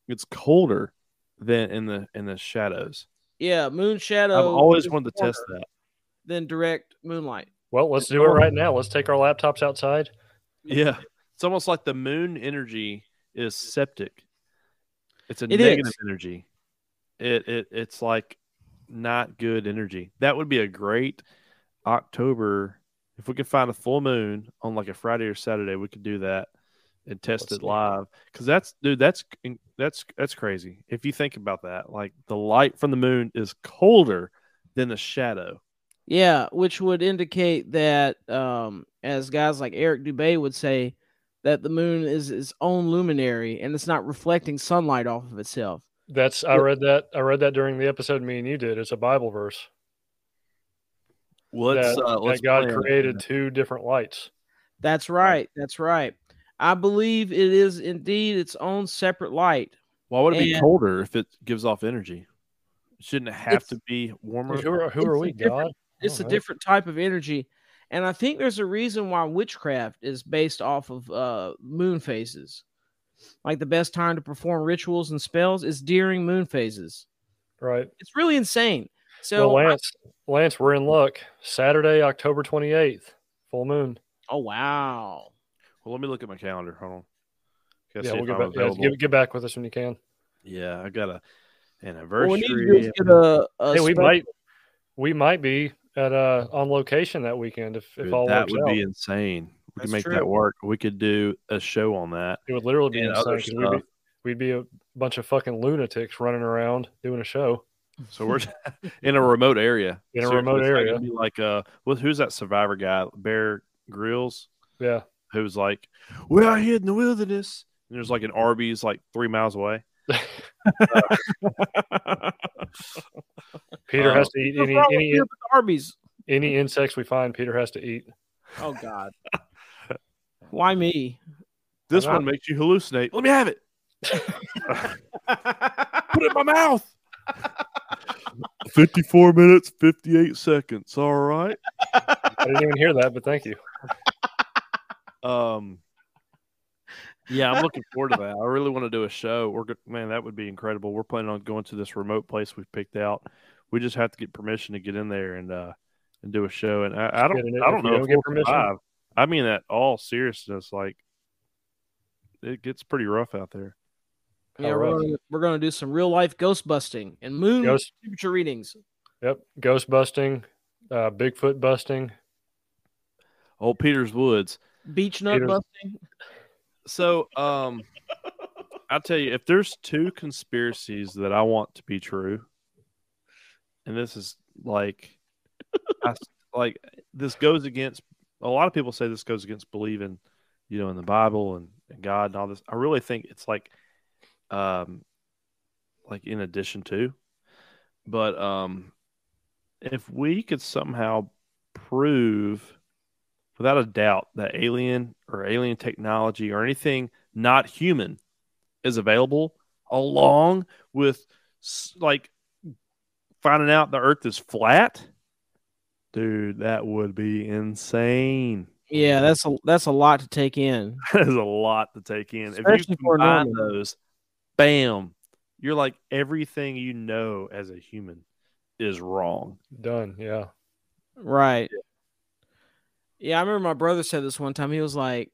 it's 0.08 0.26
colder 0.26 0.92
than 1.40 1.72
in 1.72 1.86
the 1.86 2.08
in 2.14 2.26
the 2.26 2.38
shadows. 2.38 3.08
yeah, 3.40 3.70
moon 3.70 3.98
shadow. 4.00 4.40
I've 4.40 4.46
always 4.46 4.90
wanted 4.90 5.16
to 5.16 5.24
test 5.24 5.40
that. 5.50 5.64
Than 6.26 6.46
direct 6.48 6.96
moonlight. 7.04 7.48
Well, 7.72 7.90
let's 7.90 8.08
do 8.08 8.24
it 8.24 8.28
right 8.28 8.52
now. 8.54 8.74
Let's 8.74 8.90
take 8.90 9.10
our 9.10 9.16
laptops 9.16 9.64
outside. 9.64 10.10
Yeah. 10.64 10.98
It's 11.36 11.44
almost 11.44 11.68
like 11.68 11.86
the 11.86 11.94
moon 11.94 12.36
energy 12.38 13.04
is 13.34 13.56
septic. 13.56 14.24
It's 15.30 15.42
a 15.42 15.46
It 15.46 15.60
negative 15.60 15.88
is. 15.88 15.98
energy. 16.04 16.46
It 17.20 17.48
it 17.48 17.68
it's 17.72 18.02
like 18.02 18.38
not 18.88 19.38
good 19.38 19.68
energy. 19.68 20.12
That 20.20 20.38
would 20.38 20.50
be 20.50 20.60
a 20.60 20.68
great 20.68 21.22
October 21.86 22.80
if 23.20 23.28
we 23.28 23.34
could 23.34 23.48
find 23.48 23.70
a 23.70 23.74
full 23.74 24.02
moon 24.02 24.50
on 24.62 24.76
like 24.76 24.88
a 24.88 24.94
Friday 24.94 25.26
or 25.26 25.36
Saturday, 25.36 25.76
we 25.76 25.90
could 25.90 26.04
do 26.04 26.20
that 26.20 26.48
and 27.06 27.22
test 27.22 27.52
Let's 27.52 27.62
it 27.62 27.64
live. 27.64 28.06
Cause 28.34 28.46
that's 28.46 28.74
dude, 28.82 28.98
that's 28.98 29.26
that's 29.78 30.06
that's 30.18 30.36
crazy. 30.36 30.80
If 30.88 31.06
you 31.06 31.12
think 31.12 31.36
about 31.36 31.64
that, 31.64 31.92
like 31.92 32.14
the 32.28 32.38
light 32.38 32.80
from 32.80 32.92
the 32.92 32.98
moon 32.98 33.32
is 33.36 33.54
colder 33.62 34.32
than 34.76 34.88
the 34.88 34.98
shadow. 34.98 35.62
Yeah, 36.08 36.48
which 36.52 36.82
would 36.82 37.04
indicate 37.04 37.74
that, 37.74 38.18
um, 38.30 38.86
as 39.04 39.30
guys 39.30 39.62
like 39.62 39.74
Eric 39.76 40.04
Dubay 40.04 40.40
would 40.40 40.56
say, 40.56 40.96
that 41.44 41.62
the 41.62 41.70
moon 41.70 42.04
is 42.04 42.32
its 42.32 42.54
own 42.60 42.90
luminary 42.90 43.62
and 43.62 43.76
it's 43.76 43.88
not 43.88 44.08
reflecting 44.08 44.58
sunlight 44.58 45.08
off 45.08 45.26
of 45.32 45.38
itself. 45.40 45.84
That's 46.10 46.44
I 46.44 46.56
read 46.58 46.80
that 46.82 47.06
I 47.14 47.20
read 47.20 47.42
that 47.42 47.54
during 47.54 47.78
the 47.78 47.88
episode 47.88 48.22
me 48.22 48.40
and 48.40 48.48
you 48.48 48.58
did. 48.58 48.78
It's 48.78 48.92
a 48.92 48.98
Bible 48.98 49.30
verse 49.30 49.70
Let's 51.52 51.96
that, 51.96 52.04
uh, 52.04 52.12
that 52.14 52.20
let's 52.24 52.42
God 52.42 52.64
plan. 52.64 52.76
created 52.76 53.20
two 53.20 53.50
different 53.50 53.86
lights. 53.86 54.32
That's 54.82 55.10
right. 55.10 55.50
That's 55.56 55.80
right. 55.80 56.14
I 56.60 56.74
believe 56.74 57.32
it 57.32 57.40
is 57.40 57.80
indeed 57.80 58.38
its 58.38 58.56
own 58.56 58.88
separate 58.88 59.32
light. 59.32 59.74
Why 60.10 60.22
would 60.22 60.36
it 60.36 60.40
be 60.40 60.60
colder 60.60 61.02
if 61.02 61.16
it 61.16 61.28
gives 61.44 61.66
off 61.66 61.84
energy? 61.84 62.28
Shouldn't 63.00 63.30
it 63.30 63.36
have 63.36 63.66
to 63.68 63.80
be 63.88 64.14
warmer? 64.22 64.58
Who 64.58 64.72
are, 64.72 64.90
who 64.90 65.06
are 65.06 65.18
we, 65.18 65.32
God? 65.32 65.72
It's 66.02 66.20
a 66.20 66.24
Alright. 66.24 66.32
different 66.32 66.62
type 66.62 66.88
of 66.88 66.98
energy. 66.98 67.48
And 67.92 68.06
I 68.06 68.14
think 68.14 68.38
there's 68.38 68.60
a 68.60 68.66
reason 68.66 69.10
why 69.10 69.24
witchcraft 69.24 70.00
is 70.02 70.22
based 70.22 70.62
off 70.62 70.90
of 70.90 71.10
uh, 71.10 71.54
moon 71.62 72.00
phases. 72.00 72.64
Like 73.44 73.60
the 73.60 73.66
best 73.66 73.94
time 73.94 74.16
to 74.16 74.22
perform 74.22 74.64
rituals 74.64 75.12
and 75.12 75.22
spells 75.22 75.64
is 75.64 75.82
during 75.82 76.26
moon 76.26 76.46
phases. 76.46 77.06
Right. 77.62 77.90
It's 78.00 78.16
really 78.16 78.36
insane. 78.36 78.90
So, 79.22 79.52
well, 79.54 79.66
Lance, 79.68 79.92
Lance, 80.28 80.60
we're 80.60 80.76
in 80.76 80.86
luck. 80.86 81.20
Saturday, 81.42 82.02
October 82.02 82.42
28th, 82.44 83.12
full 83.52 83.66
moon. 83.66 84.00
oh 84.30 84.38
wow. 84.38 85.28
Well, 85.84 85.94
let 85.94 86.02
me 86.02 86.08
look 86.08 86.24
at 86.24 86.30
my 86.30 86.38
calendar. 86.38 86.78
Hold 86.80 86.92
on. 86.94 87.04
Gotta 87.94 88.08
Yeah, 88.08 88.14
we'll 88.14 88.26
get 88.26 88.38
back, 88.40 88.50
yeah, 88.56 88.90
get, 88.90 89.00
get 89.00 89.12
back 89.12 89.34
with 89.34 89.44
us 89.44 89.56
when 89.56 89.66
you 89.66 89.72
can. 89.72 89.98
Yeah, 90.44 90.82
I 90.82 90.90
got 90.90 91.10
a 91.10 91.22
Well, 91.82 91.96
anniversary. 91.96 92.30
we 92.66 92.80
need 92.80 92.84
to 92.84 92.92
do 92.94 93.04
get 93.06 93.14
a, 93.14 93.50
a 93.60 93.74
hey, 93.74 93.80
we 93.82 93.94
might 93.96 94.26
we 94.96 95.12
might 95.14 95.42
be 95.42 95.72
at 95.98 96.14
uh 96.14 96.48
on 96.52 96.70
location 96.70 97.24
that 97.24 97.38
weekend 97.38 97.76
if, 97.76 97.86
if 97.98 98.06
Dude, 98.06 98.14
all 98.14 98.28
that 98.28 98.42
works 98.42 98.52
would 98.54 98.62
out. 98.62 98.68
be 98.74 98.82
insane. 98.82 99.52
We 99.80 99.84
That's 99.84 99.92
could 99.92 99.92
make 99.98 100.04
true. 100.06 100.14
that 100.16 100.28
work. 100.28 100.56
We 100.64 100.78
could 100.78 100.98
do 101.00 101.36
a 101.50 101.60
show 101.60 101.96
on 101.96 102.12
that. 102.12 102.40
it 102.48 102.54
would 102.54 102.66
literally 102.66 102.90
be 102.92 103.00
and 103.02 103.16
insane 103.16 103.58
we'd 103.58 103.72
be, 103.72 103.84
we'd 104.26 104.38
be 104.38 104.52
a 104.52 104.64
bunch 104.96 105.18
of 105.18 105.26
fucking 105.26 105.62
lunatics 105.62 106.20
running 106.20 106.42
around 106.42 106.90
doing 107.04 107.22
a 107.22 107.24
show. 107.24 107.64
So 108.10 108.26
we're 108.26 108.40
in 109.04 109.16
a 109.16 109.22
remote 109.22 109.58
area. 109.58 110.02
In 110.14 110.24
a 110.24 110.30
remote 110.30 110.64
area. 110.64 111.00
be 111.00 111.10
like 111.10 111.40
uh, 111.40 111.64
what, 111.84 112.00
who's 112.00 112.18
that 112.20 112.34
Survivor 112.34 112.76
guy? 112.76 113.06
Bear 113.16 113.64
Grylls, 113.90 114.48
Yeah. 114.80 115.02
who's 115.32 115.56
like, 115.58 115.88
we're 116.30 116.44
out 116.44 116.60
here 116.62 116.76
in 116.78 116.86
the 116.86 116.94
wilderness, 116.94 117.66
and 117.90 117.96
there's 117.98 118.10
like 118.10 118.24
an 118.24 118.32
Arby's 118.32 118.84
like 118.84 119.02
three 119.14 119.28
miles 119.28 119.56
away. 119.56 119.84
Peter 123.88 124.12
Uh, 124.12 124.16
has 124.16 124.30
to 124.30 124.40
eat 124.40 124.58
What's 124.58 124.70
any 124.70 124.80
any 124.96 125.20
Arby's? 125.54 125.96
any 126.28 126.56
insects 126.58 126.96
we 126.96 127.04
find. 127.04 127.34
Peter 127.34 127.58
has 127.58 127.72
to 127.72 127.80
eat. 127.84 128.06
Oh 128.60 128.74
God. 128.74 129.12
Why 130.52 130.76
me? 130.76 131.20
This 131.90 132.06
Wow. 132.06 132.14
one 132.14 132.26
makes 132.26 132.48
you 132.48 132.56
hallucinate. 132.56 133.10
Let 133.14 133.24
me 133.24 133.30
have 133.30 133.48
it. 133.48 133.58
Put 134.04 134.22
it 136.24 136.28
in 136.28 136.34
my 136.34 136.44
mouth. 136.44 136.96
54 138.72 139.34
minutes, 139.34 139.72
58 139.80 140.38
seconds. 140.38 140.98
All 140.98 141.14
right. 141.14 141.58
I 141.94 142.46
didn't 142.46 142.62
even 142.64 142.78
hear 142.78 142.94
that, 142.94 143.14
but 143.14 143.24
thank 143.24 143.46
you. 143.46 143.56
Um, 145.24 145.80
yeah, 147.30 147.52
I'm 147.52 147.62
looking 147.62 147.84
forward 147.94 148.12
to 148.14 148.18
that. 148.18 148.36
I 148.36 148.46
really 148.46 148.70
want 148.70 148.86
to 148.86 148.90
do 148.90 149.04
a 149.04 149.10
show. 149.10 149.50
We're 149.50 149.66
good, 149.66 149.78
man. 149.88 150.10
That 150.10 150.24
would 150.24 150.36
be 150.36 150.48
incredible. 150.48 150.94
We're 150.94 151.04
planning 151.04 151.30
on 151.30 151.42
going 151.42 151.64
to 151.66 151.76
this 151.76 151.96
remote 151.96 152.28
place 152.28 152.56
we've 152.56 152.72
picked 152.72 152.96
out. 152.96 153.24
We 153.72 153.80
just 153.80 153.96
have 153.98 154.12
to 154.12 154.18
get 154.18 154.34
permission 154.34 154.74
to 154.74 154.80
get 154.80 154.96
in 154.96 155.10
there 155.10 155.36
and 155.36 155.52
uh 155.52 155.74
and 156.24 156.32
do 156.34 156.46
a 156.46 156.50
show. 156.50 156.84
And 156.84 156.96
I, 157.00 157.10
I 157.14 157.28
don't, 157.28 157.38
Get. 157.38 157.46
I 157.62 157.72
don't 157.72 157.84
you 157.86 157.92
know 157.92 157.98
don't 157.98 158.02
if 158.02 158.08
get 158.08 158.16
we'll 158.16 158.22
permission? 158.24 158.46
survive. 158.46 158.78
I 159.20 159.26
mean 159.26 159.44
that 159.44 159.64
all 159.70 159.98
seriousness. 159.98 160.72
Like, 160.72 160.96
it 162.42 162.62
gets 162.62 162.84
pretty 162.84 163.06
rough 163.06 163.36
out 163.36 163.52
there. 163.52 163.76
Yeah, 164.58 164.68
How 164.70 164.74
we're 164.74 164.80
rough. 164.80 165.02
gonna, 165.02 165.16
we're 165.30 165.40
gonna 165.42 165.60
do 165.60 165.72
some 165.72 165.92
real 165.92 166.10
life 166.10 166.38
ghost 166.38 166.66
busting 166.68 167.18
and 167.22 167.36
moon 167.36 167.64
Ghost 167.64 167.92
temperature 168.04 168.32
readings. 168.32 168.76
Yep. 169.22 169.40
Ghost 169.60 169.90
busting, 169.90 170.44
uh, 170.92 171.10
Bigfoot 171.12 171.60
busting. 171.60 172.12
Old 173.60 173.78
Peter's 173.80 174.14
Woods. 174.14 174.58
Beach 174.94 175.22
nut 175.22 175.36
Peter's- 175.36 175.48
busting. 175.50 176.00
So, 176.88 177.28
um, 177.36 177.84
I'll 178.90 179.02
tell 179.02 179.18
you, 179.18 179.34
if 179.34 179.46
there's 179.46 179.76
two 179.84 180.12
conspiracies 180.12 181.14
that 181.14 181.32
I 181.34 181.42
want 181.44 181.76
to 181.76 181.84
be 181.84 182.00
true, 182.00 182.46
and 183.86 183.96
this 183.98 184.16
is 184.18 184.38
like, 184.64 185.10
I, 186.04 186.14
like 186.54 186.78
this 187.14 187.36
goes 187.36 187.66
against 187.66 188.02
a 188.42 188.48
lot 188.48 188.68
of 188.68 188.74
people 188.74 188.92
say 188.92 189.08
this 189.08 189.24
goes 189.24 189.44
against 189.44 189.72
believing, 189.72 190.20
you 190.70 190.80
know, 190.80 190.90
in 190.90 190.96
the 190.96 191.02
Bible 191.02 191.58
and, 191.58 191.68
and 191.90 192.02
God 192.02 192.28
and 192.28 192.36
all 192.36 192.48
this. 192.48 192.62
I 192.68 192.76
really 192.76 193.00
think 193.00 193.26
it's 193.30 193.48
like, 193.48 193.70
um, 194.50 195.04
like 196.10 196.26
in 196.26 196.40
addition 196.40 196.82
to, 196.84 197.14
but 198.08 198.40
um, 198.40 198.92
if 199.82 200.10
we 200.10 200.44
could 200.44 200.62
somehow 200.62 201.30
prove 201.74 202.78
without 203.58 203.78
a 203.78 203.86
doubt 203.86 204.30
that 204.36 204.56
alien 204.56 205.14
or 205.28 205.46
alien 205.46 205.78
technology 205.78 206.52
or 206.52 206.64
anything 206.64 207.10
not 207.34 207.68
human 207.68 208.18
is 208.84 208.98
available 208.98 209.54
along 209.92 210.66
with 210.94 211.26
like 211.98 212.30
finding 213.42 213.70
out 213.70 213.92
the 213.92 214.00
earth 214.00 214.26
is 214.26 214.38
flat 214.38 215.06
dude 216.20 216.60
that 216.60 216.86
would 216.86 217.16
be 217.16 217.48
insane 217.48 218.68
Yeah, 218.90 219.22
that's 219.22 219.46
a 219.46 219.56
that's 219.64 219.86
a 219.86 219.92
lot 219.92 220.22
to 220.22 220.28
take 220.28 220.58
in. 220.58 220.98
that 221.14 221.28
is 221.28 221.36
a 221.36 221.42
lot 221.44 221.94
to 221.94 222.02
take 222.02 222.34
in 222.34 222.54
if 222.54 222.60
Especially 222.60 222.98
you 223.00 223.06
for 223.06 223.16
a 223.16 223.20
combine 223.20 223.54
those 223.54 223.96
bam 224.58 225.14
you're 225.60 225.76
like 225.76 225.96
everything 226.12 226.76
you 226.76 226.94
know 226.94 227.48
as 227.52 227.70
a 227.70 227.78
human 227.78 228.24
is 228.80 229.02
wrong 229.02 229.58
Done. 229.82 230.16
Yeah. 230.18 230.46
Right. 231.16 231.70
Yeah, 233.20 233.38
I 233.38 233.42
remember 233.42 233.60
my 233.60 233.74
brother 233.74 234.04
said 234.04 234.24
this 234.24 234.40
one 234.40 234.54
time. 234.54 234.72
He 234.72 234.80
was 234.80 234.96
like, 234.96 235.30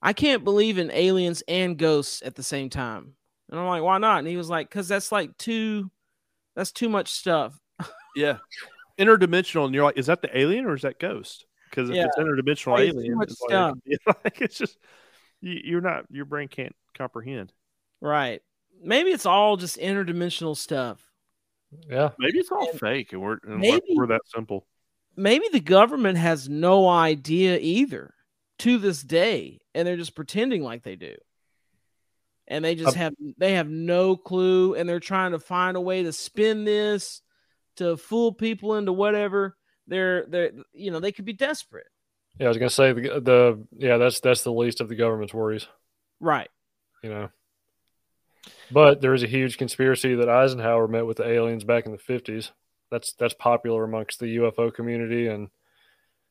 I 0.00 0.14
can't 0.14 0.42
believe 0.42 0.78
in 0.78 0.90
aliens 0.90 1.42
and 1.46 1.76
ghosts 1.76 2.22
at 2.24 2.34
the 2.34 2.42
same 2.42 2.70
time. 2.70 3.14
And 3.50 3.60
I'm 3.60 3.66
like, 3.66 3.82
why 3.82 3.98
not? 3.98 4.20
And 4.20 4.28
he 4.28 4.38
was 4.38 4.48
like, 4.48 4.68
because 4.68 4.88
that's 4.88 5.12
like 5.12 5.36
too 5.36 5.90
that's 6.56 6.72
too 6.72 6.88
much 6.88 7.12
stuff. 7.12 7.58
yeah 8.16 8.38
interdimensional 8.98 9.64
and 9.66 9.74
you're 9.74 9.84
like 9.84 9.96
is 9.98 10.06
that 10.06 10.22
the 10.22 10.38
alien 10.38 10.64
or 10.66 10.74
is 10.74 10.82
that 10.82 10.98
ghost 10.98 11.46
because 11.70 11.88
if 11.90 11.96
Yeah. 11.96 12.06
it's 12.06 12.16
interdimensional 12.18 12.74
Way 12.74 12.90
too 12.90 12.98
alien 12.98 13.22
it's 13.22 13.40
like, 13.40 13.50
stuff. 13.50 13.78
like, 14.24 14.40
it's 14.40 14.58
just 14.58 14.78
you, 15.40 15.60
you're 15.64 15.80
not 15.80 16.04
your 16.10 16.24
brain 16.24 16.48
can't 16.48 16.74
comprehend 16.94 17.52
Right. 18.00 18.42
Maybe 18.82 19.10
it's 19.10 19.26
all 19.26 19.56
just 19.56 19.78
interdimensional 19.78 20.56
stuff. 20.56 21.04
Yeah. 21.88 22.10
maybe 22.18 22.38
it's 22.38 22.50
all 22.50 22.72
fake 22.74 23.12
and 23.12 23.22
we're 23.22 23.38
and 23.44 23.58
Maybe- 23.60 23.80
we're, 23.90 24.02
we're 24.04 24.06
that 24.08 24.22
simple 24.26 24.66
Maybe 25.16 25.44
the 25.52 25.60
government 25.60 26.16
has 26.18 26.48
no 26.48 26.88
idea 26.88 27.58
either 27.60 28.14
to 28.60 28.78
this 28.78 29.02
day, 29.02 29.60
and 29.74 29.86
they're 29.86 29.96
just 29.98 30.14
pretending 30.14 30.62
like 30.62 30.84
they 30.84 30.96
do. 30.96 31.14
And 32.48 32.64
they 32.64 32.74
just 32.74 32.96
Um, 32.96 33.02
have 33.02 33.14
they 33.36 33.52
have 33.52 33.68
no 33.68 34.16
clue, 34.16 34.74
and 34.74 34.88
they're 34.88 35.00
trying 35.00 35.32
to 35.32 35.38
find 35.38 35.76
a 35.76 35.80
way 35.82 36.02
to 36.04 36.12
spin 36.12 36.64
this 36.64 37.20
to 37.76 37.96
fool 37.96 38.32
people 38.32 38.76
into 38.76 38.92
whatever. 38.92 39.56
They're 39.86 40.26
they're 40.26 40.52
you 40.72 40.90
know 40.90 41.00
they 41.00 41.12
could 41.12 41.24
be 41.24 41.32
desperate, 41.32 41.86
Yeah. 42.38 42.46
I 42.46 42.48
was 42.48 42.58
gonna 42.58 42.70
say 42.70 42.92
the 42.92 43.20
the 43.20 43.66
yeah 43.76 43.96
that's 43.98 44.20
that's 44.20 44.42
the 44.42 44.52
least 44.52 44.80
of 44.80 44.88
the 44.88 44.94
government's 44.96 45.34
worries. 45.34 45.66
right? 46.20 46.48
You 47.02 47.10
know. 47.10 47.28
But 48.70 49.00
there 49.00 49.14
is 49.14 49.22
a 49.22 49.26
huge 49.28 49.58
conspiracy 49.58 50.14
that 50.14 50.28
Eisenhower 50.28 50.88
met 50.88 51.06
with 51.06 51.18
the 51.18 51.28
aliens 51.28 51.64
back 51.64 51.86
in 51.86 51.92
the 51.92 51.98
fifties. 51.98 52.52
That's 52.90 53.12
that's 53.14 53.34
popular 53.34 53.84
amongst 53.84 54.18
the 54.20 54.36
UFO 54.36 54.72
community 54.72 55.26
and 55.26 55.48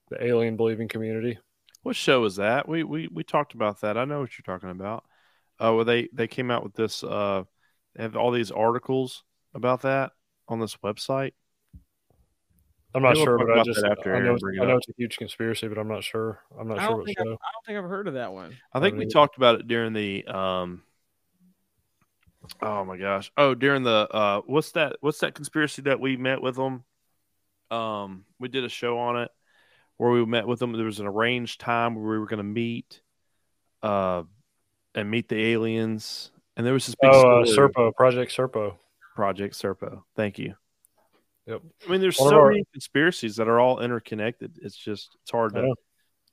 the 0.09 0.23
alien 0.23 0.57
believing 0.57 0.87
community. 0.87 1.37
what 1.83 1.95
show 1.95 2.23
is 2.25 2.35
that 2.37 2.67
we 2.67 2.83
we 2.83 3.07
we 3.11 3.23
talked 3.23 3.53
about 3.53 3.79
that 3.81 3.97
i 3.97 4.03
know 4.05 4.19
what 4.19 4.31
you're 4.37 4.53
talking 4.53 4.69
about 4.69 5.03
uh 5.59 5.73
where 5.73 5.85
they 5.85 6.09
they 6.13 6.27
came 6.27 6.51
out 6.51 6.63
with 6.63 6.73
this 6.75 7.01
uh 7.03 7.43
they 7.95 8.03
have 8.03 8.15
all 8.17 8.29
these 8.29 8.51
articles 8.51 9.23
about 9.55 9.81
that 9.83 10.11
on 10.51 10.59
this 10.59 10.75
website 10.77 11.31
I'm 12.93 13.03
not 13.03 13.13
Maybe 13.13 13.23
sure, 13.23 13.37
but 13.37 13.57
I 13.57 13.63
just 13.63 13.83
after 13.85 14.13
I 14.13 14.19
know, 14.19 14.33
it's, 14.33 14.43
I 14.43 14.65
know 14.65 14.75
it's 14.75 14.89
a 14.89 14.93
huge 14.97 15.15
conspiracy, 15.17 15.65
but 15.69 15.77
I'm 15.77 15.87
not 15.87 16.03
sure. 16.03 16.41
I'm 16.59 16.67
not 16.67 16.77
I 16.77 16.81
sure 16.81 16.89
don't 16.89 16.97
what 16.97 17.05
think 17.05 17.19
I've, 17.21 17.25
I 17.25 17.29
don't 17.29 17.65
think 17.65 17.77
I've 17.77 17.89
heard 17.89 18.07
of 18.09 18.15
that 18.15 18.33
one. 18.33 18.57
I 18.73 18.81
think 18.81 18.95
I 18.95 18.97
we 18.97 19.05
mean- 19.05 19.09
talked 19.09 19.37
about 19.37 19.55
it 19.61 19.67
during 19.67 19.93
the 19.93 20.25
um 20.25 20.83
oh 22.61 22.83
my 22.83 22.97
gosh. 22.97 23.31
Oh, 23.37 23.55
during 23.55 23.83
the 23.83 24.09
uh 24.11 24.41
what's 24.45 24.73
that 24.73 24.97
what's 24.99 25.19
that 25.19 25.35
conspiracy 25.35 25.83
that 25.83 26.01
we 26.01 26.17
met 26.17 26.41
with 26.41 26.57
them? 26.57 26.83
Um 27.69 28.25
we 28.39 28.49
did 28.49 28.65
a 28.65 28.69
show 28.69 28.99
on 28.99 29.21
it 29.21 29.31
where 29.95 30.11
we 30.11 30.25
met 30.25 30.45
with 30.45 30.59
them. 30.59 30.73
There 30.73 30.85
was 30.85 30.99
an 30.99 31.07
arranged 31.07 31.61
time 31.61 31.95
where 31.95 32.03
we 32.03 32.19
were 32.19 32.25
gonna 32.27 32.43
meet 32.43 33.01
uh 33.81 34.23
and 34.95 35.09
meet 35.09 35.29
the 35.29 35.41
aliens. 35.53 36.29
And 36.57 36.65
there 36.65 36.73
was 36.73 36.87
this 36.87 36.95
big 37.01 37.11
Oh, 37.13 37.43
uh. 37.43 37.45
Serpo, 37.45 37.95
Project 37.95 38.35
Serpo. 38.35 38.75
Project 39.22 39.53
Serpo. 39.53 40.01
Thank 40.15 40.39
you. 40.39 40.55
Yep. 41.45 41.61
I 41.86 41.91
mean, 41.91 42.01
there's 42.01 42.17
One 42.17 42.30
so 42.32 42.39
our- 42.39 42.49
many 42.49 42.65
conspiracies 42.74 43.36
that 43.36 43.47
are 43.47 43.59
all 43.59 43.80
interconnected. 43.80 44.57
It's 44.63 44.76
just 44.76 45.15
it's 45.22 45.30
hard 45.30 45.55
I 45.55 45.61
to 45.61 45.67
know. 45.67 45.76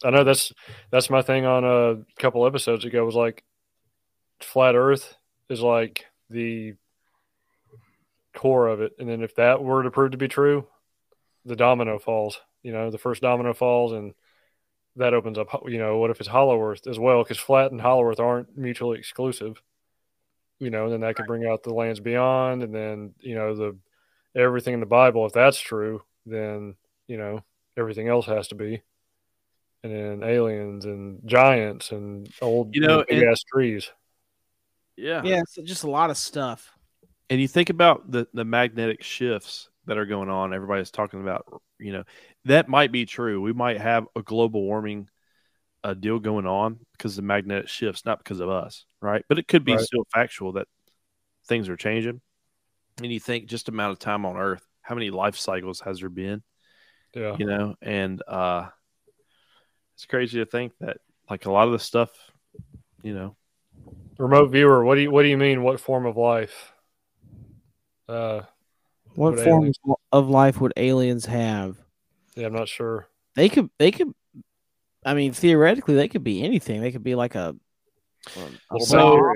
I 0.05 0.11
know 0.11 0.25
that's 0.25 0.55
that's 0.91 1.11
my 1.11 1.21
thing 1.21 1.45
on 1.45 1.65
a 1.65 2.03
couple 2.19 2.47
episodes 2.47 2.87
ago 2.87 3.05
was 3.05 3.15
like 3.15 3.45
flat 4.41 4.75
Earth 4.75 5.15
is 5.51 5.61
like 5.61 6.07
the 6.31 6.77
core 8.35 8.69
of 8.69 8.81
it, 8.81 8.93
and 8.99 9.07
then 9.07 9.23
if 9.23 9.35
that 9.35 9.63
were 9.63 9.83
to 9.83 9.91
prove 9.91 10.13
to 10.13 10.17
be 10.17 10.29
true, 10.29 10.67
the 11.45 11.57
domino 11.57 11.99
falls. 11.99 12.41
You 12.63 12.73
know, 12.73 12.91
the 12.91 12.97
first 12.97 13.21
domino 13.21 13.53
falls, 13.53 13.93
and 13.93 14.15
that 14.97 15.13
opens 15.13 15.37
up. 15.37 15.49
You 15.67 15.79
know, 15.79 15.99
what 15.99 16.11
if 16.11 16.21
it's 16.21 16.29
Hollow 16.29 16.59
Earth 16.63 16.87
as 16.87 16.99
well? 16.99 17.23
Because 17.23 17.39
flat 17.39 17.71
and 17.71 17.81
Hollow 17.83 18.05
Earth 18.05 18.21
aren't 18.21 18.57
mutually 18.57 18.99
exclusive. 18.99 19.61
You 20.59 20.71
know, 20.71 20.85
and 20.85 20.93
then 20.93 21.01
that 21.01 21.15
could 21.15 21.27
bring 21.27 21.47
out 21.47 21.63
the 21.63 21.73
lands 21.75 22.01
beyond, 22.01 22.63
and 22.63 22.75
then 22.75 23.15
you 23.21 23.35
know 23.35 23.55
the 23.55 23.77
everything 24.35 24.75
in 24.75 24.81
the 24.81 24.87
Bible. 24.87 25.25
If 25.27 25.33
that's 25.33 25.59
true, 25.59 26.03
then 26.27 26.75
you 27.07 27.17
know 27.17 27.45
everything 27.77 28.09
else 28.09 28.27
has 28.27 28.49
to 28.49 28.55
be 28.57 28.83
and 29.83 29.93
then 29.93 30.29
aliens 30.29 30.85
and 30.85 31.21
giants 31.25 31.93
and 31.93 32.29
old 32.41 32.75
You 32.75 32.83
know, 32.83 33.05
big 33.09 33.23
ass 33.23 33.43
trees. 33.43 33.91
yeah. 34.97 35.23
Yeah, 35.25 35.41
it's 35.41 35.55
just 35.69 35.85
a 35.85 35.91
lot 35.91 36.11
of 36.11 36.17
stuff. 36.17 36.73
And 37.31 37.41
you 37.41 37.49
think 37.49 37.71
about 37.71 38.11
the 38.11 38.27
the 38.33 38.45
magnetic 38.45 39.03
shifts 39.03 39.69
that 39.87 39.99
are 39.99 40.07
going 40.07 40.29
on. 40.29 40.55
Everybody's 40.55 40.91
talking 40.91 41.21
about, 41.21 41.63
you 41.79 41.93
know, 41.93 42.05
that 42.47 42.69
might 42.69 42.91
be 42.91 43.07
true. 43.07 43.41
We 43.41 43.53
might 43.53 43.81
have 43.81 44.07
a 44.17 44.23
global 44.23 44.63
warming 44.63 45.09
uh, 45.85 45.95
deal 45.95 46.19
going 46.19 46.47
on 46.47 46.79
because 46.93 47.17
the 47.17 47.23
magnetic 47.23 47.69
shifts, 47.69 48.05
not 48.05 48.19
because 48.19 48.41
of 48.41 48.49
us, 48.49 48.85
right? 49.01 49.25
But 49.29 49.39
it 49.39 49.49
could 49.49 49.65
be 49.65 49.75
Right. 49.75 49.85
still 49.85 50.05
factual 50.13 50.53
that 50.53 50.67
things 51.47 51.69
are 51.69 51.77
changing. 51.77 52.21
And 53.03 53.13
you 53.13 53.21
think 53.21 53.47
just 53.47 53.69
amount 53.69 53.93
of 53.93 53.99
time 53.99 54.27
on 54.27 54.37
Earth, 54.37 54.67
how 54.83 54.95
many 54.95 55.11
life 55.11 55.37
cycles 55.37 55.81
has 55.81 56.01
there 56.01 56.09
been? 56.09 56.43
Yeah. 57.15 57.37
You 57.37 57.47
know, 57.47 57.75
and 57.81 58.23
uh, 58.27 58.69
it's 59.95 60.07
crazy 60.07 60.39
to 60.39 60.47
think 60.47 60.73
that 60.81 60.99
like 61.31 61.47
a 61.47 61.51
lot 61.51 61.67
of 61.67 61.73
the 61.73 61.79
stuff, 61.79 62.11
you 63.03 63.15
know, 63.15 63.37
Remote 64.19 64.49
viewer, 64.49 64.85
what 64.85 64.97
do 64.97 65.03
you 65.03 65.11
what 65.13 65.23
do 65.23 65.29
you 65.29 65.39
mean? 65.39 65.63
What 65.63 65.79
form 65.79 66.05
of 66.05 66.17
life? 66.17 66.73
Uh, 68.09 68.43
What 69.15 69.37
Would 69.37 69.45
form 69.45 69.73
of 70.11 70.29
life 70.29 70.61
would 70.61 70.73
aliens 70.77 71.27
have? 71.27 71.77
yeah, 72.35 72.47
I'm 72.47 72.53
not 72.53 72.69
sure. 72.69 73.09
They 73.37 73.49
could. 73.49 73.71
They 73.79 73.93
could. 73.93 74.13
I 75.05 75.15
mean, 75.15 75.33
theoretically, 75.33 75.95
they 75.95 76.09
could 76.09 76.25
be 76.25 76.43
anything. 76.43 76.81
They 76.81 76.93
could 76.93 77.05
be 77.05 77.15
like 77.15 77.35
a. 77.35 77.57
a 78.37 78.81
So- 78.81 79.33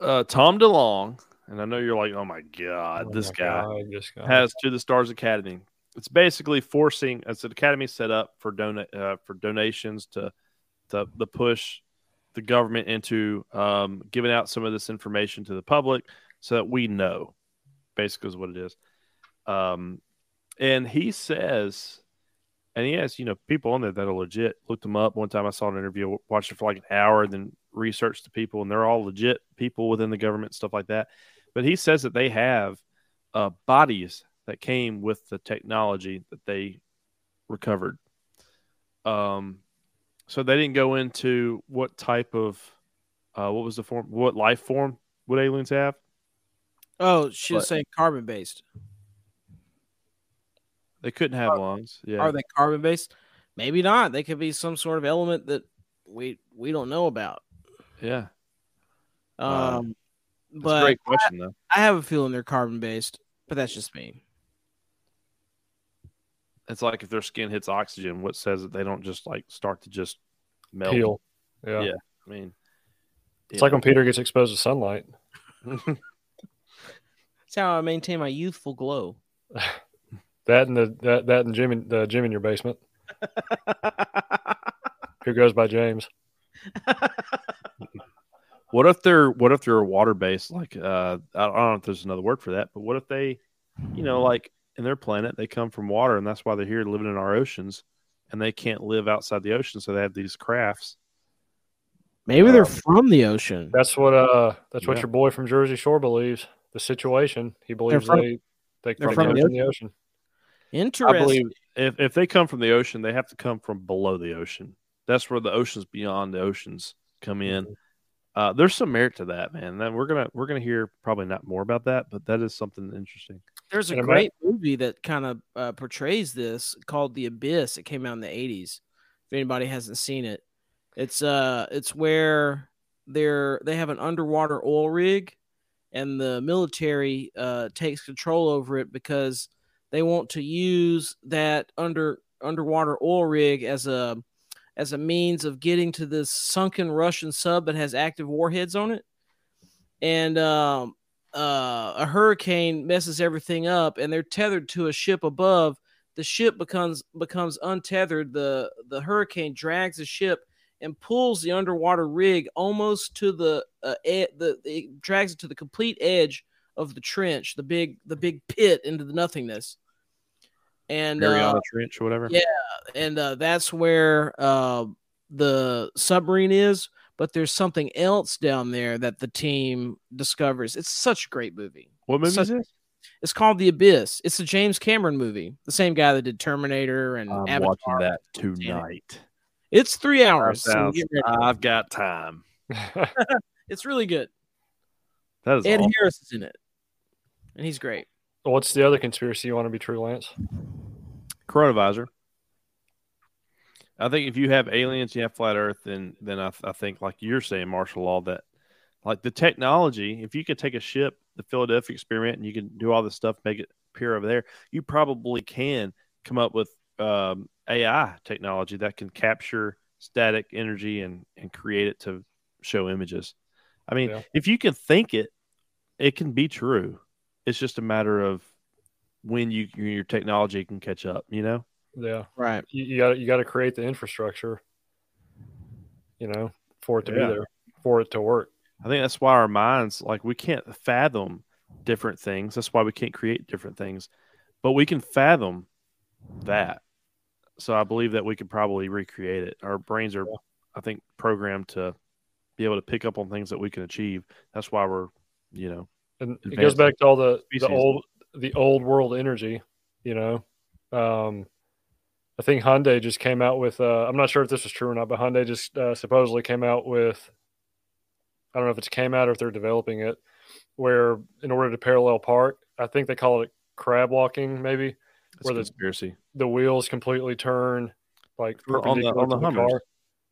uh, 0.00 0.24
Tom 0.24 0.58
DeLonge, 0.58 1.18
and 1.48 1.60
I 1.60 1.64
know 1.64 1.78
you're 1.78 1.96
like, 1.96 2.12
oh 2.12 2.24
my 2.24 2.42
God, 2.42 3.06
Oh 3.08 3.10
this 3.10 3.26
my 3.26 3.32
guy. 3.44 3.62
God, 3.62 3.84
this 3.90 4.10
guy. 4.10 4.26
has 4.26 4.52
to 4.62 4.70
the 4.70 4.78
Stars 4.78 5.10
Academy. 5.10 5.60
It's 5.96 6.08
basically 6.08 6.60
forcing 6.60 7.24
it's 7.26 7.42
an 7.42 7.50
academy 7.50 7.88
set 7.88 8.12
up 8.12 8.34
for 8.38 8.52
donate 8.52 8.94
uh, 8.94 9.16
for 9.24 9.34
donations 9.34 10.06
to 10.12 10.32
to 10.90 11.06
the 11.16 11.26
push 11.26 11.80
the 12.34 12.42
government 12.42 12.86
into 12.86 13.44
um, 13.52 14.02
giving 14.12 14.30
out 14.30 14.48
some 14.48 14.64
of 14.64 14.72
this 14.72 14.90
information 14.90 15.44
to 15.44 15.54
the 15.54 15.62
public 15.62 16.04
so 16.40 16.54
that 16.54 16.68
we 16.68 16.86
know. 16.86 17.34
Basically, 17.96 18.28
is 18.28 18.36
what 18.36 18.50
it 18.50 18.56
is. 18.56 18.76
Um, 19.46 20.00
and 20.60 20.86
he 20.86 21.10
says, 21.10 22.00
and 22.78 22.86
he 22.86 22.92
has 22.92 23.18
you 23.18 23.24
know 23.24 23.34
people 23.48 23.72
on 23.72 23.80
there 23.80 23.90
that 23.90 24.06
are 24.06 24.12
legit. 24.14 24.54
Looked 24.68 24.82
them 24.82 24.94
up 24.94 25.16
one 25.16 25.28
time. 25.28 25.46
I 25.46 25.50
saw 25.50 25.68
an 25.68 25.76
interview, 25.76 26.16
watched 26.28 26.52
it 26.52 26.58
for 26.58 26.70
like 26.70 26.76
an 26.76 26.96
hour, 26.96 27.26
then 27.26 27.50
researched 27.72 28.22
the 28.22 28.30
people, 28.30 28.62
and 28.62 28.70
they're 28.70 28.84
all 28.84 29.04
legit 29.04 29.40
people 29.56 29.88
within 29.88 30.10
the 30.10 30.16
government, 30.16 30.54
stuff 30.54 30.72
like 30.72 30.86
that. 30.86 31.08
But 31.56 31.64
he 31.64 31.74
says 31.74 32.02
that 32.02 32.14
they 32.14 32.28
have 32.28 32.78
uh, 33.34 33.50
bodies 33.66 34.22
that 34.46 34.60
came 34.60 35.02
with 35.02 35.28
the 35.28 35.38
technology 35.38 36.22
that 36.30 36.38
they 36.46 36.78
recovered. 37.48 37.98
Um, 39.04 39.58
so 40.28 40.44
they 40.44 40.56
didn't 40.56 40.74
go 40.74 40.94
into 40.94 41.64
what 41.66 41.96
type 41.96 42.34
of, 42.34 42.62
uh, 43.34 43.50
what 43.50 43.64
was 43.64 43.74
the 43.74 43.82
form, 43.82 44.06
what 44.08 44.36
life 44.36 44.60
form 44.60 44.98
would 45.26 45.40
aliens 45.40 45.70
have? 45.70 45.96
Oh, 47.00 47.30
she 47.30 47.54
was 47.54 47.64
But- 47.64 47.68
saying 47.68 47.84
carbon 47.96 48.24
based. 48.24 48.62
They 51.02 51.10
couldn't 51.10 51.38
have 51.38 51.58
lungs. 51.58 52.00
Yeah, 52.04 52.18
Are 52.18 52.32
they 52.32 52.42
carbon 52.56 52.80
based? 52.80 53.14
Maybe 53.56 53.82
not. 53.82 54.12
They 54.12 54.22
could 54.22 54.38
be 54.38 54.52
some 54.52 54.76
sort 54.76 54.98
of 54.98 55.04
element 55.04 55.46
that 55.46 55.62
we 56.06 56.38
we 56.56 56.72
don't 56.72 56.88
know 56.88 57.06
about. 57.06 57.42
yeah. 58.00 58.26
Um, 59.38 59.94
That's 60.52 60.64
but 60.64 60.82
a 60.82 60.86
great 60.86 61.04
question 61.04 61.38
though. 61.38 61.54
I 61.74 61.80
have 61.80 61.96
a 61.96 62.02
feeling 62.02 62.32
they're 62.32 62.42
carbon 62.42 62.80
based. 62.80 63.20
But 63.48 63.56
that's 63.56 63.72
just 63.72 63.94
me. 63.94 64.24
It's 66.68 66.82
like 66.82 67.02
if 67.02 67.08
their 67.08 67.22
skin 67.22 67.48
hits 67.50 67.68
oxygen, 67.68 68.20
what 68.20 68.36
says 68.36 68.60
that 68.60 68.72
they 68.72 68.84
don't 68.84 69.02
just 69.02 69.26
like 69.26 69.44
start 69.48 69.82
to 69.82 69.90
just 69.90 70.18
melt? 70.70 70.92
Peel. 70.94 71.20
Yeah. 71.66 71.80
Yeah. 71.80 71.92
I 72.26 72.30
mean, 72.30 72.52
It's 73.50 73.62
like 73.62 73.72
when 73.72 73.80
Peter 73.80 74.04
gets 74.04 74.18
exposed 74.18 74.52
to 74.54 74.60
sunlight. 74.60 75.06
That's 75.64 75.96
how 77.56 77.78
I 77.78 77.80
maintain 77.80 78.20
my 78.20 78.28
youthful 78.28 78.74
glow. 78.74 79.16
That 80.48 80.66
and 80.66 80.76
the 80.76 80.96
that 81.02 81.26
that 81.26 81.46
and 81.46 81.54
Jim 81.54 81.88
the 81.88 82.06
gym 82.06 82.24
in 82.24 82.32
your 82.32 82.40
basement. 82.40 82.78
Who 85.24 85.34
goes 85.34 85.52
by 85.52 85.68
James? 85.68 86.08
What 88.70 88.84
if 88.84 89.02
they're 89.02 89.30
what 89.30 89.50
if 89.50 89.62
they're 89.62 89.78
a 89.78 89.84
water 89.84 90.12
based? 90.12 90.50
Like 90.50 90.76
uh, 90.76 91.16
I 91.34 91.46
don't 91.46 91.54
know 91.54 91.74
if 91.76 91.82
there's 91.82 92.04
another 92.04 92.20
word 92.20 92.42
for 92.42 92.50
that, 92.52 92.68
but 92.74 92.80
what 92.80 92.96
if 92.96 93.08
they, 93.08 93.38
you 93.94 94.02
know, 94.02 94.22
like 94.22 94.52
in 94.76 94.84
their 94.84 94.94
planet 94.94 95.38
they 95.38 95.46
come 95.46 95.70
from 95.70 95.88
water, 95.88 96.18
and 96.18 96.26
that's 96.26 96.44
why 96.44 96.54
they're 96.54 96.66
here 96.66 96.84
living 96.84 97.06
in 97.06 97.16
our 97.16 97.34
oceans, 97.34 97.82
and 98.30 98.42
they 98.42 98.52
can't 98.52 98.82
live 98.82 99.08
outside 99.08 99.42
the 99.42 99.54
ocean, 99.54 99.80
so 99.80 99.94
they 99.94 100.02
have 100.02 100.12
these 100.12 100.36
crafts. 100.36 100.98
Maybe 102.26 102.50
they're 102.50 102.66
Um, 102.66 102.72
from 102.84 103.08
the 103.08 103.24
ocean. 103.24 103.70
That's 103.72 103.96
what 103.96 104.12
uh 104.12 104.52
that's 104.70 104.86
what 104.86 104.98
your 104.98 105.08
boy 105.08 105.30
from 105.30 105.46
Jersey 105.46 105.76
Shore 105.76 105.98
believes. 105.98 106.46
The 106.74 106.80
situation. 106.80 107.56
He 107.64 107.72
believes 107.72 108.04
from- 108.04 108.20
they 108.20 108.38
they 108.82 108.94
come 108.96 109.14
from 109.14 109.28
from 109.28 109.34
the 109.34 109.48
the 109.48 109.62
ocean. 109.62 109.94
Interesting. 110.72 111.16
I 111.16 111.18
believe 111.18 111.46
if 111.76 111.98
if 111.98 112.14
they 112.14 112.26
come 112.26 112.46
from 112.46 112.60
the 112.60 112.72
ocean, 112.72 113.02
they 113.02 113.12
have 113.12 113.28
to 113.28 113.36
come 113.36 113.60
from 113.60 113.80
below 113.80 114.18
the 114.18 114.34
ocean. 114.34 114.76
That's 115.06 115.30
where 115.30 115.40
the 115.40 115.52
oceans 115.52 115.86
beyond 115.86 116.34
the 116.34 116.40
oceans 116.40 116.94
come 117.22 117.40
in. 117.40 117.76
Uh, 118.34 118.52
there's 118.52 118.74
some 118.74 118.92
merit 118.92 119.16
to 119.16 119.24
that, 119.26 119.52
man. 119.52 119.78
Then 119.78 119.94
we're 119.94 120.06
gonna 120.06 120.28
we're 120.32 120.46
gonna 120.46 120.60
hear 120.60 120.92
probably 121.02 121.26
not 121.26 121.46
more 121.46 121.62
about 121.62 121.84
that, 121.86 122.06
but 122.10 122.26
that 122.26 122.40
is 122.40 122.54
something 122.54 122.92
interesting. 122.94 123.40
There's 123.70 123.90
a 123.90 123.94
And 123.94 124.02
I 124.02 124.04
great 124.04 124.32
movie 124.42 124.76
that 124.76 125.02
kind 125.02 125.26
of 125.26 125.42
uh, 125.56 125.72
portrays 125.72 126.32
this 126.32 126.76
called 126.86 127.14
The 127.14 127.26
Abyss. 127.26 127.78
It 127.78 127.82
came 127.84 128.06
out 128.06 128.12
in 128.14 128.20
the 128.20 128.28
80s. 128.28 128.80
If 129.26 129.32
anybody 129.32 129.66
hasn't 129.66 129.98
seen 129.98 130.24
it, 130.24 130.42
it's 130.96 131.22
uh 131.22 131.66
it's 131.70 131.94
where 131.94 132.70
they're 133.06 133.60
they 133.64 133.76
have 133.76 133.88
an 133.88 133.98
underwater 133.98 134.64
oil 134.64 134.90
rig 134.90 135.34
and 135.92 136.20
the 136.20 136.40
military 136.40 137.30
uh 137.36 137.68
takes 137.74 138.04
control 138.04 138.48
over 138.48 138.78
it 138.78 138.92
because 138.92 139.48
they 139.90 140.02
want 140.02 140.30
to 140.30 140.42
use 140.42 141.16
that 141.24 141.70
under 141.76 142.20
underwater 142.42 142.96
oil 143.02 143.24
rig 143.24 143.64
as 143.64 143.86
a 143.86 144.16
as 144.76 144.92
a 144.92 144.98
means 144.98 145.44
of 145.44 145.58
getting 145.58 145.90
to 145.90 146.06
this 146.06 146.30
sunken 146.30 146.90
Russian 146.90 147.32
sub 147.32 147.66
that 147.66 147.74
has 147.74 147.94
active 147.94 148.28
warheads 148.28 148.76
on 148.76 148.92
it. 148.92 149.04
And 150.00 150.38
um 150.38 150.94
uh, 151.34 151.92
a 151.96 152.06
hurricane 152.06 152.86
messes 152.86 153.20
everything 153.20 153.66
up 153.66 153.98
and 153.98 154.10
they're 154.10 154.22
tethered 154.22 154.66
to 154.66 154.86
a 154.86 154.92
ship 154.92 155.24
above 155.24 155.76
the 156.16 156.24
ship 156.24 156.56
becomes 156.56 157.02
becomes 157.18 157.58
untethered 157.62 158.32
the 158.32 158.72
the 158.88 159.00
hurricane 159.00 159.52
drags 159.54 159.98
the 159.98 160.04
ship 160.04 160.40
and 160.80 160.98
pulls 161.00 161.42
the 161.42 161.52
underwater 161.52 162.08
rig 162.08 162.48
almost 162.56 163.14
to 163.14 163.30
the 163.30 163.64
uh, 163.82 163.94
the 164.04 164.58
it 164.64 165.00
drags 165.00 165.32
it 165.32 165.38
to 165.38 165.46
the 165.46 165.54
complete 165.54 165.98
edge 166.00 166.44
of 166.78 166.94
the 166.94 167.00
trench 167.00 167.54
the 167.56 167.62
big 167.62 167.98
the 168.06 168.16
big 168.16 168.40
pit 168.48 168.80
into 168.84 169.04
the 169.04 169.12
nothingness 169.12 169.76
and 170.88 171.22
uh, 171.22 171.60
Trench 171.70 172.00
or 172.00 172.04
whatever. 172.04 172.28
yeah. 172.30 172.40
and 172.94 173.18
uh, 173.18 173.34
that's 173.34 173.70
where 173.72 174.32
uh, 174.38 174.86
the 175.30 175.90
submarine 175.96 176.52
is. 176.52 176.88
But 177.18 177.32
there's 177.32 177.50
something 177.52 177.94
else 177.96 178.36
down 178.36 178.70
there 178.70 178.96
that 178.96 179.18
the 179.18 179.26
team 179.28 179.96
discovers. 180.14 180.76
It's 180.76 180.88
such 180.88 181.26
a 181.26 181.28
great 181.28 181.54
movie. 181.56 181.90
What 182.06 182.20
movie 182.20 182.32
Such- 182.32 182.44
is 182.44 182.48
this? 182.50 182.72
It's 183.22 183.32
called 183.32 183.58
The 183.58 183.68
Abyss. 183.68 184.22
It's 184.24 184.38
a 184.38 184.44
James 184.44 184.78
Cameron 184.78 185.16
movie, 185.16 185.54
the 185.66 185.72
same 185.72 185.94
guy 185.94 186.12
that 186.14 186.22
did 186.22 186.38
Terminator 186.38 187.16
and 187.16 187.28
I'm 187.30 187.48
Avatar. 187.48 187.76
watching 187.86 187.98
that 188.08 188.20
tonight. 188.32 189.20
It's 189.72 189.96
three 189.96 190.24
hours. 190.24 190.62
Sounds- 190.62 190.96
ready. 190.96 191.38
I've 191.42 191.60
got 191.60 191.90
time. 191.90 192.44
it's 193.68 193.84
really 193.84 194.06
good. 194.06 194.28
That 195.44 195.58
is 195.58 195.66
Ed. 195.66 195.80
Harris 195.98 196.22
is 196.22 196.32
in 196.32 196.42
it, 196.44 196.56
and 197.58 197.66
he's 197.66 197.78
great. 197.78 198.06
What's 198.44 198.72
the 198.72 198.86
other 198.86 198.98
conspiracy 198.98 199.48
you 199.48 199.54
want 199.54 199.66
to 199.66 199.70
be 199.70 199.78
true, 199.78 200.00
Lance? 200.00 200.32
coronavisor. 201.48 202.06
I 203.98 204.08
think 204.08 204.28
if 204.28 204.36
you 204.36 204.50
have 204.50 204.68
aliens, 204.68 205.14
you 205.16 205.22
have 205.22 205.34
flat 205.34 205.56
Earth, 205.56 205.78
then 205.84 206.14
then 206.20 206.38
I, 206.38 206.52
I 206.62 206.72
think 206.72 207.02
like 207.02 207.16
you're 207.18 207.40
saying, 207.40 207.68
martial 207.68 208.04
law, 208.04 208.20
that 208.22 208.42
like 209.04 209.22
the 209.22 209.30
technology, 209.30 210.22
if 210.22 210.34
you 210.34 210.44
could 210.44 210.58
take 210.58 210.74
a 210.74 210.80
ship, 210.80 211.18
the 211.36 211.42
Philadelphia 211.42 211.94
experiment, 211.94 212.36
and 212.36 212.46
you 212.46 212.52
can 212.52 212.70
do 212.78 212.92
all 212.92 213.02
this 213.02 213.16
stuff, 213.16 213.36
make 213.44 213.58
it 213.58 213.68
appear 213.94 214.14
over 214.14 214.26
there, 214.26 214.44
you 214.70 214.82
probably 214.82 215.40
can 215.40 215.92
come 216.24 216.38
up 216.38 216.54
with 216.54 216.70
um, 216.98 217.48
AI 217.68 218.14
technology 218.24 218.76
that 218.76 218.96
can 218.96 219.10
capture 219.10 219.76
static 219.98 220.46
energy 220.52 221.00
and 221.00 221.24
and 221.36 221.52
create 221.52 221.88
it 221.88 221.98
to 222.00 222.24
show 222.62 222.88
images. 222.88 223.34
I 223.88 223.94
mean, 223.94 224.10
Yeah. 224.10 224.22
if 224.32 224.46
you 224.46 224.58
can 224.58 224.74
think 224.74 225.14
it, 225.14 225.28
it 225.98 226.14
can 226.14 226.32
be 226.32 226.46
true. 226.46 227.00
It's 227.48 227.58
just 227.58 227.78
a 227.78 227.82
matter 227.82 228.20
of 228.20 228.42
when 229.22 229.50
you 229.50 229.68
your 229.74 230.04
technology 230.04 230.64
can 230.64 230.80
catch 230.80 231.06
up. 231.06 231.24
You 231.28 231.42
know. 231.42 231.64
Yeah. 231.94 232.24
Right. 232.36 232.64
You, 232.68 232.84
you 232.84 232.96
got 232.98 233.18
you 233.18 233.26
got 233.26 233.38
to 233.38 233.44
create 233.44 233.74
the 233.74 233.82
infrastructure, 233.82 234.62
you 236.18 236.28
know, 236.28 236.52
for 236.82 237.00
it 237.00 237.06
to 237.06 237.12
Yeah. 237.12 237.26
be 237.26 237.32
there, 237.32 237.46
for 237.82 238.00
it 238.00 238.10
to 238.12 238.20
work. 238.20 238.50
I 238.84 238.88
think 238.88 239.02
that's 239.02 239.20
why 239.20 239.32
our 239.32 239.48
minds, 239.48 240.00
like, 240.00 240.22
we 240.22 240.36
can't 240.36 240.76
fathom 240.84 241.42
different 241.84 242.20
things. 242.20 242.54
That's 242.54 242.72
why 242.72 242.82
we 242.82 242.92
can't 242.92 243.12
create 243.12 243.48
different 243.48 243.76
things, 243.76 244.08
but 244.62 244.72
we 244.72 244.86
can 244.86 245.00
fathom 245.00 245.66
that. 246.44 246.82
So 247.58 247.74
I 247.74 247.82
believe 247.82 248.12
that 248.12 248.24
we 248.24 248.36
could 248.36 248.48
probably 248.48 248.88
recreate 248.88 249.48
it. 249.48 249.56
Our 249.64 249.78
brains 249.78 250.14
are, 250.14 250.26
I 250.76 250.80
think, 250.80 251.02
programmed 251.16 251.68
to 251.68 251.96
be 252.56 252.64
able 252.64 252.76
to 252.76 252.82
pick 252.82 253.04
up 253.04 253.18
on 253.18 253.30
things 253.30 253.50
that 253.50 253.58
we 253.58 253.70
can 253.70 253.82
achieve. 253.82 254.22
That's 254.54 254.70
why 254.70 254.86
we're, 254.86 255.08
you 255.50 255.70
know, 255.70 255.88
And 256.20 256.38
it 256.44 256.56
goes 256.56 256.74
back 256.74 256.96
to 256.98 257.04
all 257.06 257.16
the 257.16 257.42
the 257.52 257.68
old 257.68 258.04
the 258.34 258.52
old 258.54 258.82
world 258.82 259.14
energy. 259.16 259.62
You 260.04 260.14
know, 260.14 260.44
um, 260.98 261.46
I 262.38 262.42
think 262.42 262.62
Hyundai 262.62 263.00
just 263.00 263.18
came 263.20 263.42
out 263.42 263.58
with. 263.58 263.80
Uh, 263.80 264.06
I'm 264.06 264.16
not 264.16 264.30
sure 264.30 264.42
if 264.42 264.48
this 264.48 264.64
is 264.66 264.72
true 264.72 264.88
or 264.88 264.94
not, 264.94 265.08
but 265.08 265.18
Hyundai 265.18 265.46
just 265.46 265.76
uh, 265.76 265.94
supposedly 265.94 266.42
came 266.42 266.62
out 266.64 266.86
with. 266.86 267.30
I 268.54 268.58
don't 268.58 268.66
know 268.66 268.72
if 268.72 268.78
it's 268.78 268.88
came 268.88 269.14
out 269.14 269.28
or 269.28 269.32
if 269.32 269.38
they're 269.38 269.50
developing 269.50 270.00
it, 270.00 270.16
where 270.76 271.18
in 271.42 271.50
order 271.50 271.70
to 271.70 271.78
parallel 271.78 272.18
park, 272.18 272.58
I 272.78 272.86
think 272.86 273.06
they 273.06 273.14
call 273.14 273.42
it 273.42 273.52
crab 273.76 274.10
walking, 274.10 274.60
maybe, 274.62 274.96
That's 275.34 275.44
where 275.44 275.52
a 275.52 275.54
the 275.54 275.60
conspiracy. 275.64 276.16
the 276.34 276.48
wheels 276.48 276.88
completely 276.88 277.36
turn 277.36 277.92
like 278.38 278.56
On 278.66 278.72
the- 278.72 278.78
perpendicular 278.80 279.22
on 279.22 279.28
the 279.28 279.36
to 279.36 279.40
the 279.40 279.44
Hummers. 279.46 279.70
car. 279.70 279.82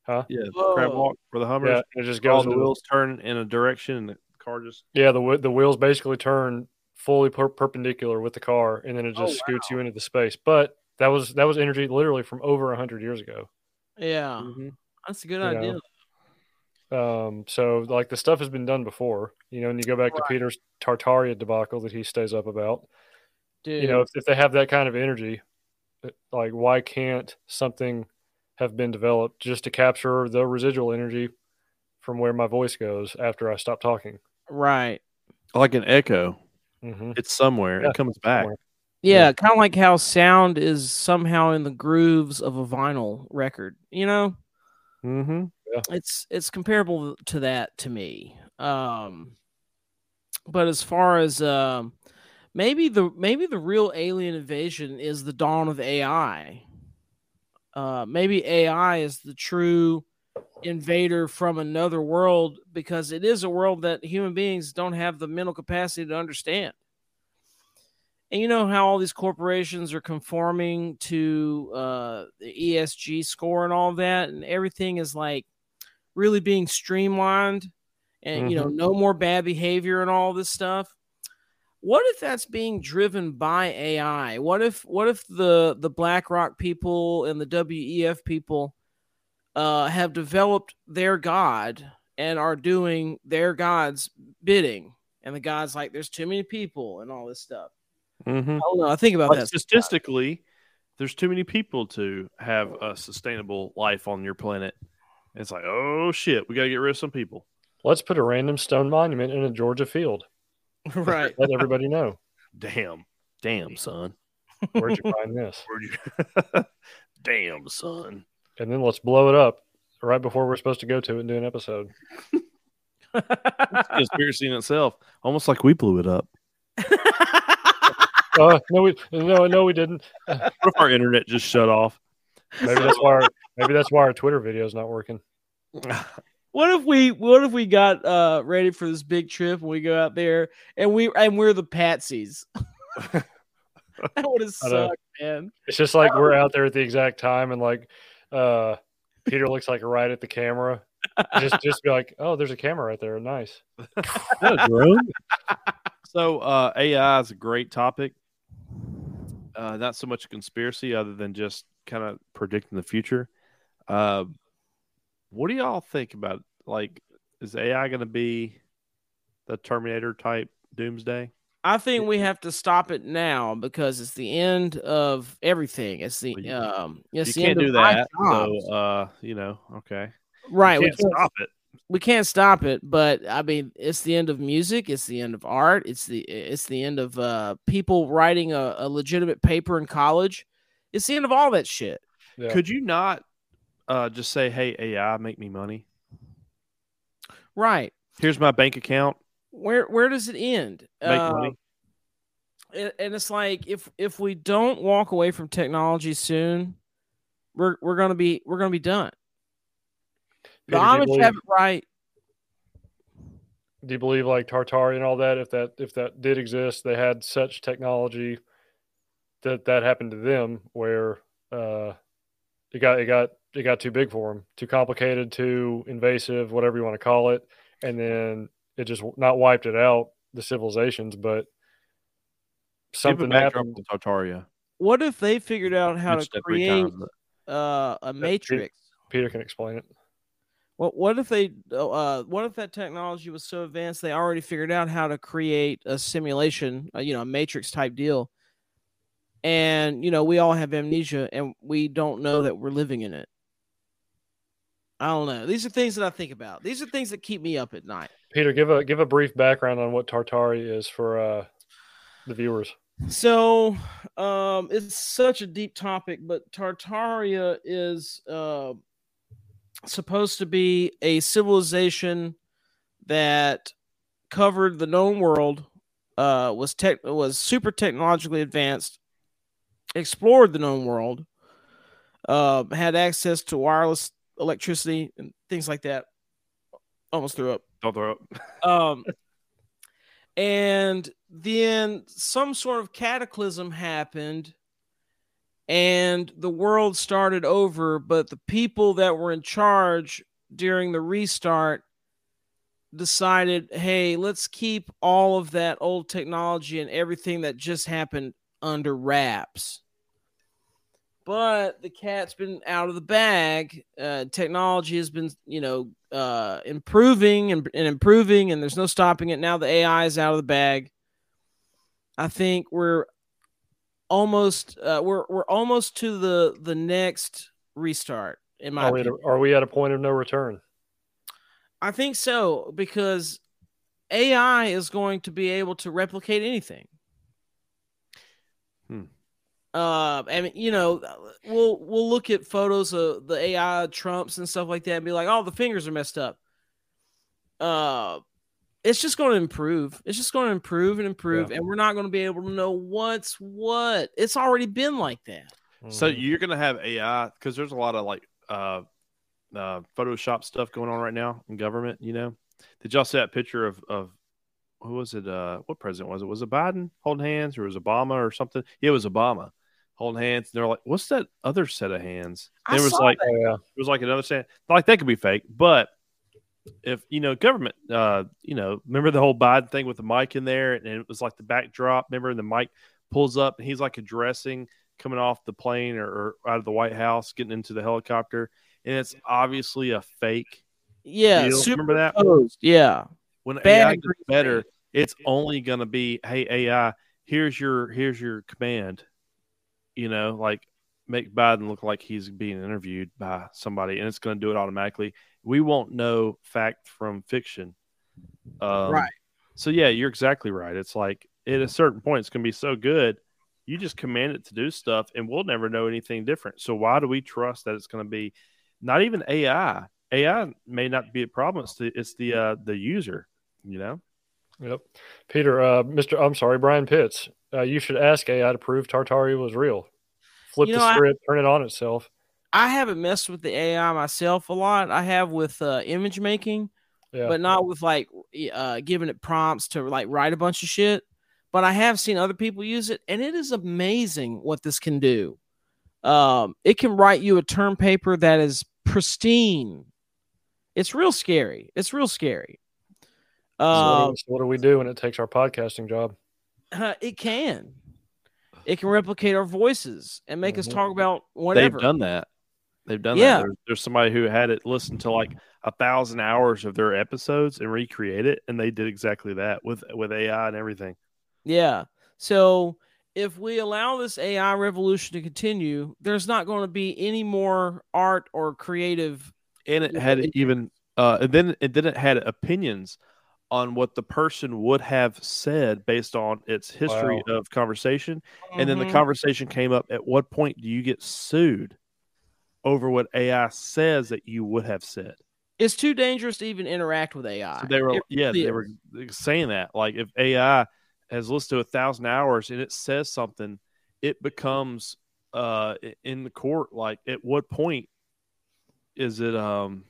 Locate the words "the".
1.41-1.47, 2.51-2.57, 4.09-4.16, 5.12-5.38, 5.40-5.51, 8.32-8.40, 9.92-10.01, 18.09-18.16, 30.28-30.47, 41.62-41.70, 52.88-53.11, 53.47-53.59, 55.24-55.32, 59.20-59.34, 65.18-65.28, 72.40-72.52, 85.28-85.76, 85.78-85.90, 87.40-87.46, 95.34-95.40, 141.52-141.64, 146.72-146.80, 150.20-150.26, 162.76-162.82, 169.46-169.58, 174.14-174.38, 176.20-176.36, 177.34-177.40, 184.03-184.14, 185.07-185.20, 186.07-186.20, 186.66-186.84, 191.08-191.16, 210.68-210.76, 230.34-230.42, 262.26-262.34, 274.78-274.86, 280.52-280.58, 296.37-296.50, 298.30-298.38, 300.92-301.00, 311.82-311.90, 312.94-313.00, 319.58-319.66, 320.36-320.44, 326.16-326.57, 326.61-326.76, 343.26-343.36, 345.42-345.53, 379.10-379.20, 379.96-380.02, 381.36-381.42, 382.38-382.42, 385.44-385.52, 386.64-386.72, 387.74-387.82, 421.74-421.90, 422.14-422.34, 422.62-422.76, 430.74-430.80, 433.42-433.50, 483.94-484.02, 488.78-488.86, 506.24-506.30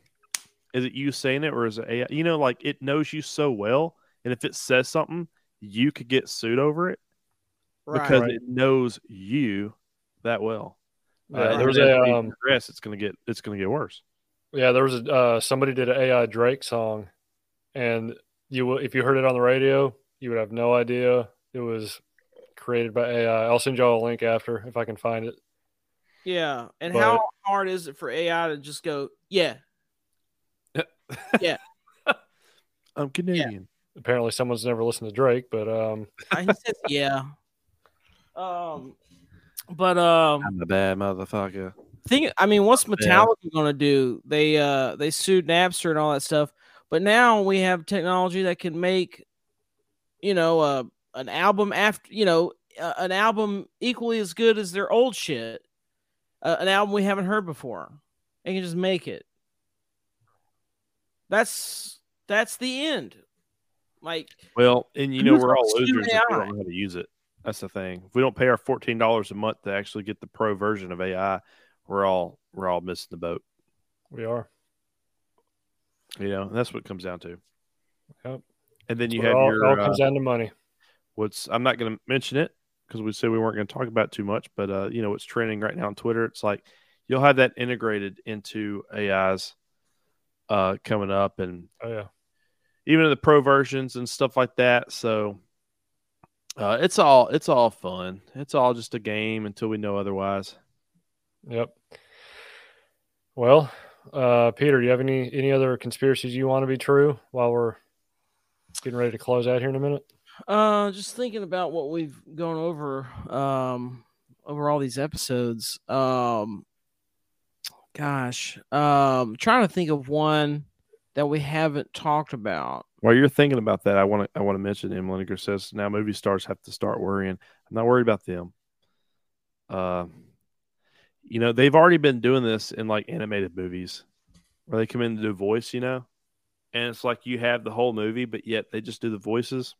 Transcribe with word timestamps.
is 0.76 0.84
it 0.84 0.92
you 0.92 1.10
saying 1.12 1.44
it 1.44 1.52
or 1.54 1.66
is 1.66 1.78
it 1.78 1.86
AI? 1.88 2.06
You 2.10 2.24
know, 2.24 2.38
like 2.38 2.58
it 2.60 2.80
knows 2.82 3.12
you 3.12 3.22
so 3.22 3.50
well, 3.50 3.96
and 4.24 4.32
if 4.32 4.44
it 4.44 4.54
says 4.54 4.88
something, 4.88 5.28
you 5.60 5.90
could 5.92 6.08
get 6.08 6.28
sued 6.28 6.58
over 6.58 6.90
it 6.90 6.98
because 7.90 8.20
Right. 8.22 8.30
it 8.32 8.42
knows 8.46 8.98
you 9.08 9.74
that 10.22 10.42
well. 10.42 10.78
Yeah, 11.30 11.38
Uh, 11.38 11.50
and 11.52 11.60
there 11.60 11.66
was 11.66 11.78
as 11.78 11.88
a 11.88 12.00
we 12.02 12.12
um, 12.12 12.28
progress, 12.30 12.68
it's 12.68 12.80
gonna 12.80 12.96
get 12.96 13.16
it's 13.26 13.40
gonna 13.40 13.58
get 13.58 13.70
worse. 13.70 14.02
yeah, 14.52 14.72
there 14.72 14.84
was 14.84 14.94
a 14.94 15.12
uh, 15.12 15.40
somebody 15.40 15.72
did 15.74 15.88
an 15.88 15.96
AI 15.96 16.26
Drake 16.26 16.62
song, 16.62 17.08
and 17.74 18.14
you 18.48 18.66
will 18.66 18.78
if 18.78 18.94
you 18.94 19.02
heard 19.02 19.16
it 19.16 19.24
on 19.24 19.34
the 19.34 19.40
radio, 19.40 19.94
you 20.20 20.30
would 20.30 20.38
have 20.38 20.52
no 20.52 20.74
idea 20.74 21.28
it 21.52 21.60
was 21.60 22.00
created 22.56 22.92
by 22.94 23.08
AI. 23.10 23.44
I'll 23.46 23.58
send 23.58 23.78
y'all 23.78 24.02
a 24.02 24.04
link 24.04 24.22
after 24.22 24.58
if 24.66 24.76
I 24.76 24.84
can 24.84 24.96
find 24.96 25.24
it. 25.26 25.34
yeah. 26.24 26.68
And 26.80 26.92
But- 26.92 27.00
how 27.02 27.20
hard 27.44 27.68
is 27.68 27.86
it 27.86 27.96
for 27.96 28.10
AI 28.10 28.48
to 28.48 28.56
just 28.56 28.82
go, 28.82 29.08
yeah, 29.28 29.56
I'm 32.96 33.10
Canadian. 33.10 33.68
Apparently, 33.96 34.30
someone's 34.30 34.64
never 34.64 34.84
listened 34.84 35.08
to 35.10 35.14
Drake, 35.14 35.46
but 35.50 35.68
um, 35.68 36.06
Uh, 36.30 36.36
he 36.42 36.46
says, 36.46 36.74
yeah. 36.88 37.22
Um, 38.36 38.94
but 39.70 39.96
um, 39.96 40.42
I'm 40.46 40.60
a 40.60 40.66
bad 40.66 40.98
motherfucker. 40.98 41.72
thing 42.06 42.30
I 42.36 42.44
mean, 42.44 42.64
what's 42.64 42.86
Yeah. 42.86 42.94
Metallica 42.96 43.50
gonna 43.54 43.72
do? 43.72 44.20
They 44.26 44.58
uh 44.58 44.96
they 44.96 45.10
sued 45.10 45.46
Napster 45.48 45.88
and 45.88 45.98
all 45.98 46.12
that 46.12 46.20
stuff, 46.22 46.52
but 46.90 47.00
now 47.00 47.40
we 47.40 47.60
have 47.60 47.86
technology 47.86 48.42
that 48.42 48.58
can 48.58 48.78
make, 48.78 49.24
you 50.20 50.34
know, 50.34 50.60
uh, 50.60 50.82
an 51.14 51.30
album 51.30 51.72
after 51.72 52.12
you 52.12 52.26
know 52.26 52.52
uh, 52.78 52.92
an 52.98 53.10
album 53.10 53.64
equally 53.80 54.18
as 54.18 54.34
good 54.34 54.58
as 54.58 54.70
their 54.70 54.92
old 54.92 55.16
shit, 55.16 55.62
uh, 56.42 56.56
an 56.60 56.68
album 56.68 56.92
we 56.92 57.04
haven't 57.04 57.24
heard 57.24 57.46
before. 57.46 57.90
They 58.44 58.52
can 58.52 58.62
just 58.62 58.76
make 58.76 59.08
it. 59.08 59.24
That's 61.28 62.00
that's 62.28 62.56
the 62.56 62.86
end. 62.86 63.16
Like, 64.02 64.28
Well, 64.56 64.88
and 64.94 65.14
you 65.14 65.22
know 65.22 65.34
we're 65.34 65.56
all 65.56 65.64
gonna 65.74 65.86
sue 65.86 65.94
losers 65.94 66.06
if 66.06 66.22
we 66.30 66.34
don't 66.36 66.48
know 66.48 66.56
how 66.58 66.62
to 66.62 66.72
use 66.74 66.96
it. 66.96 67.06
That's 67.44 67.60
the 67.60 67.68
thing. 67.68 68.02
If 68.06 68.14
we 68.14 68.22
don't 68.22 68.36
pay 68.36 68.46
our 68.48 68.56
fourteen 68.56 68.98
dollars 68.98 69.30
a 69.30 69.34
month 69.34 69.62
to 69.62 69.72
actually 69.72 70.04
get 70.04 70.20
the 70.20 70.26
pro 70.26 70.54
version 70.54 70.92
of 70.92 71.00
AI, 71.00 71.40
we're 71.86 72.04
all 72.04 72.38
we're 72.52 72.68
all 72.68 72.80
missing 72.80 73.08
the 73.10 73.16
boat. 73.16 73.42
We 74.10 74.24
are. 74.24 74.48
You 76.18 76.28
know, 76.28 76.42
and 76.42 76.56
that's 76.56 76.72
what 76.72 76.80
it 76.80 76.86
comes 76.88 77.04
down 77.04 77.20
to. 77.20 77.38
Yep. 78.24 78.40
And 78.88 78.98
then 78.98 79.10
you 79.10 79.20
It 79.20 79.24
have 79.24 79.34
all, 79.34 79.52
your 79.52 79.64
it 79.64 79.66
all 79.66 79.80
uh, 79.80 79.84
comes 79.84 79.98
down 79.98 80.14
to 80.14 80.20
money. 80.20 80.50
what's 81.14 81.48
I'm 81.50 81.62
not 81.62 81.78
going 81.78 81.94
to 81.94 82.00
mention 82.06 82.38
it 82.38 82.52
because 82.86 83.02
we 83.02 83.12
said 83.12 83.30
we 83.30 83.38
weren't 83.38 83.56
going 83.56 83.66
to 83.66 83.72
talk 83.74 83.88
about 83.88 84.06
it 84.06 84.12
too 84.12 84.24
much, 84.24 84.48
but 84.56 84.70
uh, 84.70 84.88
you 84.90 85.02
know 85.02 85.10
what's 85.10 85.24
trending 85.24 85.60
right 85.60 85.76
now 85.76 85.86
on 85.86 85.94
Twitter. 85.94 86.24
It's 86.24 86.42
like 86.42 86.64
you'll 87.08 87.20
have 87.22 87.36
that 87.36 87.52
integrated 87.56 88.20
into 88.24 88.84
AIs 88.94 89.54
uh, 90.48 90.76
coming 90.84 91.10
up, 91.10 91.38
and 91.40 91.68
Oh 91.82 91.88
yeah. 91.88 92.04
even 92.86 93.04
in 93.04 93.10
the 93.10 93.16
pro 93.16 93.40
versions 93.40 93.96
and 93.96 94.08
stuff 94.08 94.36
like 94.36 94.56
that. 94.56 94.92
So 94.92 95.38
uh, 96.56 96.78
it's 96.80 96.98
all 96.98 97.28
it's 97.28 97.48
all 97.48 97.70
fun. 97.70 98.20
It's 98.34 98.54
all 98.54 98.74
just 98.74 98.94
a 98.94 98.98
game 98.98 99.46
until 99.46 99.68
we 99.68 99.76
know 99.78 99.96
otherwise. 99.96 100.54
Yep. 101.48 101.74
Well, 103.34 103.70
uh, 104.12 104.52
Peter, 104.52 104.78
do 104.80 104.84
you 104.84 104.90
have 104.90 105.00
any 105.00 105.32
any 105.32 105.52
other 105.52 105.76
conspiracies 105.76 106.34
you 106.34 106.48
want 106.48 106.62
to 106.62 106.66
be 106.66 106.78
true 106.78 107.18
while 107.30 107.50
we're 107.50 107.76
getting 108.82 108.98
ready 108.98 109.12
to 109.12 109.18
close 109.18 109.46
out 109.46 109.60
here 109.60 109.68
in 109.70 109.76
a 109.76 109.80
minute? 109.80 110.04
uh, 110.48 110.90
just 110.90 111.16
thinking 111.16 111.42
about 111.42 111.72
what 111.72 111.90
we've 111.90 112.20
gone 112.34 112.56
over, 112.58 113.06
um, 113.30 114.04
over 114.44 114.68
all 114.68 114.78
these 114.78 114.98
episodes. 114.98 115.78
Um, 115.88 116.66
gosh, 117.96 118.58
um, 118.72 119.36
trying 119.36 119.66
to 119.66 119.72
think 119.72 119.90
of 119.90 120.08
one 120.08 120.64
that 121.14 121.26
we 121.26 121.40
haven't 121.40 121.92
talked 121.94 122.32
about. 122.34 122.86
While 123.00 123.14
you're 123.14 123.28
thinking 123.28 123.58
about 123.58 123.84
that, 123.84 123.96
I 123.96 124.04
want 124.04 124.24
to 124.24 124.38
I 124.38 124.42
want 124.42 124.56
to 124.56 124.60
mention 124.60 124.92
Emily 124.92 125.24
Lineker 125.24 125.40
says 125.40 125.72
now 125.72 125.88
movie 125.88 126.12
stars 126.12 126.44
have 126.46 126.60
to 126.62 126.72
start 126.72 127.00
worrying. 127.00 127.32
I'm 127.32 127.74
not 127.74 127.86
worried 127.86 128.02
about 128.02 128.24
them. 128.24 128.52
Uh, 129.68 130.06
you 131.22 131.40
know 131.40 131.52
they've 131.52 131.74
already 131.74 131.96
been 131.96 132.20
doing 132.20 132.44
this 132.44 132.70
in 132.72 132.86
like 132.86 133.06
animated 133.08 133.56
movies, 133.56 134.04
where 134.66 134.78
they 134.78 134.86
come 134.86 135.02
in 135.02 135.16
to 135.16 135.22
do 135.22 135.32
voice. 135.32 135.72
You 135.72 135.80
know, 135.80 136.06
and 136.72 136.90
it's 136.90 137.04
like 137.04 137.26
you 137.26 137.38
have 137.38 137.64
the 137.64 137.70
whole 137.70 137.92
movie, 137.92 138.26
but 138.26 138.46
yet 138.46 138.66
they 138.70 138.80
just 138.80 139.00
do 139.00 139.10
the 139.10 139.18
voices. 139.18 139.74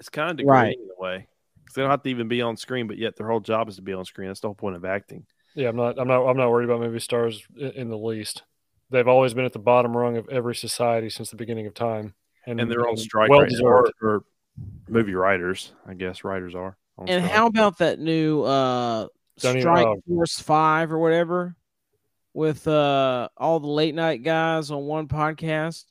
It's 0.00 0.08
kind 0.08 0.30
of 0.30 0.36
degrading 0.36 0.64
Right. 0.64 0.76
in 0.78 0.88
a 0.96 1.02
way. 1.02 1.28
They 1.74 1.82
don't 1.82 1.90
have 1.90 2.02
to 2.02 2.10
even 2.10 2.28
be 2.28 2.42
on 2.42 2.56
screen, 2.56 2.86
but 2.86 2.98
yet 2.98 3.16
their 3.16 3.28
whole 3.28 3.40
job 3.40 3.68
is 3.68 3.76
to 3.76 3.82
be 3.82 3.92
on 3.92 4.04
screen. 4.04 4.28
That's 4.28 4.40
the 4.40 4.48
whole 4.48 4.54
point 4.54 4.76
of 4.76 4.84
acting. 4.84 5.26
Yeah, 5.56 5.70
I'm 5.70 5.76
not. 5.76 5.98
I'm 5.98 6.06
not. 6.06 6.24
I'm 6.26 6.36
not 6.36 6.50
worried 6.50 6.66
about 6.66 6.80
movie 6.80 7.00
stars 7.00 7.42
in, 7.56 7.70
in 7.72 7.88
the 7.88 7.96
least. 7.98 8.42
They've 8.90 9.08
always 9.08 9.34
been 9.34 9.44
at 9.46 9.52
the 9.52 9.58
bottom 9.58 9.96
rung 9.96 10.16
of 10.16 10.28
every 10.28 10.54
society 10.54 11.10
since 11.10 11.30
the 11.30 11.36
beginning 11.36 11.66
of 11.66 11.74
time, 11.74 12.14
And 12.46 12.60
they're 12.70 12.86
on 12.88 12.96
strike 12.96 13.30
Well 13.30 13.40
right 13.40 13.50
now, 13.50 13.58
deserved. 13.58 13.92
or, 14.00 14.08
or 14.08 14.24
movie 14.88 15.14
writers, 15.14 15.72
I 15.88 15.94
guess 15.94 16.22
writers 16.22 16.54
are. 16.54 16.76
And 16.98 17.24
strike. 17.24 17.30
how 17.36 17.46
about 17.46 17.78
that 17.78 17.98
new 17.98 18.42
uh 18.44 19.08
Don't 19.40 19.52
even- 19.56 19.62
Strike 19.62 19.86
oh. 19.86 19.96
Force 20.06 20.38
Five 20.38 20.92
or 20.92 20.98
whatever 20.98 21.56
with 22.32 22.68
uh 22.68 23.28
all 23.36 23.58
the 23.60 23.66
late 23.66 23.94
night 23.94 24.22
guys 24.22 24.70
on 24.70 24.84
one 24.84 25.08
podcast? 25.08 25.84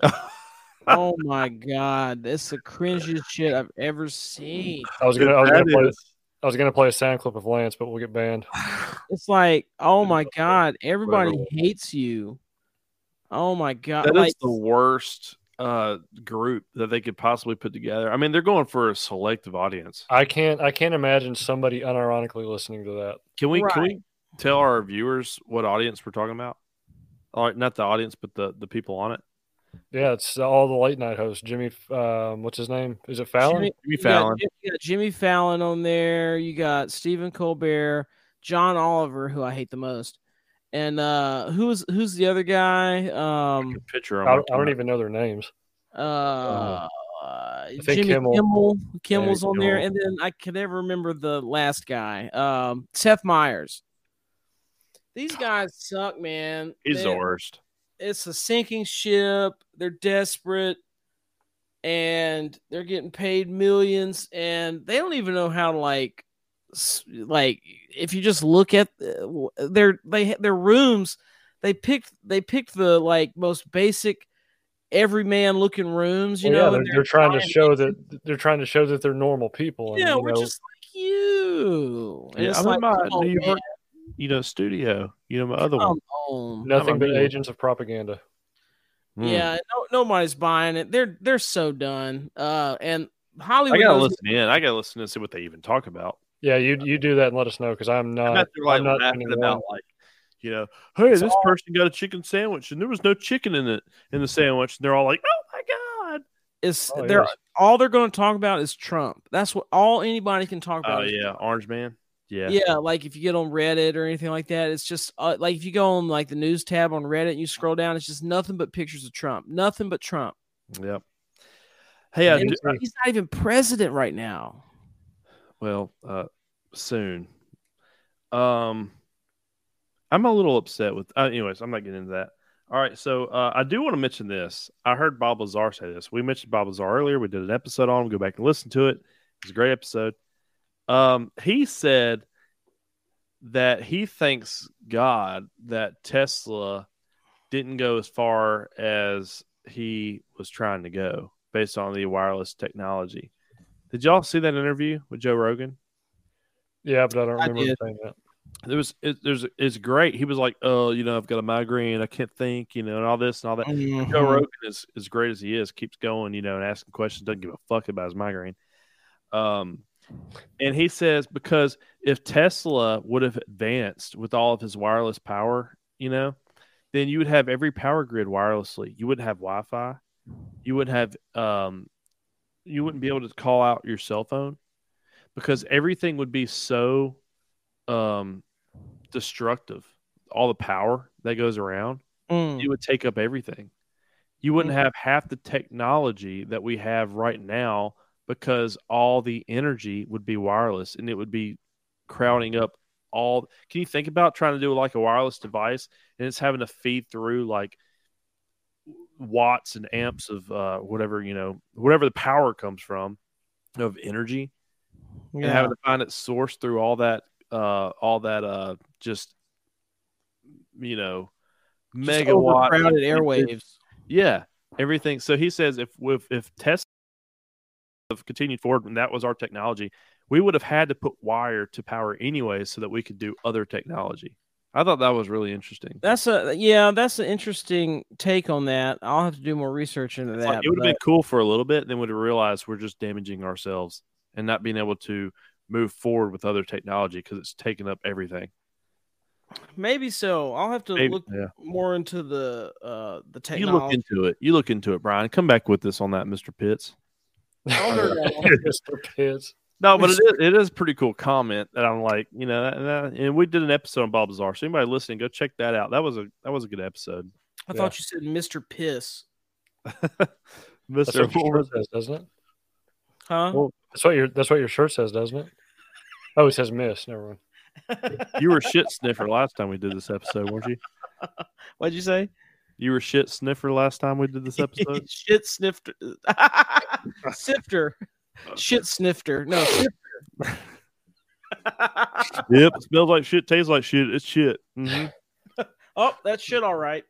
oh 0.86 1.14
my 1.18 1.48
god, 1.48 2.22
that's 2.22 2.50
the 2.50 2.58
cringiest 2.58 3.24
shit 3.28 3.52
I've 3.54 3.70
ever 3.78 4.08
seen. 4.08 4.82
I 5.00 5.06
was 5.06 5.18
gonna. 5.18 5.32
I 5.32 5.40
was 5.42 5.50
gonna 5.50 5.64
play. 5.64 5.82
is- 5.88 6.04
I 6.42 6.46
was 6.46 6.56
gonna 6.56 6.72
play 6.72 6.88
a 6.88 6.92
sound 6.92 7.20
clip 7.20 7.36
of 7.36 7.46
Lance, 7.46 7.76
but 7.76 7.86
we'll 7.86 7.98
get 7.98 8.12
banned. 8.12 8.46
It's 9.10 9.28
like, 9.28 9.66
oh 9.78 10.04
my 10.04 10.24
god, 10.36 10.76
everybody 10.82 11.30
Whatever. 11.30 11.46
hates 11.50 11.92
you. 11.92 12.38
Oh 13.30 13.54
my 13.54 13.74
god, 13.74 14.06
That 14.06 14.16
is 14.16 14.20
like 14.20 14.38
the 14.40 14.50
worst 14.50 15.36
uh, 15.58 15.98
group 16.24 16.64
that 16.74 16.88
they 16.88 17.00
could 17.00 17.16
possibly 17.16 17.54
put 17.54 17.72
together. 17.72 18.10
I 18.10 18.16
mean, 18.16 18.32
they're 18.32 18.40
going 18.42 18.64
for 18.64 18.90
a 18.90 18.96
selective 18.96 19.54
audience. 19.54 20.06
I 20.08 20.24
can't. 20.24 20.60
I 20.60 20.70
can't 20.70 20.94
imagine 20.94 21.34
somebody 21.34 21.82
unironically 21.82 22.46
listening 22.46 22.84
to 22.86 22.92
that. 22.92 23.16
Can 23.38 23.50
we 23.50 23.62
can 23.70 23.82
we 23.82 24.00
tell 24.38 24.56
our 24.58 24.82
viewers 24.82 25.38
what 25.44 25.64
audience 25.64 26.04
we're 26.04 26.12
talking 26.12 26.34
about? 26.34 26.56
All 27.34 27.44
right, 27.44 27.56
not 27.56 27.74
the 27.74 27.82
audience, 27.82 28.14
but 28.14 28.34
the 28.34 28.54
the 28.58 28.66
people 28.66 28.96
on 28.96 29.12
it. 29.12 29.20
Yeah, 29.92 30.12
it's 30.12 30.38
all 30.38 30.68
the 30.68 30.74
late 30.74 30.98
night 30.98 31.16
hosts. 31.16 31.42
Jimmy, 31.42 31.70
um, 31.90 32.42
what's 32.42 32.58
his 32.58 32.68
name? 32.68 32.98
Is 33.08 33.18
it 33.20 33.28
Fallon? 33.28 33.56
Jimmy, 33.56 33.72
Jimmy 33.84 33.92
you 33.92 33.96
got 33.98 34.02
Fallon. 34.02 34.36
You 34.62 34.70
got 34.70 34.80
Jimmy 34.80 35.10
Fallon 35.10 35.62
on 35.62 35.82
there. 35.82 36.38
You 36.38 36.54
got 36.54 36.90
Stephen 36.92 37.30
Colbert, 37.30 38.06
John 38.42 38.76
Oliver, 38.76 39.28
who 39.28 39.42
I 39.42 39.52
hate 39.52 39.70
the 39.70 39.76
most, 39.76 40.18
and 40.72 40.98
uh, 41.00 41.50
who's 41.50 41.84
who's 41.90 42.14
the 42.14 42.26
other 42.26 42.42
guy? 42.44 43.08
Um, 43.08 43.72
Good 43.74 43.86
picture. 43.88 44.28
I, 44.28 44.36
I 44.38 44.42
don't 44.56 44.68
even 44.70 44.86
know 44.86 44.98
their 44.98 45.08
names. 45.08 45.50
uh, 45.94 46.86
think 47.68 47.84
Jimmy 47.84 48.04
Kimmel. 48.04 48.32
Kimmel. 48.34 48.76
Kimmel's 49.02 49.42
Yeah, 49.42 49.48
on 49.48 49.58
there, 49.58 49.76
and 49.78 49.94
then 49.94 50.16
I 50.22 50.30
can 50.30 50.54
never 50.54 50.76
remember 50.76 51.12
the 51.14 51.40
last 51.42 51.86
guy. 51.86 52.28
Um, 52.28 52.88
Seth 52.92 53.24
Meyers. 53.24 53.82
These 55.14 55.34
guys 55.36 55.74
suck, 55.76 56.20
man. 56.20 56.74
He's 56.84 56.98
the 56.98 57.10
They're- 57.10 57.18
worst. 57.18 57.60
It's 58.00 58.26
a 58.26 58.34
sinking 58.34 58.84
ship. 58.84 59.52
They're 59.76 59.90
desperate 59.90 60.78
and 61.82 62.58
they're 62.70 62.84
getting 62.84 63.10
paid 63.10 63.48
millions 63.48 64.28
and 64.32 64.86
they 64.86 64.98
don't 64.98 65.14
even 65.14 65.34
know 65.34 65.48
how 65.48 65.72
to 65.72 65.78
like 65.78 66.24
like 67.08 67.62
if 67.96 68.12
you 68.12 68.20
just 68.20 68.42
look 68.44 68.74
at 68.74 68.88
uh, 69.00 69.04
the- 69.56 69.68
their 69.70 69.98
they 70.04 70.34
their 70.38 70.54
rooms 70.54 71.16
they 71.62 71.72
picked 71.72 72.12
they 72.22 72.40
picked 72.40 72.74
the 72.74 72.98
like 73.00 73.32
most 73.34 73.70
basic 73.70 74.26
everyman 74.92 75.58
looking 75.58 75.88
rooms 75.88 76.42
you 76.44 76.50
Well, 76.50 76.58
know 76.58 76.70
yeah, 76.72 76.76
and 76.76 76.86
they're, 76.86 76.92
they're 76.96 77.02
trying 77.04 77.32
to 77.32 77.40
show 77.40 77.74
that 77.74 78.20
they're 78.24 78.36
trying 78.36 78.58
to 78.58 78.66
show 78.66 78.84
that 78.86 79.00
they're 79.02 79.14
normal 79.14 79.48
people. 79.48 79.94
And, 79.94 80.00
yeah 80.02 80.16
you 80.16 80.22
we're 80.22 80.32
know, 80.32 80.40
just 80.42 80.60
like 80.62 80.94
you 81.02 82.30
and 82.36 82.44
Yeah, 82.44 82.50
it's 82.50 82.58
I'm 82.58 82.64
in 82.66 82.70
like 82.72 82.80
my 82.80 82.90
come 82.90 83.12
on, 83.12 83.26
New 83.26 83.32
York- 83.32 83.46
man, 83.46 83.56
You 84.20 84.28
know, 84.28 84.42
studio. 84.42 85.14
You 85.30 85.38
know, 85.38 85.46
my 85.46 85.54
other 85.54 85.78
one. 85.78 85.86
come 85.86 86.00
on. 86.28 86.68
nothing 86.68 86.98
but 86.98 87.08
mean- 87.08 87.18
agents 87.18 87.48
of 87.48 87.56
propaganda. 87.56 88.20
Hmm. 89.16 89.24
Yeah, 89.24 89.54
no, 89.54 89.86
nobody's 89.90 90.34
buying 90.34 90.76
it. 90.76 90.92
They're 90.92 91.16
they're 91.22 91.38
so 91.38 91.72
done. 91.72 92.30
Uh, 92.36 92.76
and 92.82 93.08
Hollywood. 93.40 93.80
I 93.80 93.82
gotta 93.82 93.98
listen 93.98 94.26
in. 94.28 94.48
I 94.48 94.60
gotta 94.60 94.74
listen 94.74 95.00
and 95.00 95.10
see 95.10 95.20
what 95.20 95.30
they 95.30 95.40
even 95.40 95.62
talk 95.62 95.86
about. 95.86 96.18
Yeah, 96.42 96.56
you 96.58 96.76
you 96.82 96.98
do 96.98 97.16
that 97.16 97.28
and 97.28 97.36
let 97.36 97.46
us 97.46 97.58
know 97.60 97.70
because 97.70 97.88
I'm 97.88 98.12
not. 98.14 98.26
I'm 98.28 98.34
not 98.34 98.48
like 98.62 98.78
I'm 98.80 98.84
not 98.84 99.00
laughing 99.00 99.32
about 99.32 99.62
like, 99.70 99.84
you 100.42 100.50
know, 100.50 100.66
hey, 100.96 101.08
It's 101.12 101.22
this 101.22 101.32
all- 101.32 101.42
person 101.42 101.72
got 101.74 101.86
a 101.86 101.90
chicken 101.90 102.22
sandwich 102.22 102.72
and 102.72 102.80
there 102.80 102.88
was 102.88 103.02
no 103.02 103.14
chicken 103.14 103.54
in 103.54 103.68
it 103.68 103.82
in 104.12 104.20
the 104.20 104.28
sandwich, 104.28 104.78
and 104.78 104.84
they're 104.84 104.94
all 104.94 105.06
like, 105.06 105.22
oh 105.24 105.42
my 105.52 105.62
god. 106.12 106.20
is 106.62 106.92
Oh, 106.94 107.06
they're 107.06 107.22
yes. 107.22 107.36
all 107.56 107.78
they're 107.78 107.88
going 107.88 108.10
to 108.10 108.16
talk 108.16 108.36
about 108.36 108.60
is 108.60 108.76
Trump. 108.76 109.26
That's 109.32 109.54
what 109.54 109.66
all 109.72 110.02
anybody 110.02 110.44
can 110.46 110.60
talk 110.60 110.80
about. 110.80 111.02
Oh 111.02 111.04
is 111.06 111.12
yeah, 111.12 111.32
Orange 111.32 111.68
Man. 111.68 111.96
Yeah. 112.30 112.48
Yeah, 112.48 112.74
like 112.76 113.04
if 113.04 113.16
you 113.16 113.22
get 113.22 113.34
on 113.34 113.50
Reddit 113.50 113.96
or 113.96 114.04
anything 114.06 114.30
like 114.30 114.46
that, 114.48 114.70
it's 114.70 114.84
just 114.84 115.12
uh, 115.18 115.36
like 115.38 115.56
if 115.56 115.64
you 115.64 115.72
go 115.72 115.92
on 115.98 116.06
like 116.08 116.28
the 116.28 116.36
news 116.36 116.62
tab 116.64 116.92
on 116.92 117.02
Reddit 117.02 117.32
and 117.32 117.40
you 117.40 117.46
scroll 117.48 117.74
down, 117.74 117.96
it's 117.96 118.06
just 118.06 118.22
nothing 118.22 118.56
but 118.56 118.72
pictures 118.72 119.04
of 119.04 119.12
Trump, 119.12 119.46
nothing 119.48 119.88
but 119.88 120.00
Trump. 120.00 120.34
Yep. 120.80 121.02
Hey, 122.14 122.30
I 122.30 122.38
do, 122.38 122.54
I- 122.66 122.76
he's 122.80 122.92
not 123.04 123.08
even 123.08 123.26
president 123.26 123.92
right 123.92 124.14
now. 124.14 124.64
well, 125.60 125.92
uh, 126.08 126.24
soon. 126.74 127.26
Um, 128.32 128.92
I'm 130.10 130.24
a 130.24 130.32
little 130.32 130.56
upset 130.56 130.94
with. 130.94 131.10
Uh, 131.16 131.22
anyways, 131.24 131.60
I'm 131.60 131.70
not 131.70 131.84
getting 131.84 131.98
into 132.00 132.12
that. 132.12 132.28
All 132.70 132.80
right, 132.80 132.96
so 132.96 133.24
uh, 133.24 133.52
I 133.54 133.64
do 133.64 133.82
want 133.82 133.94
to 133.94 134.00
mention 134.00 134.28
this. 134.28 134.70
I 134.84 134.94
heard 134.94 135.18
Bob 135.18 135.40
Lazar 135.40 135.72
say 135.72 135.92
this. 135.92 136.12
We 136.12 136.22
mentioned 136.22 136.52
Bob 136.52 136.68
Lazar 136.68 136.84
earlier. 136.88 137.18
We 137.18 137.26
did 137.26 137.42
an 137.42 137.50
episode 137.50 137.88
on. 137.88 138.04
him. 138.04 138.08
Go 138.10 138.18
back 138.18 138.36
and 138.36 138.46
listen 138.46 138.70
to 138.70 138.86
it. 138.88 138.98
It's 139.42 139.50
a 139.50 139.54
great 139.54 139.72
episode. 139.72 140.14
Um, 140.90 141.30
he 141.40 141.66
said 141.66 142.22
that 143.42 143.82
he 143.84 144.06
thanks 144.06 144.68
God 144.88 145.46
that 145.66 146.02
Tesla 146.02 146.88
didn't 147.50 147.76
go 147.76 147.98
as 147.98 148.08
far 148.08 148.70
as 148.76 149.44
he 149.68 150.22
was 150.36 150.50
trying 150.50 150.82
to 150.82 150.90
go 150.90 151.32
based 151.52 151.78
on 151.78 151.94
the 151.94 152.06
wireless 152.06 152.54
technology. 152.54 153.30
Did 153.90 154.02
y'all 154.02 154.22
see 154.24 154.40
that 154.40 154.54
interview 154.54 154.98
with 155.08 155.20
Joe 155.20 155.34
Rogan? 155.34 155.78
Yeah, 156.82 157.06
but 157.06 157.18
I 157.18 157.26
don't 157.26 157.34
remember 157.34 157.60
him 157.60 157.66
did. 157.68 157.76
saying 157.82 157.98
that. 158.02 158.14
There 158.66 158.76
was 158.76 158.94
it, 159.00 159.22
there's 159.22 159.46
it's 159.58 159.78
great. 159.78 160.16
He 160.16 160.24
was 160.24 160.38
like, 160.38 160.56
"Oh, 160.60 160.90
you 160.90 161.04
know, 161.04 161.16
I've 161.16 161.26
got 161.26 161.38
a 161.38 161.42
migraine. 161.42 162.02
I 162.02 162.06
can't 162.06 162.30
think, 162.32 162.74
you 162.74 162.82
know, 162.82 162.96
and 162.96 163.06
all 163.06 163.16
this 163.16 163.42
and 163.44 163.50
all 163.50 163.56
that." 163.56 163.68
Joe 163.68 163.72
Mhm. 163.72 164.12
Rogan 164.12 164.48
is 164.64 164.86
as 164.96 165.08
great 165.08 165.30
as 165.30 165.40
he 165.40 165.56
is, 165.56 165.70
keeps 165.72 165.96
going, 165.98 166.34
you 166.34 166.42
know, 166.42 166.56
and 166.56 166.64
asking 166.64 166.92
questions. 166.92 167.26
Doesn't 167.26 167.40
give 167.40 167.52
a 167.52 167.58
fuck 167.68 167.88
about 167.88 168.06
his 168.06 168.14
migraine. 168.16 168.56
Um, 169.32 169.84
and 170.60 170.74
he 170.74 170.88
says 170.88 171.26
because 171.26 171.78
if 172.02 172.24
Tesla 172.24 173.00
would 173.04 173.22
have 173.22 173.36
advanced 173.36 174.16
with 174.16 174.34
all 174.34 174.54
of 174.54 174.60
his 174.60 174.76
wireless 174.76 175.18
power, 175.18 175.76
you 175.98 176.08
know, 176.10 176.34
then 176.92 177.08
you 177.08 177.18
would 177.18 177.26
have 177.28 177.48
every 177.48 177.70
power 177.72 178.04
grid 178.04 178.26
wirelessly. 178.26 178.94
You 178.96 179.06
wouldn't 179.06 179.26
have 179.26 179.38
Wi-Fi. 179.38 179.96
You 180.64 180.76
would 180.76 180.88
have 180.88 181.16
um, 181.34 181.86
you 182.64 182.84
wouldn't 182.84 183.00
be 183.00 183.08
able 183.08 183.26
to 183.28 183.34
call 183.34 183.62
out 183.62 183.82
your 183.84 183.98
cell 183.98 184.24
phone 184.24 184.56
because 185.34 185.64
everything 185.70 186.16
would 186.18 186.32
be 186.32 186.46
so 186.46 187.16
um 187.88 188.42
destructive. 189.10 189.84
All 190.30 190.48
the 190.48 190.54
power 190.54 191.10
that 191.24 191.36
goes 191.36 191.58
around 191.58 192.00
Mm. 192.30 192.62
it 192.62 192.68
would 192.68 192.80
take 192.80 193.04
up 193.04 193.18
everything. 193.18 193.70
you 194.40 194.54
wouldn't 194.54 194.74
have 194.74 194.92
half 194.94 195.28
the 195.28 195.36
technology 195.36 196.44
that 196.44 196.62
we 196.62 196.76
have 196.76 197.12
right 197.12 197.40
now 197.40 197.94
because 198.30 198.78
all 198.88 199.22
the 199.22 199.44
energy 199.48 200.06
would 200.08 200.24
be 200.24 200.36
wireless 200.36 200.94
and 200.94 201.10
it 201.10 201.14
would 201.14 201.32
be 201.32 201.58
crowding 202.06 202.54
up 202.54 202.70
all 203.10 203.48
can 203.68 203.80
you 203.80 203.86
think 203.86 204.06
about 204.06 204.36
trying 204.36 204.54
to 204.54 204.60
do 204.60 204.72
like 204.72 204.94
a 204.94 205.00
wireless 205.00 205.40
device 205.40 205.88
and 206.16 206.28
it's 206.28 206.38
having 206.38 206.60
to 206.60 206.66
feed 206.68 207.08
through 207.10 207.44
like 207.44 207.76
watts 209.18 209.74
and 209.74 209.92
amps 209.92 210.30
of 210.30 210.48
uh, 210.52 210.78
whatever 210.78 211.20
you 211.20 211.34
know 211.34 211.60
whatever 211.74 212.04
the 212.04 212.12
power 212.12 212.54
comes 212.54 212.80
from 212.80 213.18
of 213.78 213.98
energy 214.00 214.52
and 215.34 215.44
having 215.44 215.70
to 215.70 215.76
find 215.84 216.00
its 216.00 216.14
source 216.14 216.56
through 216.56 216.78
all 216.78 216.96
that 216.96 217.24
uh 217.50 217.88
all 218.00 218.20
that 218.20 218.44
uh 218.44 218.76
just 219.00 219.34
you 220.78 220.94
know 220.94 221.32
Just 221.96 222.26
megawatt 222.26 222.68
overcrowded 222.68 223.02
airwaves. 223.02 223.64
yeah 224.06 224.44
everything. 224.78 225.18
So 225.18 225.36
he 225.36 225.50
says 225.50 225.78
if 225.78 225.88
if, 226.00 226.26
if 226.30 226.54
tesla 226.54 226.84
have 228.10 228.26
continued 228.26 228.60
forward 228.60 228.84
and 228.84 228.96
that 228.96 229.10
was 229.12 229.24
our 229.24 229.34
technology 229.34 229.90
we 230.28 230.40
would 230.40 230.54
have 230.54 230.62
had 230.62 230.88
to 230.88 230.94
put 230.94 231.12
wire 231.20 231.66
to 231.66 231.82
power 231.82 232.16
anyway 232.20 232.64
so 232.64 232.80
that 232.80 232.88
we 232.88 233.02
could 233.02 233.18
do 233.18 233.34
other 233.44 233.64
technology 233.64 234.34
i 234.74 234.82
thought 234.84 234.98
that 234.98 235.08
was 235.10 235.28
really 235.28 235.52
interesting 235.52 235.98
That's 236.02 236.26
a 236.26 236.54
yeah, 236.56 236.90
that's 236.92 237.18
an 237.18 237.26
interesting 237.26 238.04
take 238.18 238.48
on 238.50 238.66
that. 238.66 238.98
I'll 239.02 239.24
have 239.24 239.34
to 239.36 239.40
do 239.40 239.56
more 239.56 239.72
research 239.72 240.18
into 240.18 240.34
It's 240.34 240.44
that. 240.44 240.48
like, 240.56 240.64
it 240.64 240.68
would 240.68 240.78
have 240.78 240.82
but- 240.84 240.88
been 240.88 240.96
cool 241.02 241.22
for 241.22 241.38
a 241.40 241.44
little 241.44 241.64
bit 241.64 241.88
then 241.88 241.98
we'd 241.98 242.08
have 242.08 242.18
realized 242.18 242.66
we're 242.66 242.76
just 242.76 242.98
damaging 243.00 243.42
ourselves 243.44 244.02
and 244.34 244.46
not 244.46 244.62
being 244.62 244.76
able 244.76 244.96
to 244.96 245.30
move 245.68 245.92
forward 245.92 246.30
with 246.32 246.44
other 246.44 246.62
technology 246.64 247.18
because 247.18 247.38
it's 247.38 247.54
taking 247.54 247.88
up 247.88 247.98
everything 248.04 248.48
maybe 249.76 250.10
so. 250.10 250.54
I'll 250.54 250.70
have 250.70 250.84
to 250.84 250.94
Maybe- 250.94 251.12
look 251.14 251.24
yeah. 251.32 251.46
more 251.58 251.96
into 251.96 252.22
the 252.22 252.72
uh 252.84 253.20
the 253.32 253.56
you 253.58 253.66
look 253.66 253.92
into 253.92 254.24
it 254.26 254.36
you 254.40 254.52
look 254.52 254.70
into 254.70 254.92
it 254.94 255.02
brian 255.02 255.28
come 255.28 255.48
back 255.48 255.68
with 255.68 255.84
us 255.86 256.00
on 256.00 256.12
that 256.12 256.26
mr 256.26 256.56
pitts 256.56 256.94
No, 259.82 259.96
but 259.96 260.10
it 260.10 260.12
is, 260.12 260.32
it 260.38 260.54
is 260.54 260.68
a 260.68 260.72
pretty 260.72 260.92
cool 260.92 261.14
comment 261.14 261.70
that 261.72 261.86
I'm 261.86 262.02
like, 262.02 262.28
you 262.32 262.44
know, 262.44 262.64
and, 262.66 262.86
that- 262.86 263.20
and 263.20 263.34
we 263.34 263.46
did 263.46 263.62
an 263.62 263.70
episode 263.70 264.02
on 264.02 264.10
Bob 264.10 264.28
Lazar. 264.28 264.54
So 264.54 264.66
anybody 264.66 264.86
listening, 264.86 265.18
go 265.18 265.28
check 265.28 265.52
that 265.58 265.74
out. 265.74 265.90
That 265.92 266.02
was 266.02 266.18
a 266.18 266.26
that 266.44 266.52
was 266.52 266.64
a 266.64 266.68
good 266.68 266.80
episode. 266.80 267.30
I 267.66 267.72
thought 267.72 267.98
you 267.98 268.04
said 268.04 268.20
Mr. 268.22 268.62
Piss. 268.68 269.24
That's 269.84 270.04
Mister, 270.88 271.26
what 271.26 271.34
your 271.34 271.64
shirt 271.64 271.72
says, 271.74 271.86
doesn't 271.92 272.14
it? 272.14 272.26
Huh? 273.24 273.52
Well, 273.54 273.70
that's 273.92 274.04
what 274.04 274.16
your 274.16 274.28
that's 274.28 274.50
what 274.50 274.58
your 274.58 274.68
shirt 274.68 274.92
says, 274.92 275.12
doesn't 275.12 275.38
it? 275.38 275.46
Oh, 276.36 276.48
it 276.48 276.52
says 276.52 276.72
miss. 276.72 277.06
Never 277.06 277.38
mind. 277.88 278.26
you 278.40 278.50
were 278.50 278.60
shit 278.60 278.90
sniffer 278.90 279.28
last 279.28 279.56
time 279.56 279.68
we 279.68 279.78
did 279.78 279.92
this 279.96 280.10
episode, 280.10 280.50
weren't 280.50 280.66
you? 280.66 280.76
What'd 281.78 281.94
you 281.94 282.00
say? 282.00 282.28
You 282.80 282.92
were 282.92 283.00
shit 283.00 283.28
sniffer 283.28 283.70
last 283.70 283.98
time 284.00 284.16
we 284.16 284.26
did 284.26 284.42
this 284.42 284.58
episode. 284.58 285.08
Shit 285.08 285.46
snifter. 285.46 285.92
Sifter. 287.32 287.96
Shit 288.56 288.86
snifter. 288.86 289.44
No, 289.44 289.62
sifter. 289.64 289.92
yep, 292.48 292.72
it 292.74 292.82
smells 292.84 293.10
like 293.10 293.22
shit, 293.26 293.46
tastes 293.46 293.68
like 293.68 293.84
shit. 293.84 294.08
It's 294.08 294.24
shit. 294.24 294.56
hmm 294.76 295.06
oh, 295.94 296.16
that's 296.24 296.42
shit 296.42 296.62
all 296.62 296.74
right. 296.74 297.04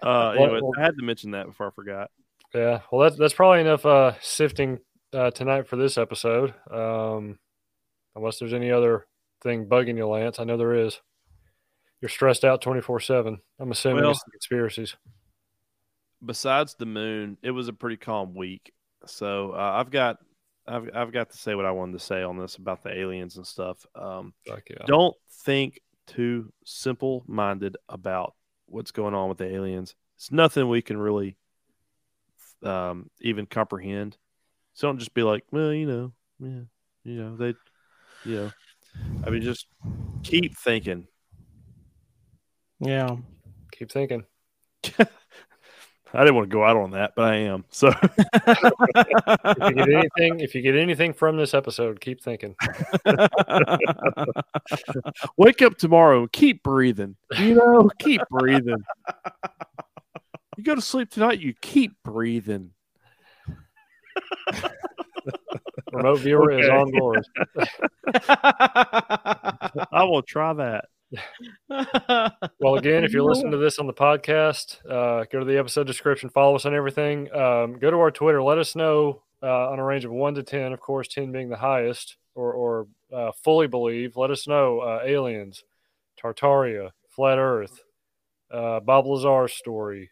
Uh, 0.00 0.30
anyway, 0.38 0.60
I 0.78 0.80
had 0.80 0.96
to 0.98 1.04
mention 1.04 1.32
that 1.32 1.46
before 1.46 1.66
I 1.66 1.70
forgot. 1.70 2.12
Yeah. 2.54 2.82
Well, 2.92 3.02
that's 3.02 3.18
that's 3.18 3.34
probably 3.34 3.60
enough 3.60 3.84
uh, 3.84 4.12
sifting 4.20 4.78
uh, 5.12 5.32
tonight 5.32 5.66
for 5.66 5.74
this 5.74 5.98
episode. 5.98 6.54
Um, 6.70 7.40
unless 8.14 8.38
there's 8.38 8.54
any 8.54 8.70
other 8.70 9.04
thing 9.42 9.66
bugging 9.66 9.96
you, 9.96 10.06
Lance. 10.06 10.38
I 10.38 10.44
know 10.44 10.56
there 10.56 10.74
is. 10.74 11.00
You're 12.00 12.08
stressed 12.08 12.44
out 12.44 12.62
24 12.62 13.00
seven. 13.00 13.40
I'm 13.58 13.70
assuming 13.70 14.02
Well- 14.02 14.12
it's 14.12 14.22
the 14.24 14.30
conspiracies. 14.30 14.96
Besides 16.24 16.74
the 16.76 16.86
moon, 16.86 17.38
it 17.42 17.52
was 17.52 17.68
a 17.68 17.72
pretty 17.72 17.96
calm 17.96 18.34
week. 18.34 18.72
So 19.06 19.52
uh, 19.52 19.74
I've 19.76 19.90
got, 19.90 20.16
I've, 20.66 20.90
I've 20.92 21.12
got 21.12 21.30
to 21.30 21.36
say 21.38 21.54
what 21.54 21.64
I 21.64 21.70
wanted 21.70 21.92
to 21.92 22.04
say 22.04 22.24
on 22.24 22.36
this 22.36 22.56
about 22.56 22.82
the 22.82 22.92
aliens 22.92 23.36
and 23.36 23.46
stuff. 23.46 23.86
Um, 23.94 24.34
yeah. 24.44 24.54
don't 24.86 25.14
think 25.44 25.80
too 26.08 26.52
simple 26.64 27.22
minded 27.28 27.76
about 27.88 28.34
what's 28.66 28.90
going 28.90 29.14
on 29.14 29.28
with 29.28 29.38
the 29.38 29.46
aliens. 29.46 29.94
It's 30.16 30.32
nothing 30.32 30.68
we 30.68 30.82
can 30.82 30.96
really 30.96 31.36
um, 32.64 33.08
even 33.20 33.46
comprehend. 33.46 34.16
So 34.74 34.88
don't 34.88 34.98
just 34.98 35.14
be 35.14 35.22
like, 35.22 35.44
well, 35.52 35.72
you 35.72 35.86
know, 35.86 36.12
yeah, 36.40 36.62
you 37.04 37.22
know, 37.22 37.36
they, 37.36 37.54
you 38.24 38.36
know, 38.36 38.52
I 39.24 39.30
mean, 39.30 39.42
just 39.42 39.66
keep 40.22 40.56
thinking. 40.58 41.06
Yeah. 42.80 43.16
Keep 43.72 43.92
thinking. 43.92 44.24
I 46.14 46.20
didn't 46.20 46.36
want 46.36 46.48
to 46.48 46.54
go 46.54 46.64
out 46.64 46.76
on 46.76 46.92
that, 46.92 47.12
but 47.14 47.32
I 47.32 47.36
am. 47.36 47.64
So 47.70 47.88
If 47.88 49.68
you 49.68 49.74
get 49.74 49.88
anything, 49.90 50.40
if 50.40 50.54
you 50.54 50.62
get 50.62 50.74
anything 50.74 51.12
from 51.12 51.36
this 51.36 51.52
episode, 51.52 52.00
keep 52.00 52.22
thinking. 52.22 52.54
wake 55.36 55.60
up 55.60 55.76
tomorrow 55.76 56.20
and 56.20 56.32
keep 56.32 56.62
breathing. 56.62 57.16
You 57.36 57.56
know, 57.56 57.90
keep 57.98 58.22
breathing. 58.30 58.82
You 60.56 60.64
go 60.64 60.74
to 60.74 60.80
sleep 60.80 61.10
tonight, 61.10 61.40
you 61.40 61.52
keep 61.60 61.92
breathing. 62.02 62.70
Remote 65.92 66.20
viewer 66.20 66.58
is 66.58 66.68
on 66.68 66.90
board. 66.90 67.24
I 69.92 70.04
will 70.04 70.22
try 70.22 70.52
that. 70.54 70.86
Well, 71.68 72.76
again, 72.76 73.04
if 73.04 73.12
you're 73.12 73.22
listening 73.28 73.52
to 73.52 73.58
this 73.58 73.78
on 73.78 73.86
the 73.86 73.92
podcast, 73.92 74.78
uh, 74.86 75.24
go 75.30 75.38
to 75.38 75.44
the 75.44 75.58
episode 75.58 75.86
description, 75.86 76.30
follow 76.30 76.56
us 76.56 76.66
on 76.66 76.74
everything. 76.74 77.32
Um, 77.34 77.78
go 77.78 77.90
to 77.90 77.98
our 77.98 78.10
Twitter, 78.10 78.42
let 78.42 78.58
us 78.58 78.76
know 78.76 79.22
uh, 79.42 79.70
on 79.70 79.78
a 79.78 79.84
range 79.84 80.04
of 80.04 80.10
one 80.10 80.34
to 80.34 80.42
10, 80.42 80.72
of 80.72 80.80
course, 80.80 81.08
10 81.08 81.32
being 81.32 81.48
the 81.48 81.56
highest, 81.56 82.16
or, 82.34 82.52
or 82.52 82.86
uh, 83.12 83.32
fully 83.32 83.66
believe. 83.66 84.16
Let 84.16 84.30
us 84.30 84.46
know 84.46 84.80
uh, 84.80 85.00
aliens, 85.04 85.64
Tartaria, 86.22 86.90
Flat 87.08 87.38
Earth, 87.38 87.82
uh, 88.50 88.80
Bob 88.80 89.06
Lazar's 89.06 89.52
story, 89.52 90.10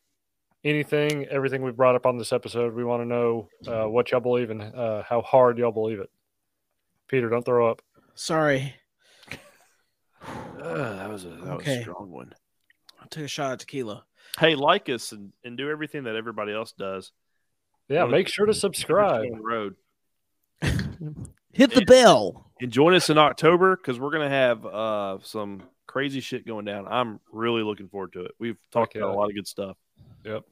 anything, 0.64 1.27
everything 1.27 1.62
we've 1.62 1.77
brought 1.77 1.97
up 1.97 2.06
on 2.06 2.18
this 2.18 2.32
episode. 2.32 2.74
We 2.74 2.85
want 2.85 3.02
to 3.02 3.06
know 3.06 3.48
uh, 3.66 3.89
what 3.89 4.10
y'all 4.10 4.20
believe 4.20 4.51
and 4.51 4.62
uh, 4.62 5.02
how 5.09 5.23
hard 5.23 5.59
y'all 5.59 5.73
believe 5.73 6.01
it. 6.01 6.10
Peter, 7.09 7.28
don't 7.28 7.44
throw 7.44 7.70
up. 7.70 7.82
Sorry. 8.14 8.74
Uh, 10.60 10.96
that 10.96 11.08
was 11.08 11.24
a 11.24 11.28
that 11.28 11.50
Okay. 11.54 11.70
was 11.70 11.78
a 11.78 11.82
strong 11.82 12.10
one. 12.10 12.32
I 13.02 13.06
took 13.08 13.24
a 13.24 13.28
shot 13.28 13.52
of 13.52 13.58
tequila. 13.58 14.04
Hey, 14.38 14.54
like 14.54 14.88
us 14.88 15.12
and, 15.12 15.32
and 15.44 15.56
do 15.56 15.70
everything 15.70 16.04
that 16.04 16.16
everybody 16.16 16.52
else 16.52 16.72
does. 16.72 17.12
Yeah, 17.88 18.00
Wanna- 18.02 18.12
make 18.12 18.28
sure 18.28 18.46
to 18.46 18.54
subscribe. 18.54 19.30
The 19.30 19.40
road. 19.40 19.76
Hit 21.52 21.70
the 21.70 21.80
Yeah. 21.80 21.84
bell. 21.86 22.50
And 22.60 22.70
join 22.72 22.94
us 22.94 23.10
in 23.10 23.18
October 23.18 23.76
because 23.76 24.00
we're 24.00 24.10
gonna 24.10 24.28
have 24.30 24.64
uh, 24.66 25.18
some 25.22 25.62
crazy 25.86 26.20
shit 26.20 26.46
going 26.46 26.64
down. 26.64 26.86
I'm 26.88 27.20
really 27.30 27.62
looking 27.62 27.88
forward 27.88 28.12
to 28.14 28.24
it. 28.24 28.32
We've 28.38 28.56
talked 28.72 28.96
about 28.96 29.10
a 29.10 29.12
lot 29.18 29.28
of 29.28 29.34
good 29.34 29.46
stuff. 29.46 29.76
Yep. 30.24 30.42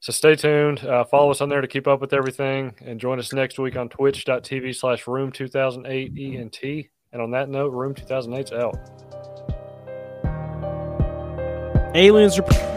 So 0.00 0.12
stay 0.12 0.34
tuned. 0.34 0.84
Uh, 0.84 1.04
follow 1.04 1.30
us 1.30 1.40
on 1.40 1.48
there 1.48 1.60
to 1.62 1.66
keep 1.68 1.86
up 1.86 2.00
with 2.00 2.12
everything. 2.12 2.74
And 2.84 3.00
join 3.00 3.18
us 3.18 3.32
next 3.32 3.58
week 3.58 3.76
on 3.76 3.88
twitch.tv 3.88 4.74
slash 4.76 5.06
room 5.06 5.32
2008 5.32 6.12
ENT. 6.18 6.86
And 7.12 7.22
on 7.22 7.30
that 7.30 7.48
note, 7.48 7.72
room 7.72 7.94
2008's 7.94 8.52
out. 8.52 8.74
Aliens 11.94 12.40
are. 12.40 12.73